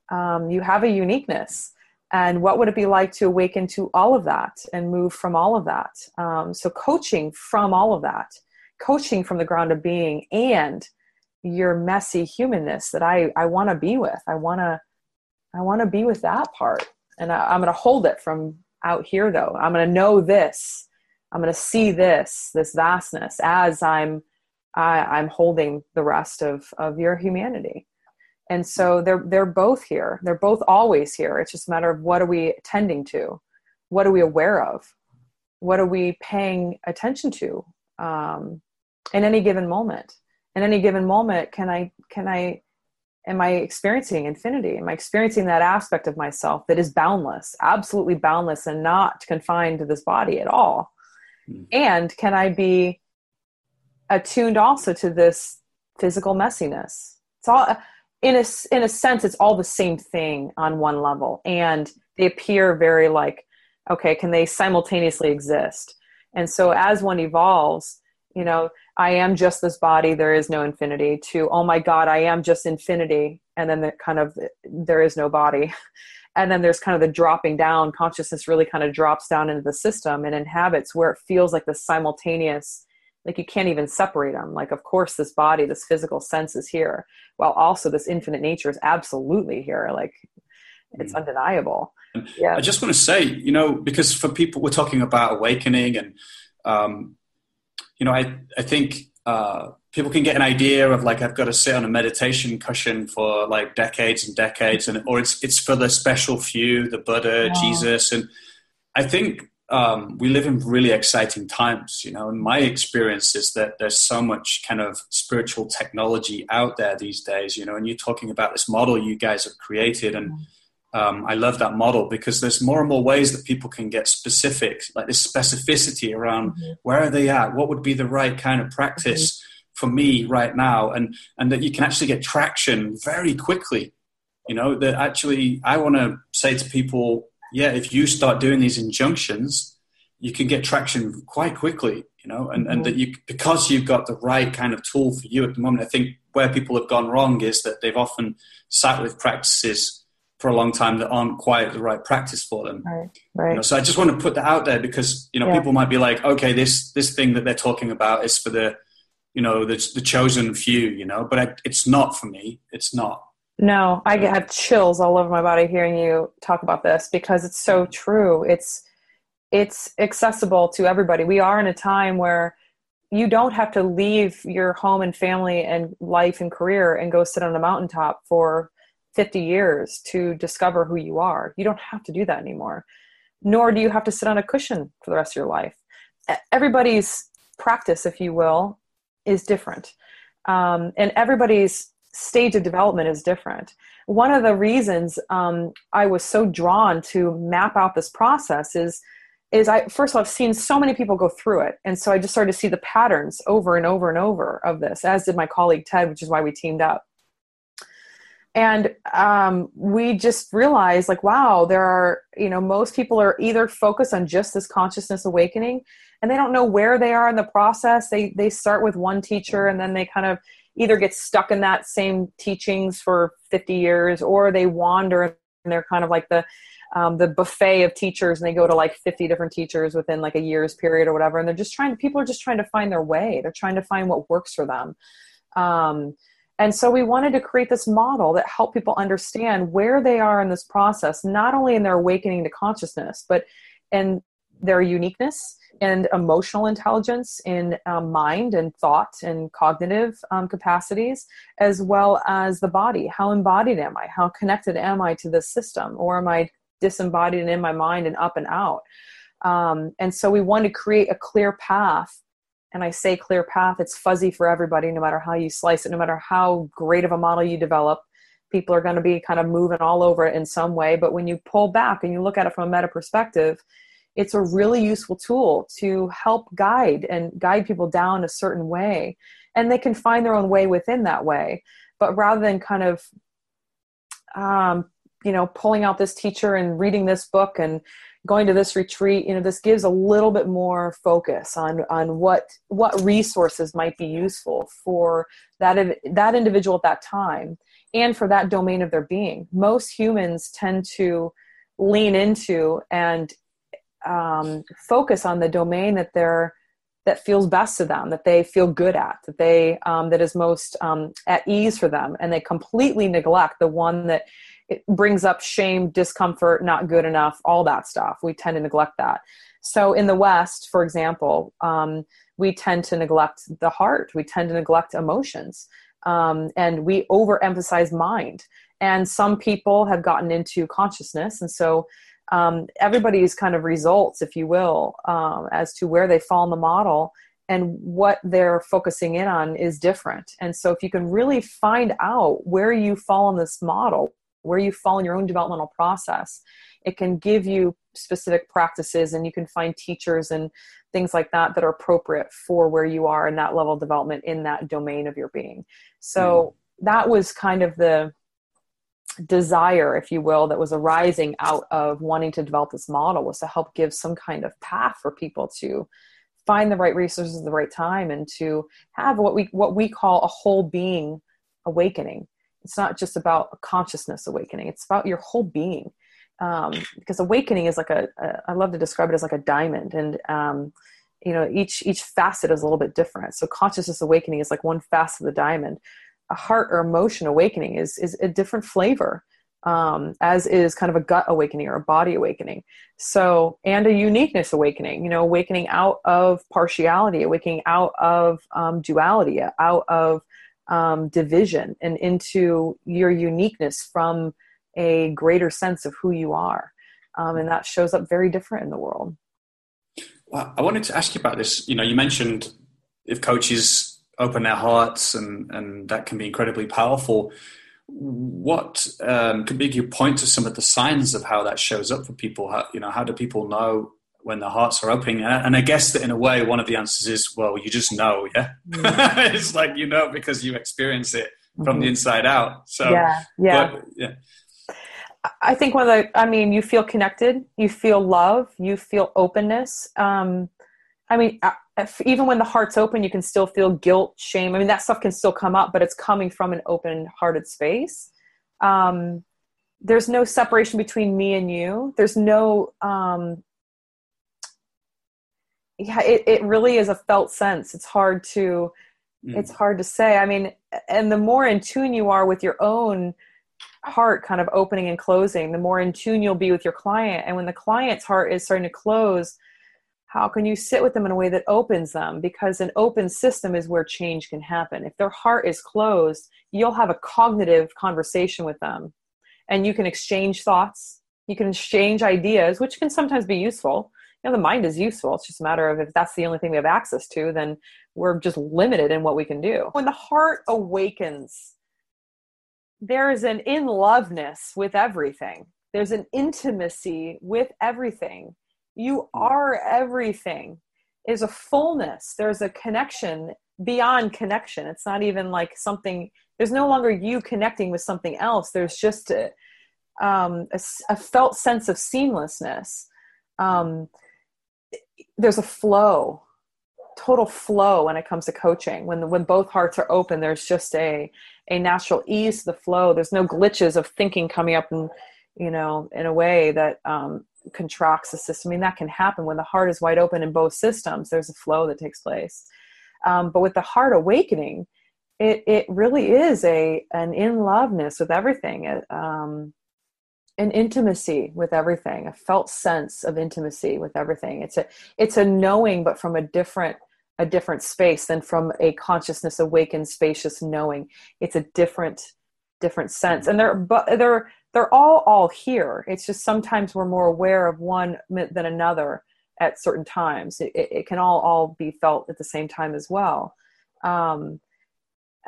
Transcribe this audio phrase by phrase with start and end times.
[0.10, 1.72] um, you have a uniqueness.
[2.14, 5.36] And what would it be like to awaken to all of that and move from
[5.36, 5.92] all of that?
[6.18, 8.32] Um, so coaching from all of that
[8.82, 10.86] coaching from the ground of being and
[11.44, 14.20] your messy humanness that i i want to be with.
[14.28, 14.82] I want to
[15.56, 16.86] i want to be with that part.
[17.18, 19.56] And I, i'm going to hold it from out here though.
[19.58, 20.90] I'm going to know this
[21.36, 24.24] i'm going to see this this vastness as i'm
[24.76, 27.88] I, i'm holding the rest of of your humanity.
[28.50, 30.20] And so they're they're both here.
[30.24, 31.40] They're both always here.
[31.40, 33.42] It's just a matter of what are we attending to?
[33.90, 34.94] What are we aware of?
[35.60, 37.66] What are we paying attention to
[37.98, 38.62] um,
[39.14, 40.16] in any given moment?
[40.56, 42.62] In any given moment can i can i
[43.28, 44.78] am i experiencing infinity?
[44.78, 49.80] Am i experiencing that aspect of myself that is boundless absolutely boundless and not confined
[49.80, 50.92] to this body at all
[51.50, 51.66] mm.
[51.72, 53.00] and can i be
[54.10, 55.60] attuned also to this
[56.00, 57.16] physical messiness?
[57.40, 57.78] It's all
[58.22, 61.42] in a in a sense it's all the same thing on one level.
[61.46, 63.46] And they appear very like
[63.90, 65.96] okay can they simultaneously exist?
[66.34, 68.02] And so as one evolves
[68.36, 72.08] you know i am just this body there is no infinity to oh my god
[72.08, 75.74] i am just infinity and then the kind of there is no body
[76.36, 79.62] and then there's kind of the dropping down consciousness really kind of drops down into
[79.62, 82.86] the system and inhabits where it feels like the simultaneous
[83.26, 86.68] like you can't even separate them like of course this body this physical sense is
[86.68, 87.06] here
[87.38, 89.90] while also this infinite nature is absolutely here.
[89.94, 90.14] Like
[90.94, 91.18] it's mm.
[91.18, 91.94] undeniable.
[92.38, 92.56] Yeah.
[92.56, 96.14] I just want to say you know because for people we're talking about awakening and
[96.64, 97.16] um,
[98.00, 98.96] you know i i think
[99.26, 102.60] uh, people can get an idea of like I've got to sit on a meditation
[102.60, 106.98] cushion for like decades and decades, and or it's it's for the special few, the
[106.98, 107.50] Buddha.
[107.62, 108.30] Jesus, and
[108.96, 113.54] I think um, we live in really exciting times, you know, and my experience is
[113.54, 117.88] that there's so much kind of spiritual technology out there these days, you know, and
[117.88, 120.14] you're talking about this model you guys have created.
[120.14, 120.34] And
[120.96, 124.08] um, I love that model because there's more and more ways that people can get
[124.08, 126.72] specific, like this specificity around mm-hmm.
[126.84, 127.54] where are they at?
[127.54, 129.74] What would be the right kind of practice mm-hmm.
[129.74, 130.92] for me right now?
[130.92, 133.92] And, and that you can actually get traction very quickly.
[134.48, 138.62] You know, that actually I want to say to people, yeah, if you start doing
[138.62, 139.78] these injunctions,
[140.20, 142.72] you can get traction quite quickly, you know, and, mm-hmm.
[142.72, 145.62] and that you, because you've got the right kind of tool for you at the
[145.62, 148.38] moment, I think where people have gone wrong is that they've often
[148.70, 150.05] sat with practices
[150.46, 152.84] for a long time that aren't quite the right practice for them.
[152.86, 153.10] Right.
[153.34, 153.50] Right.
[153.50, 155.58] You know, so I just want to put that out there because, you know, yeah.
[155.58, 158.78] people might be like, okay, this, this thing that they're talking about is for the,
[159.34, 162.60] you know, the, the chosen few, you know, but I, it's not for me.
[162.72, 163.24] It's not.
[163.58, 167.60] No, I have chills all over my body hearing you talk about this because it's
[167.60, 167.92] so mm-hmm.
[167.92, 168.44] true.
[168.44, 168.84] It's
[169.52, 171.24] it's accessible to everybody.
[171.24, 172.56] We are in a time where
[173.10, 177.24] you don't have to leave your home and family and life and career and go
[177.24, 178.70] sit on a mountaintop for
[179.16, 181.54] 50 years to discover who you are.
[181.58, 182.86] You don't have to do that anymore.
[183.42, 185.76] Nor do you have to sit on a cushion for the rest of your life.
[186.52, 188.80] Everybody's practice, if you will,
[189.26, 189.94] is different.
[190.48, 193.74] Um, and everybody's stage of development is different.
[194.08, 199.02] One of the reasons um, I was so drawn to map out this process is
[199.52, 202.12] is I first of all I've seen so many people go through it, and so
[202.12, 205.26] I just started to see the patterns over and over and over of this, as
[205.26, 207.06] did my colleague Ted, which is why we teamed up.
[208.56, 213.68] And um, we just realized, like, wow, there are you know most people are either
[213.68, 215.82] focused on just this consciousness awakening,
[216.22, 218.10] and they don't know where they are in the process.
[218.10, 220.40] They they start with one teacher, and then they kind of
[220.78, 225.86] either get stuck in that same teachings for 50 years or they wander and they're
[225.90, 226.46] kind of like the
[226.96, 230.36] um, the buffet of teachers and they go to like 50 different teachers within like
[230.36, 231.40] a year's period or whatever.
[231.40, 233.42] And they're just trying people are just trying to find their way.
[233.42, 234.96] They're trying to find what works for them.
[235.58, 236.16] Um,
[236.58, 240.42] and so we wanted to create this model that helped people understand where they are
[240.42, 243.46] in this process not only in their awakening to consciousness but
[243.92, 244.22] and
[244.62, 251.26] their uniqueness and emotional intelligence in um, mind and thought and cognitive um, capacities,
[251.60, 253.08] as well as the body.
[253.08, 254.08] How embodied am I?
[254.08, 255.96] How connected am I to this system?
[255.98, 256.50] Or am I
[256.82, 258.82] disembodied and in my mind and up and out?
[259.44, 262.22] Um, and so we want to create a clear path.
[262.74, 265.92] And I say clear path, it's fuzzy for everybody, no matter how you slice it,
[265.92, 268.00] no matter how great of a model you develop.
[268.52, 270.96] People are going to be kind of moving all over it in some way.
[270.96, 273.60] But when you pull back and you look at it from a meta perspective,
[274.16, 279.18] it's a really useful tool to help guide and guide people down a certain way
[279.56, 281.64] and they can find their own way within that way
[282.00, 283.04] but rather than kind of
[284.36, 284.86] um,
[285.24, 287.82] you know pulling out this teacher and reading this book and
[288.26, 292.18] going to this retreat you know this gives a little bit more focus on on
[292.18, 295.28] what what resources might be useful for
[295.60, 297.58] that that individual at that time
[297.96, 299.48] and for that domain of their being.
[299.54, 301.32] Most humans tend to
[301.80, 303.34] lean into and
[304.06, 306.54] um, focus on the domain that they're
[307.06, 310.36] that feels best to them that they feel good at that they um, that is
[310.36, 312.18] most um, at ease for them.
[312.20, 314.24] And they completely neglect the one that
[314.70, 318.18] it brings up shame discomfort not good enough all that stuff.
[318.24, 319.22] We tend to neglect that.
[319.62, 322.06] So in the west for example um,
[322.38, 324.12] we tend to neglect the heart.
[324.14, 325.68] We tend to neglect emotions.
[326.06, 328.44] Um, and we overemphasize mind.
[328.82, 331.42] And some people have gotten into consciousness.
[331.42, 331.88] And so
[332.32, 336.50] um, everybody's kind of results, if you will, um, as to where they fall in
[336.50, 337.12] the model
[337.48, 340.32] and what they're focusing in on is different.
[340.42, 344.14] And so, if you can really find out where you fall in this model,
[344.46, 346.42] where you fall in your own developmental process,
[346.86, 350.52] it can give you specific practices and you can find teachers and
[350.92, 354.24] things like that that are appropriate for where you are in that level of development
[354.26, 355.66] in that domain of your being.
[356.00, 356.86] So, mm.
[356.86, 358.14] that was kind of the
[359.26, 363.40] desire, if you will, that was arising out of wanting to develop this model was
[363.40, 365.88] to help give some kind of path for people to
[366.46, 369.90] find the right resources at the right time and to have what we what we
[369.90, 371.22] call a whole being
[371.66, 372.28] awakening.
[372.66, 375.92] It's not just about a consciousness awakening; it's about your whole being.
[376.42, 379.38] Um, because awakening is like a, a, I love to describe it as like a
[379.38, 380.74] diamond, and um,
[381.26, 383.36] you know each each facet is a little bit different.
[383.36, 385.80] So consciousness awakening is like one facet of the diamond
[386.30, 389.24] a heart or emotion awakening is is a different flavor
[389.64, 392.64] um, as is kind of a gut awakening or a body awakening
[392.98, 398.82] so and a uniqueness awakening you know awakening out of partiality awakening out of um,
[398.82, 400.22] duality out of
[400.68, 404.34] um, division and into your uniqueness from
[404.76, 406.72] a greater sense of who you are
[407.18, 409.16] um, and that shows up very different in the world
[410.28, 412.50] well, i wanted to ask you about this you know you mentioned
[413.06, 417.32] if coaches open their hearts, and and that can be incredibly powerful.
[417.88, 421.92] What um, could be you point to some of the signs of how that shows
[421.92, 422.50] up for people?
[422.50, 423.92] How, you know, how do people know
[424.26, 425.24] when their hearts are opening?
[425.24, 427.94] And I guess that in a way, one of the answers is, well, you just
[427.94, 428.50] know, yeah.
[428.70, 429.36] Mm-hmm.
[429.36, 431.82] it's like you know because you experience it from mm-hmm.
[431.82, 432.68] the inside out.
[432.68, 434.16] So yeah, yeah, but, yeah.
[435.42, 439.12] I think one of the, I mean, you feel connected, you feel love, you feel
[439.16, 439.90] openness.
[439.96, 440.50] Um,
[441.10, 441.40] I mean,
[441.78, 444.56] if, even when the heart's open, you can still feel guilt, shame.
[444.56, 447.48] I mean, that stuff can still come up, but it's coming from an open hearted
[447.48, 448.12] space.
[448.62, 449.24] Um,
[449.82, 451.94] there's no separation between me and you.
[451.98, 453.44] There's no, um,
[455.78, 457.74] yeah, it, it really is a felt sense.
[457.74, 458.72] It's hard to,
[459.26, 459.36] mm.
[459.36, 460.18] it's hard to say.
[460.18, 460.54] I mean,
[460.90, 463.14] and the more in tune you are with your own
[463.84, 467.24] heart kind of opening and closing, the more in tune you'll be with your client.
[467.28, 469.38] And when the client's heart is starting to close,
[470.16, 473.10] how can you sit with them in a way that opens them because an open
[473.10, 477.76] system is where change can happen if their heart is closed you'll have a cognitive
[477.76, 478.94] conversation with them
[479.50, 483.92] and you can exchange thoughts you can exchange ideas which can sometimes be useful
[484.26, 485.16] know the mind is useful.
[485.16, 487.58] It's just a matter of if that's the only thing we have access to then
[487.96, 489.70] we're just limited in what we can do.
[489.72, 491.54] When the heart awakens
[492.82, 495.46] there is an in loveness with everything.
[495.74, 498.36] There's an intimacy with everything.
[498.76, 500.60] You are everything.
[501.08, 502.16] Is a fullness.
[502.18, 503.32] There's a connection
[503.64, 504.66] beyond connection.
[504.68, 508.52] It's not even like something there's no longer you connecting with something else.
[508.52, 509.32] There's just a,
[510.02, 510.60] um, a,
[510.90, 512.86] a felt sense of seamlessness.
[513.40, 513.88] Um,
[515.18, 516.22] there's a flow
[516.98, 520.74] total flow when it comes to coaching when when both hearts are open there's just
[520.76, 521.12] a
[521.50, 524.90] a natural ease to the flow there's no glitches of thinking coming up and
[525.36, 528.50] you know in a way that um, contracts the system.
[528.50, 531.10] I mean, that can happen when the heart is wide open in both systems.
[531.10, 532.46] There's a flow that takes place.
[533.06, 534.68] Um, but with the heart awakening,
[535.20, 538.66] it it really is a an in loveness with everything.
[538.66, 539.54] It, um,
[540.38, 544.42] an intimacy with everything a felt sense of intimacy with everything.
[544.42, 544.66] It's a
[544.98, 546.78] it's a knowing but from a different
[547.18, 550.90] a different space than from a consciousness awakened spacious knowing.
[551.22, 552.02] It's a different
[552.60, 553.28] different sense.
[553.28, 555.86] And they're but they're they're all all here.
[555.88, 559.04] It's just sometimes we're more aware of one than another
[559.40, 560.42] at certain times.
[560.42, 563.36] It, it can all all be felt at the same time as well.
[563.84, 564.40] Um,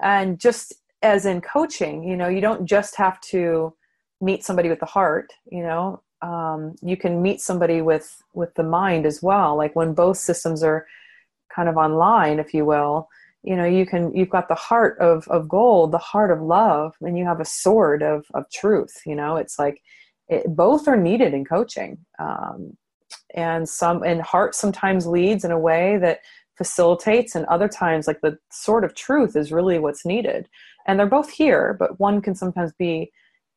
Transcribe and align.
and 0.02 0.40
just 0.40 0.74
as 1.04 1.28
in 1.28 1.42
coaching 1.42 2.04
you 2.04 2.18
know 2.18 2.28
you 2.28 2.42
don't 2.42 2.66
just 2.66 2.96
have 2.96 3.22
to 3.22 3.74
meet 4.22 4.44
somebody 4.44 4.70
with 4.70 4.80
the 4.80 4.86
heart 4.86 5.32
you 5.52 5.62
know? 5.62 6.02
Um, 6.22 6.76
you 6.82 6.98
can 6.98 7.22
meet 7.22 7.42
somebody 7.42 7.82
with 7.82 8.24
with 8.34 8.54
the 8.56 8.64
mind 8.64 9.06
as 9.06 9.22
well. 9.22 9.56
Like 9.56 9.76
when 9.76 9.94
both 9.94 10.18
systems 10.18 10.64
are 10.64 10.88
kind 11.56 11.70
of 11.70 11.78
online 11.78 12.40
if 12.40 12.54
you 12.54 12.66
will 12.66 13.08
you 13.44 13.56
know 13.56 13.66
you 13.66 13.86
can 13.86 14.14
you've 14.16 14.30
got 14.30 14.48
the 14.48 14.56
heart 14.56 14.98
of 15.00 15.28
of 15.28 15.48
gold 15.48 15.92
the 15.92 15.98
heart 15.98 16.32
of 16.32 16.42
love 16.42 16.96
and 17.02 17.18
you 17.18 17.24
have 17.24 17.40
a 17.40 17.46
sword 17.46 18.02
of 18.04 18.26
of 18.34 18.50
truth 18.52 19.02
you 19.06 19.16
know? 19.16 19.38
It's 19.38 19.58
like 19.60 19.82
it, 20.28 20.44
both 20.56 20.88
are 20.88 20.98
needed 20.98 21.34
in 21.34 21.46
coaching. 21.46 21.98
Um, 22.20 22.78
and 23.36 23.68
some 23.68 24.04
and 24.04 24.22
heart 24.22 24.56
sometimes 24.56 25.06
leads 25.06 25.46
in 25.46 25.52
a 25.52 25.60
way 25.60 25.98
that 25.98 26.22
facilitates 26.58 27.36
and 27.36 27.46
other 27.46 27.68
times 27.68 28.08
like 28.08 28.22
the 28.22 28.38
sword 28.52 28.84
of 28.84 28.96
truth 28.96 29.36
is 29.36 29.52
really 29.52 29.80
what's 29.80 30.06
needed. 30.06 30.50
And 30.88 31.00
they're 31.00 31.06
both 31.06 31.30
here 31.30 31.76
but 31.78 32.00
one 32.00 32.22
can 32.22 32.36
sometimes 32.36 32.74
be 32.74 33.12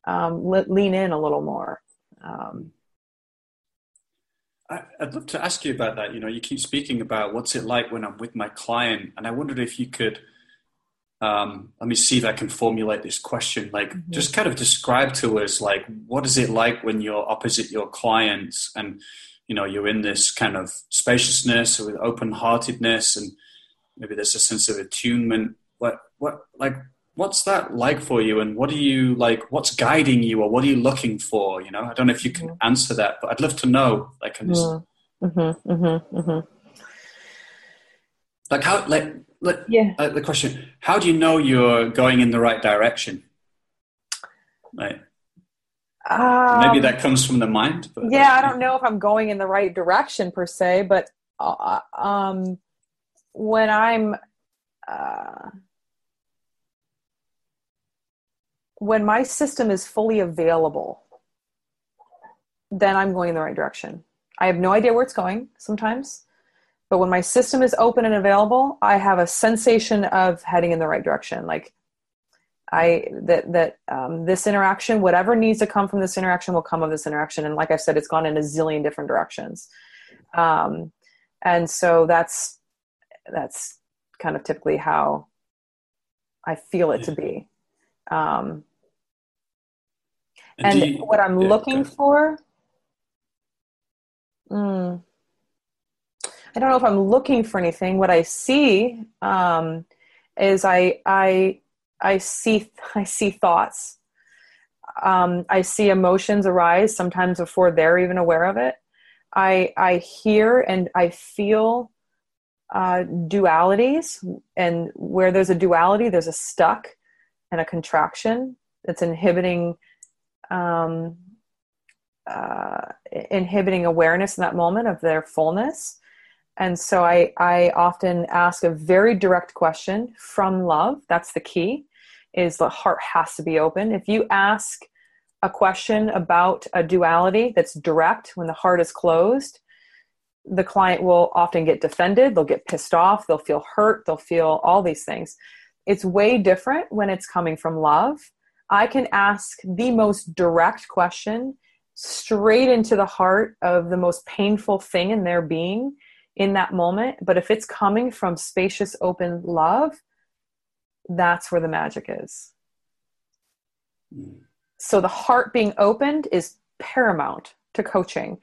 um, 0.05 0.43
lean 0.45 0.93
in 0.93 1.11
a 1.11 1.19
little 1.19 1.41
more. 1.41 1.81
Um, 2.23 2.71
I'd 4.99 5.13
love 5.13 5.25
to 5.27 5.43
ask 5.43 5.65
you 5.65 5.73
about 5.73 5.97
that. 5.97 6.13
You 6.13 6.19
know, 6.19 6.27
you 6.27 6.39
keep 6.39 6.59
speaking 6.59 7.01
about 7.01 7.33
what's 7.33 7.55
it 7.55 7.65
like 7.65 7.91
when 7.91 8.05
I'm 8.05 8.17
with 8.17 8.35
my 8.35 8.49
client, 8.49 9.11
and 9.17 9.27
I 9.27 9.31
wondered 9.31 9.59
if 9.59 9.79
you 9.79 9.87
could. 9.87 10.19
Um, 11.19 11.73
let 11.79 11.87
me 11.87 11.93
see 11.95 12.17
if 12.17 12.25
I 12.25 12.33
can 12.33 12.49
formulate 12.49 13.03
this 13.03 13.19
question. 13.19 13.69
Like, 13.71 13.91
mm-hmm. 13.91 14.11
just 14.11 14.33
kind 14.33 14.47
of 14.47 14.55
describe 14.55 15.13
to 15.15 15.39
us, 15.39 15.61
like, 15.61 15.85
what 16.07 16.25
is 16.25 16.37
it 16.37 16.49
like 16.49 16.83
when 16.83 16.99
you're 16.99 17.29
opposite 17.29 17.69
your 17.69 17.87
clients, 17.87 18.71
and 18.75 19.01
you 19.47 19.55
know, 19.55 19.65
you're 19.65 19.87
in 19.87 20.01
this 20.01 20.31
kind 20.31 20.55
of 20.55 20.71
spaciousness 20.89 21.79
with 21.79 21.95
open 21.97 22.31
heartedness, 22.31 23.17
and 23.17 23.31
maybe 23.97 24.15
there's 24.15 24.35
a 24.35 24.39
sense 24.39 24.69
of 24.69 24.77
attunement. 24.77 25.57
What, 25.79 25.99
what, 26.17 26.39
like, 26.57 26.77
what's 27.15 27.43
that 27.43 27.75
like 27.75 27.99
for 27.99 28.21
you 28.21 28.39
and 28.39 28.55
what 28.55 28.69
are 28.71 28.77
you 28.77 29.15
like 29.15 29.51
what's 29.51 29.75
guiding 29.75 30.23
you 30.23 30.41
or 30.41 30.49
what 30.49 30.63
are 30.63 30.67
you 30.67 30.77
looking 30.77 31.19
for 31.19 31.61
you 31.61 31.69
know 31.71 31.83
i 31.83 31.93
don't 31.93 32.07
know 32.07 32.13
if 32.13 32.23
you 32.23 32.31
can 32.31 32.47
mm-hmm. 32.47 32.67
answer 32.67 32.93
that 32.93 33.17
but 33.21 33.31
i'd 33.31 33.41
love 33.41 33.55
to 33.55 33.67
know 33.67 34.11
like 34.21 34.37
this 34.39 34.59
mm-hmm. 34.59 35.25
mm-hmm. 35.25 35.71
Mm-hmm. 35.71 36.17
mm-hmm. 36.17 36.39
like 38.49 38.63
how 38.63 38.85
like, 38.87 39.15
like 39.41 39.59
yeah 39.67 39.93
like 39.99 40.13
the 40.13 40.21
question 40.21 40.69
how 40.79 40.97
do 40.97 41.07
you 41.07 41.17
know 41.17 41.37
you're 41.37 41.89
going 41.89 42.21
in 42.21 42.31
the 42.31 42.39
right 42.39 42.61
direction 42.61 43.23
right 44.73 45.01
um, 46.09 46.59
maybe 46.61 46.79
that 46.79 46.99
comes 46.99 47.25
from 47.25 47.39
the 47.39 47.47
mind 47.47 47.89
but 47.93 48.05
yeah 48.09 48.33
i 48.33 48.41
don't 48.41 48.57
know 48.57 48.75
if 48.75 48.83
i'm 48.83 48.99
going 48.99 49.29
in 49.29 49.37
the 49.37 49.47
right 49.47 49.75
direction 49.75 50.31
per 50.31 50.45
se 50.45 50.83
but 50.83 51.09
uh, 51.39 51.79
um 51.97 52.57
when 53.33 53.69
i'm 53.69 54.15
uh 54.87 55.49
when 58.81 59.05
my 59.05 59.21
system 59.21 59.69
is 59.69 59.85
fully 59.85 60.21
available, 60.21 61.03
then 62.71 62.95
I'm 62.95 63.13
going 63.13 63.29
in 63.29 63.35
the 63.35 63.41
right 63.41 63.55
direction. 63.55 64.03
I 64.39 64.47
have 64.47 64.55
no 64.55 64.71
idea 64.71 64.91
where 64.91 65.03
it's 65.03 65.13
going 65.13 65.49
sometimes, 65.59 66.25
but 66.89 66.97
when 66.97 67.11
my 67.11 67.21
system 67.21 67.61
is 67.61 67.75
open 67.77 68.05
and 68.05 68.15
available, 68.15 68.79
I 68.81 68.97
have 68.97 69.19
a 69.19 69.27
sensation 69.27 70.05
of 70.05 70.41
heading 70.41 70.71
in 70.71 70.79
the 70.79 70.87
right 70.87 71.03
direction. 71.03 71.45
Like 71.45 71.75
I 72.71 73.05
that 73.21 73.53
that 73.53 73.77
um, 73.87 74.25
this 74.25 74.47
interaction, 74.47 75.01
whatever 75.01 75.35
needs 75.35 75.59
to 75.59 75.67
come 75.67 75.87
from 75.87 76.01
this 76.01 76.17
interaction, 76.17 76.55
will 76.55 76.63
come 76.63 76.81
of 76.81 76.89
this 76.89 77.05
interaction. 77.05 77.45
And 77.45 77.53
like 77.53 77.69
I 77.69 77.75
said, 77.75 77.97
it's 77.97 78.07
gone 78.07 78.25
in 78.25 78.35
a 78.35 78.39
zillion 78.39 78.81
different 78.81 79.09
directions. 79.09 79.69
Um, 80.35 80.91
and 81.43 81.69
so 81.69 82.07
that's 82.07 82.57
that's 83.31 83.77
kind 84.17 84.35
of 84.35 84.43
typically 84.43 84.77
how 84.77 85.27
I 86.47 86.55
feel 86.55 86.91
it 86.93 87.03
to 87.03 87.11
be. 87.11 87.47
Um, 88.09 88.63
and, 90.65 90.85
you, 90.85 90.97
what 91.05 91.19
I'm 91.19 91.39
yeah, 91.39 91.47
looking 91.49 91.83
for, 91.83 92.39
mm, 94.49 95.01
I 96.55 96.59
don't 96.59 96.69
know 96.69 96.75
if 96.75 96.83
I'm 96.83 96.99
looking 96.99 97.43
for 97.43 97.59
anything. 97.59 97.97
What 97.97 98.09
I 98.09 98.23
see 98.23 99.03
um, 99.21 99.85
is 100.39 100.65
I 100.65 101.01
I 101.05 101.61
I 102.01 102.17
see 102.17 102.71
I 102.95 103.03
see 103.03 103.31
thoughts. 103.31 103.97
Um, 105.01 105.45
I 105.49 105.61
see 105.61 105.89
emotions 105.89 106.45
arise 106.45 106.95
sometimes 106.95 107.39
before 107.39 107.71
they're 107.71 107.97
even 107.97 108.17
aware 108.17 108.43
of 108.43 108.57
it. 108.57 108.75
I 109.33 109.73
I 109.77 109.97
hear 109.97 110.59
and 110.59 110.89
I 110.93 111.09
feel 111.09 111.91
uh, 112.73 113.03
dualities, 113.27 114.23
and 114.55 114.91
where 114.95 115.31
there's 115.31 115.49
a 115.49 115.55
duality, 115.55 116.09
there's 116.09 116.27
a 116.27 116.33
stuck 116.33 116.87
and 117.51 117.59
a 117.59 117.65
contraction 117.65 118.55
that's 118.85 119.01
inhibiting 119.01 119.77
um, 120.51 121.17
uh, 122.29 122.81
inhibiting 123.31 123.85
awareness 123.85 124.37
in 124.37 124.41
that 124.41 124.55
moment 124.55 124.87
of 124.87 125.01
their 125.01 125.23
fullness. 125.23 125.97
And 126.57 126.77
so 126.77 127.03
I, 127.03 127.33
I 127.37 127.71
often 127.75 128.25
ask 128.29 128.63
a 128.63 128.69
very 128.69 129.15
direct 129.15 129.53
question 129.53 130.13
from 130.19 130.63
love. 130.63 131.01
That's 131.09 131.33
the 131.33 131.39
key, 131.39 131.85
is 132.33 132.57
the 132.57 132.69
heart 132.69 132.99
has 133.13 133.35
to 133.35 133.43
be 133.43 133.57
open. 133.57 133.91
If 133.91 134.07
you 134.07 134.27
ask 134.29 134.81
a 135.41 135.49
question 135.49 136.09
about 136.09 136.67
a 136.73 136.83
duality 136.83 137.53
that's 137.55 137.73
direct 137.73 138.33
when 138.35 138.47
the 138.47 138.53
heart 138.53 138.79
is 138.79 138.91
closed, 138.91 139.59
the 140.45 140.63
client 140.63 141.01
will 141.01 141.31
often 141.33 141.65
get 141.65 141.81
defended, 141.81 142.35
they'll 142.35 142.43
get 142.43 142.67
pissed 142.67 142.93
off, 142.93 143.25
they'll 143.25 143.37
feel 143.37 143.63
hurt, 143.75 144.03
they'll 144.05 144.17
feel 144.17 144.59
all 144.63 144.83
these 144.83 145.05
things. 145.05 145.35
It's 145.87 146.05
way 146.05 146.37
different 146.37 146.91
when 146.91 147.09
it's 147.09 147.25
coming 147.25 147.57
from 147.57 147.77
love 147.77 148.19
I 148.71 148.87
can 148.87 149.07
ask 149.11 149.59
the 149.63 149.91
most 149.91 150.33
direct 150.33 150.87
question 150.87 151.57
straight 151.93 152.69
into 152.69 152.95
the 152.95 153.05
heart 153.05 153.57
of 153.61 153.89
the 153.89 153.97
most 153.97 154.25
painful 154.25 154.79
thing 154.79 155.11
in 155.11 155.25
their 155.25 155.41
being 155.41 155.97
in 156.37 156.53
that 156.53 156.73
moment. 156.73 157.17
But 157.21 157.37
if 157.37 157.51
it's 157.51 157.65
coming 157.65 158.11
from 158.11 158.37
spacious, 158.37 158.95
open 159.01 159.41
love, 159.43 160.01
that's 161.09 161.51
where 161.51 161.59
the 161.59 161.67
magic 161.67 162.05
is. 162.07 162.53
So 164.77 165.01
the 165.01 165.07
heart 165.07 165.51
being 165.51 165.73
opened 165.77 166.29
is 166.31 166.55
paramount 166.79 167.55
to 167.73 167.83
coaching. 167.83 168.39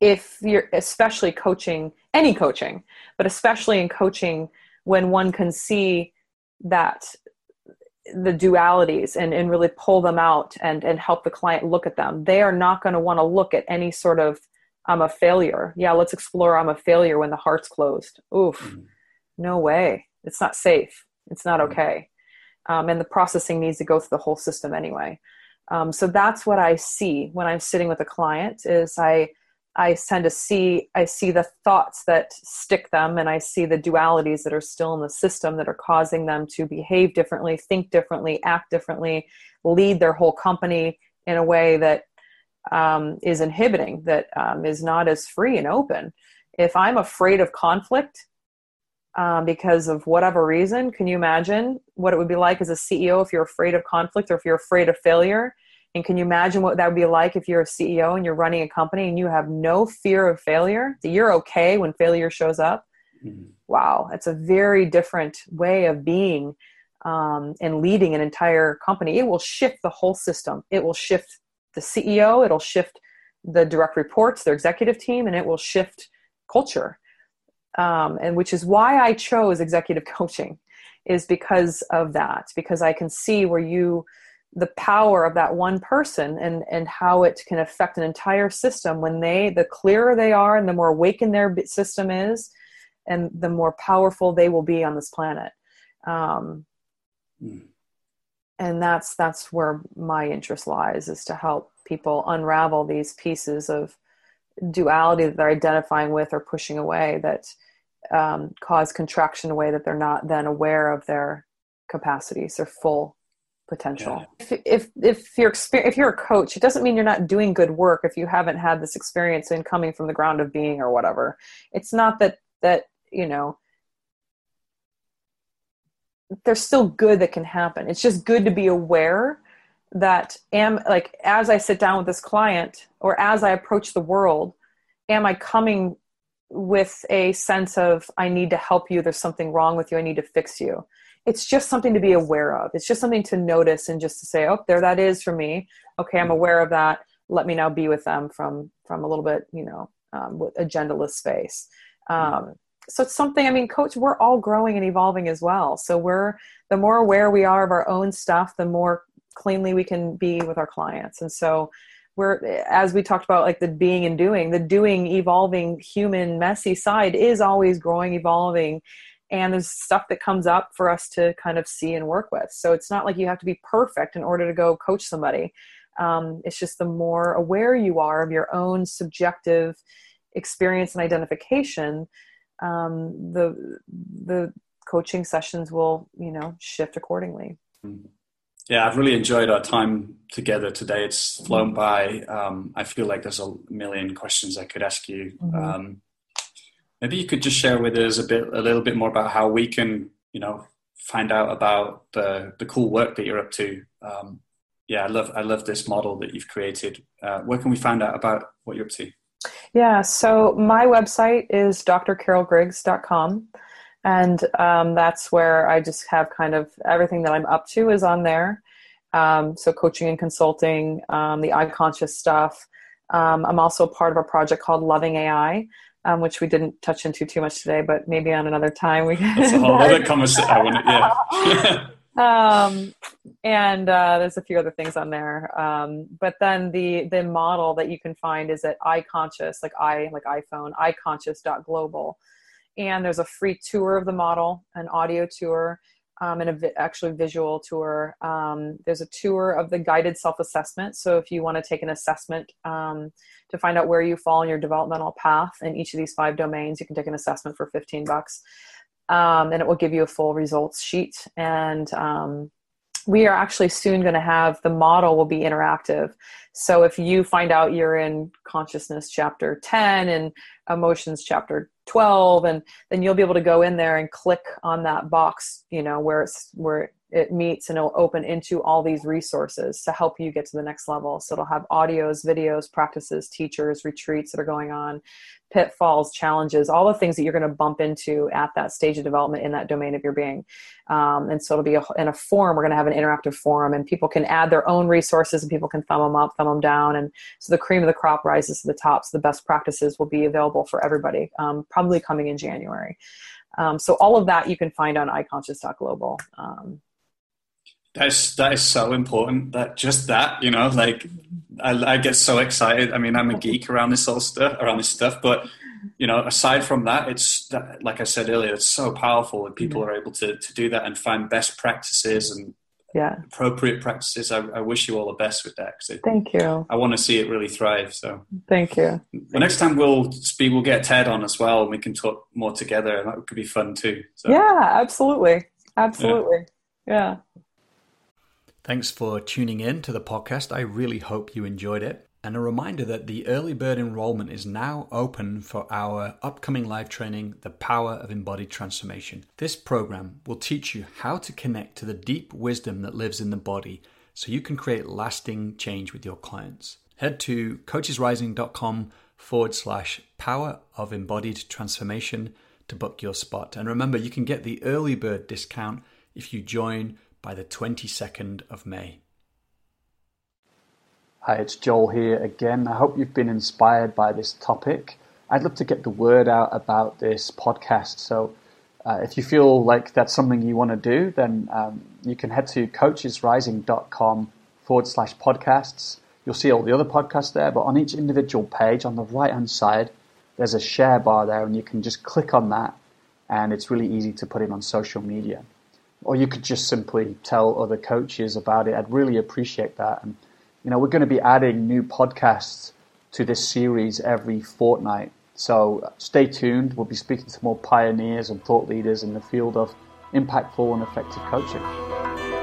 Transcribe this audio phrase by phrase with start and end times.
[0.00, 2.84] If you're especially coaching, any coaching,
[3.16, 4.50] but especially in coaching
[4.84, 6.12] when one can see
[6.62, 7.06] that
[8.12, 11.96] the dualities and, and really pull them out and, and help the client look at
[11.96, 12.24] them.
[12.24, 14.38] They are not going to want to look at any sort of
[14.86, 15.72] I'm a failure.
[15.76, 18.20] Yeah, let's explore I'm a failure when the heart's closed.
[18.36, 18.80] Oof, mm-hmm.
[19.38, 20.06] no way.
[20.24, 21.04] It's not safe.
[21.30, 21.72] It's not mm-hmm.
[21.72, 22.08] okay.
[22.68, 25.20] Um, and the processing needs to go through the whole system anyway.
[25.70, 29.30] Um, so that's what I see when I'm sitting with a client is I
[29.76, 33.78] I tend to see I see the thoughts that stick them and I see the
[33.78, 37.90] dualities that are still in the system that are causing them to behave differently, think
[37.90, 39.26] differently, act differently,
[39.64, 42.04] lead their whole company in a way that
[42.70, 46.12] um, is inhibiting, that um, is not as free and open.
[46.58, 48.18] If I'm afraid of conflict
[49.16, 52.74] um, because of whatever reason, can you imagine what it would be like as a
[52.74, 55.54] CEO if you're afraid of conflict or if you're afraid of failure?
[55.94, 58.34] And can you imagine what that would be like if you're a CEO and you're
[58.34, 60.98] running a company and you have no fear of failure?
[61.02, 62.84] That you're okay when failure shows up?
[63.24, 63.44] Mm-hmm.
[63.68, 66.54] Wow, it's a very different way of being
[67.04, 69.18] um, and leading an entire company.
[69.18, 70.64] It will shift the whole system.
[70.70, 71.38] It will shift
[71.74, 73.00] the ceo it'll shift
[73.44, 76.08] the direct reports their executive team and it will shift
[76.50, 76.98] culture
[77.78, 80.58] um, and which is why i chose executive coaching
[81.04, 84.04] is because of that because i can see where you
[84.56, 89.00] the power of that one person and and how it can affect an entire system
[89.00, 92.50] when they the clearer they are and the more awakened their system is
[93.06, 95.52] and the more powerful they will be on this planet
[96.06, 96.64] um,
[97.42, 97.62] mm.
[98.58, 103.96] and that's that's where my interest lies is to help people unravel these pieces of
[104.70, 107.44] duality that they're identifying with or pushing away that
[108.12, 111.46] um, cause contraction away that they're not then aware of their
[111.88, 113.16] capacities their full
[113.68, 114.26] potential.
[114.38, 117.70] If, if if you're if you're a coach it doesn't mean you're not doing good
[117.70, 120.90] work if you haven't had this experience in coming from the ground of being or
[120.90, 121.38] whatever.
[121.72, 123.58] It's not that that you know
[126.44, 127.88] there's still good that can happen.
[127.88, 129.38] It's just good to be aware
[129.92, 134.00] that am like as i sit down with this client or as i approach the
[134.00, 134.52] world
[135.08, 135.94] am i coming
[136.50, 139.00] with a sense of i need to help you.
[139.00, 139.98] There's something wrong with you.
[139.98, 140.84] I need to fix you
[141.26, 142.70] it's just something to be aware of.
[142.74, 145.68] It's just something to notice and just to say oh there that is for me.
[145.98, 147.00] Okay i'm aware of that.
[147.28, 150.54] Let me now be with them from from a little bit you know um, with
[150.54, 151.68] agendaless space.
[152.10, 152.54] Um,
[152.86, 155.76] so it's something i mean coach we're all growing and evolving as well.
[155.76, 156.34] So we're
[156.70, 159.02] the more aware we are of our own stuff the more
[159.34, 161.20] cleanly we can be with our clients.
[161.20, 161.70] And so
[162.16, 166.74] we're as we talked about like the being and doing the doing evolving human messy
[166.74, 168.80] side is always growing evolving
[169.30, 172.50] and there's stuff that comes up for us to kind of see and work with.
[172.50, 175.52] So it's not like you have to be perfect in order to go coach somebody.
[175.98, 179.76] Um, it's just the more aware you are of your own subjective
[180.34, 182.08] experience and identification
[182.62, 183.78] um, the
[184.24, 184.52] the
[184.86, 187.58] coaching sessions will you know shift accordingly.
[188.68, 191.04] Yeah i've really enjoyed our time together today.
[191.04, 192.20] It's flown by.
[192.22, 195.32] Um, i feel like there's a million questions i could ask you.
[195.42, 195.56] Mm-hmm.
[197.04, 199.46] Maybe you could just share with us a bit a little bit more about how
[199.48, 203.84] we can you know find out about the the cool work that you're up to
[204.00, 204.40] um,
[204.88, 208.02] yeah i love i love this model that you've created uh, where can we find
[208.02, 209.10] out about what you're up to
[209.74, 213.48] yeah, so my website is drcarolgriggs.com.
[214.04, 218.02] And um, that's where I just have kind of everything that I'm up to is
[218.02, 218.62] on there.
[219.12, 222.68] Um, so coaching and consulting, um, the iConscious stuff.
[223.10, 225.66] Um, I'm also part of a project called Loving AI,
[226.04, 229.16] um, which we didn't touch into too much today, but maybe on another time we
[229.16, 229.36] can.
[229.36, 230.74] That's a whole other conversation.
[230.86, 231.86] yeah.
[232.16, 232.94] um,
[233.42, 235.58] and uh, there's a few other things on there.
[235.60, 240.08] Um, but then the the model that you can find is at iConscious, like i
[240.12, 242.16] like iPhone, iConscious.global,
[242.78, 245.80] and there's a free tour of the model, an audio tour,
[246.20, 248.16] um, and a vi- actually visual tour.
[248.20, 250.96] Um, there's a tour of the guided self assessment.
[250.96, 253.12] So if you want to take an assessment um,
[253.50, 256.36] to find out where you fall in your developmental path in each of these five
[256.36, 258.42] domains, you can take an assessment for 15 bucks
[259.08, 261.26] um, and it will give you a full results sheet.
[261.36, 262.50] And um,
[263.06, 266.12] we are actually soon going to have the model will be interactive.
[266.52, 270.32] So if you find out you're in consciousness chapter 10 and
[270.70, 274.82] emotions chapter 12, and then you'll be able to go in there and click on
[274.84, 279.04] that box, you know, where it's where it meets and it'll open into all these
[279.04, 281.20] resources to help you get to the next level.
[281.20, 285.00] So it'll have audios, videos, practices, teachers, retreats that are going on,
[285.52, 289.04] pitfalls, challenges, all the things that you're going to bump into at that stage of
[289.04, 290.44] development in that domain of your being.
[290.88, 292.56] Um, and so it'll be a, in a forum.
[292.56, 295.50] We're going to have an interactive forum, and people can add their own resources, and
[295.50, 298.24] people can thumb them up, thumb them down, and so the cream of the crop
[298.24, 299.04] rises to the top.
[299.04, 302.96] So the best practices will be available for everybody, um, probably coming in January.
[303.58, 306.20] Um, so all of that you can find on iConscious.global.
[306.38, 306.80] Um,
[307.94, 309.52] that's that is so important.
[309.52, 311.06] That just that, you know, like
[311.60, 312.92] I, I get so excited.
[312.92, 315.20] I mean, I'm a geek around this all stuff, around this stuff.
[315.22, 315.46] But
[315.98, 319.54] you know, aside from that, it's that, like I said earlier, it's so powerful that
[319.54, 322.54] people are able to to do that and find best practices and
[322.94, 324.30] yeah appropriate practices.
[324.30, 325.74] I, I wish you all the best with that.
[325.80, 326.66] Cause Thank you.
[326.70, 327.92] I want to see it really thrive.
[327.92, 329.00] So thank you.
[329.12, 332.26] The next time we'll speak, we'll get Ted on as well, and we can talk
[332.34, 334.02] more together, and that could be fun too.
[334.14, 334.30] So.
[334.30, 335.46] Yeah, absolutely,
[335.76, 336.46] absolutely.
[336.86, 337.16] yeah.
[337.36, 337.42] yeah.
[338.64, 340.50] Thanks for tuning in to the podcast.
[340.50, 342.03] I really hope you enjoyed it.
[342.24, 346.88] And a reminder that the early bird enrollment is now open for our upcoming live
[346.88, 349.26] training, The Power of Embodied Transformation.
[349.36, 353.28] This program will teach you how to connect to the deep wisdom that lives in
[353.28, 353.82] the body
[354.14, 356.78] so you can create lasting change with your clients.
[356.96, 362.32] Head to coachesrising.com forward slash power of embodied transformation
[362.68, 363.54] to book your spot.
[363.54, 365.82] And remember, you can get the early bird discount
[366.14, 369.03] if you join by the 22nd of May.
[371.26, 372.68] Hi, it's Joel here again.
[372.68, 374.98] I hope you've been inspired by this topic.
[375.30, 377.98] I'd love to get the word out about this podcast.
[377.98, 378.34] So,
[378.84, 382.28] uh, if you feel like that's something you want to do, then um, you can
[382.28, 384.32] head to coachesrising.com
[384.64, 385.96] forward slash podcasts.
[386.26, 389.32] You'll see all the other podcasts there, but on each individual page on the right
[389.32, 389.92] hand side,
[390.36, 392.76] there's a share bar there, and you can just click on that,
[393.30, 395.42] and it's really easy to put it on social media.
[396.02, 398.74] Or you could just simply tell other coaches about it.
[398.74, 400.04] I'd really appreciate that.
[400.04, 400.16] And
[400.64, 402.72] you know, we're going to be adding new podcasts
[403.12, 405.12] to this series every fortnight.
[405.34, 406.74] So stay tuned.
[406.74, 409.74] We'll be speaking to more pioneers and thought leaders in the field of
[410.14, 412.33] impactful and effective coaching.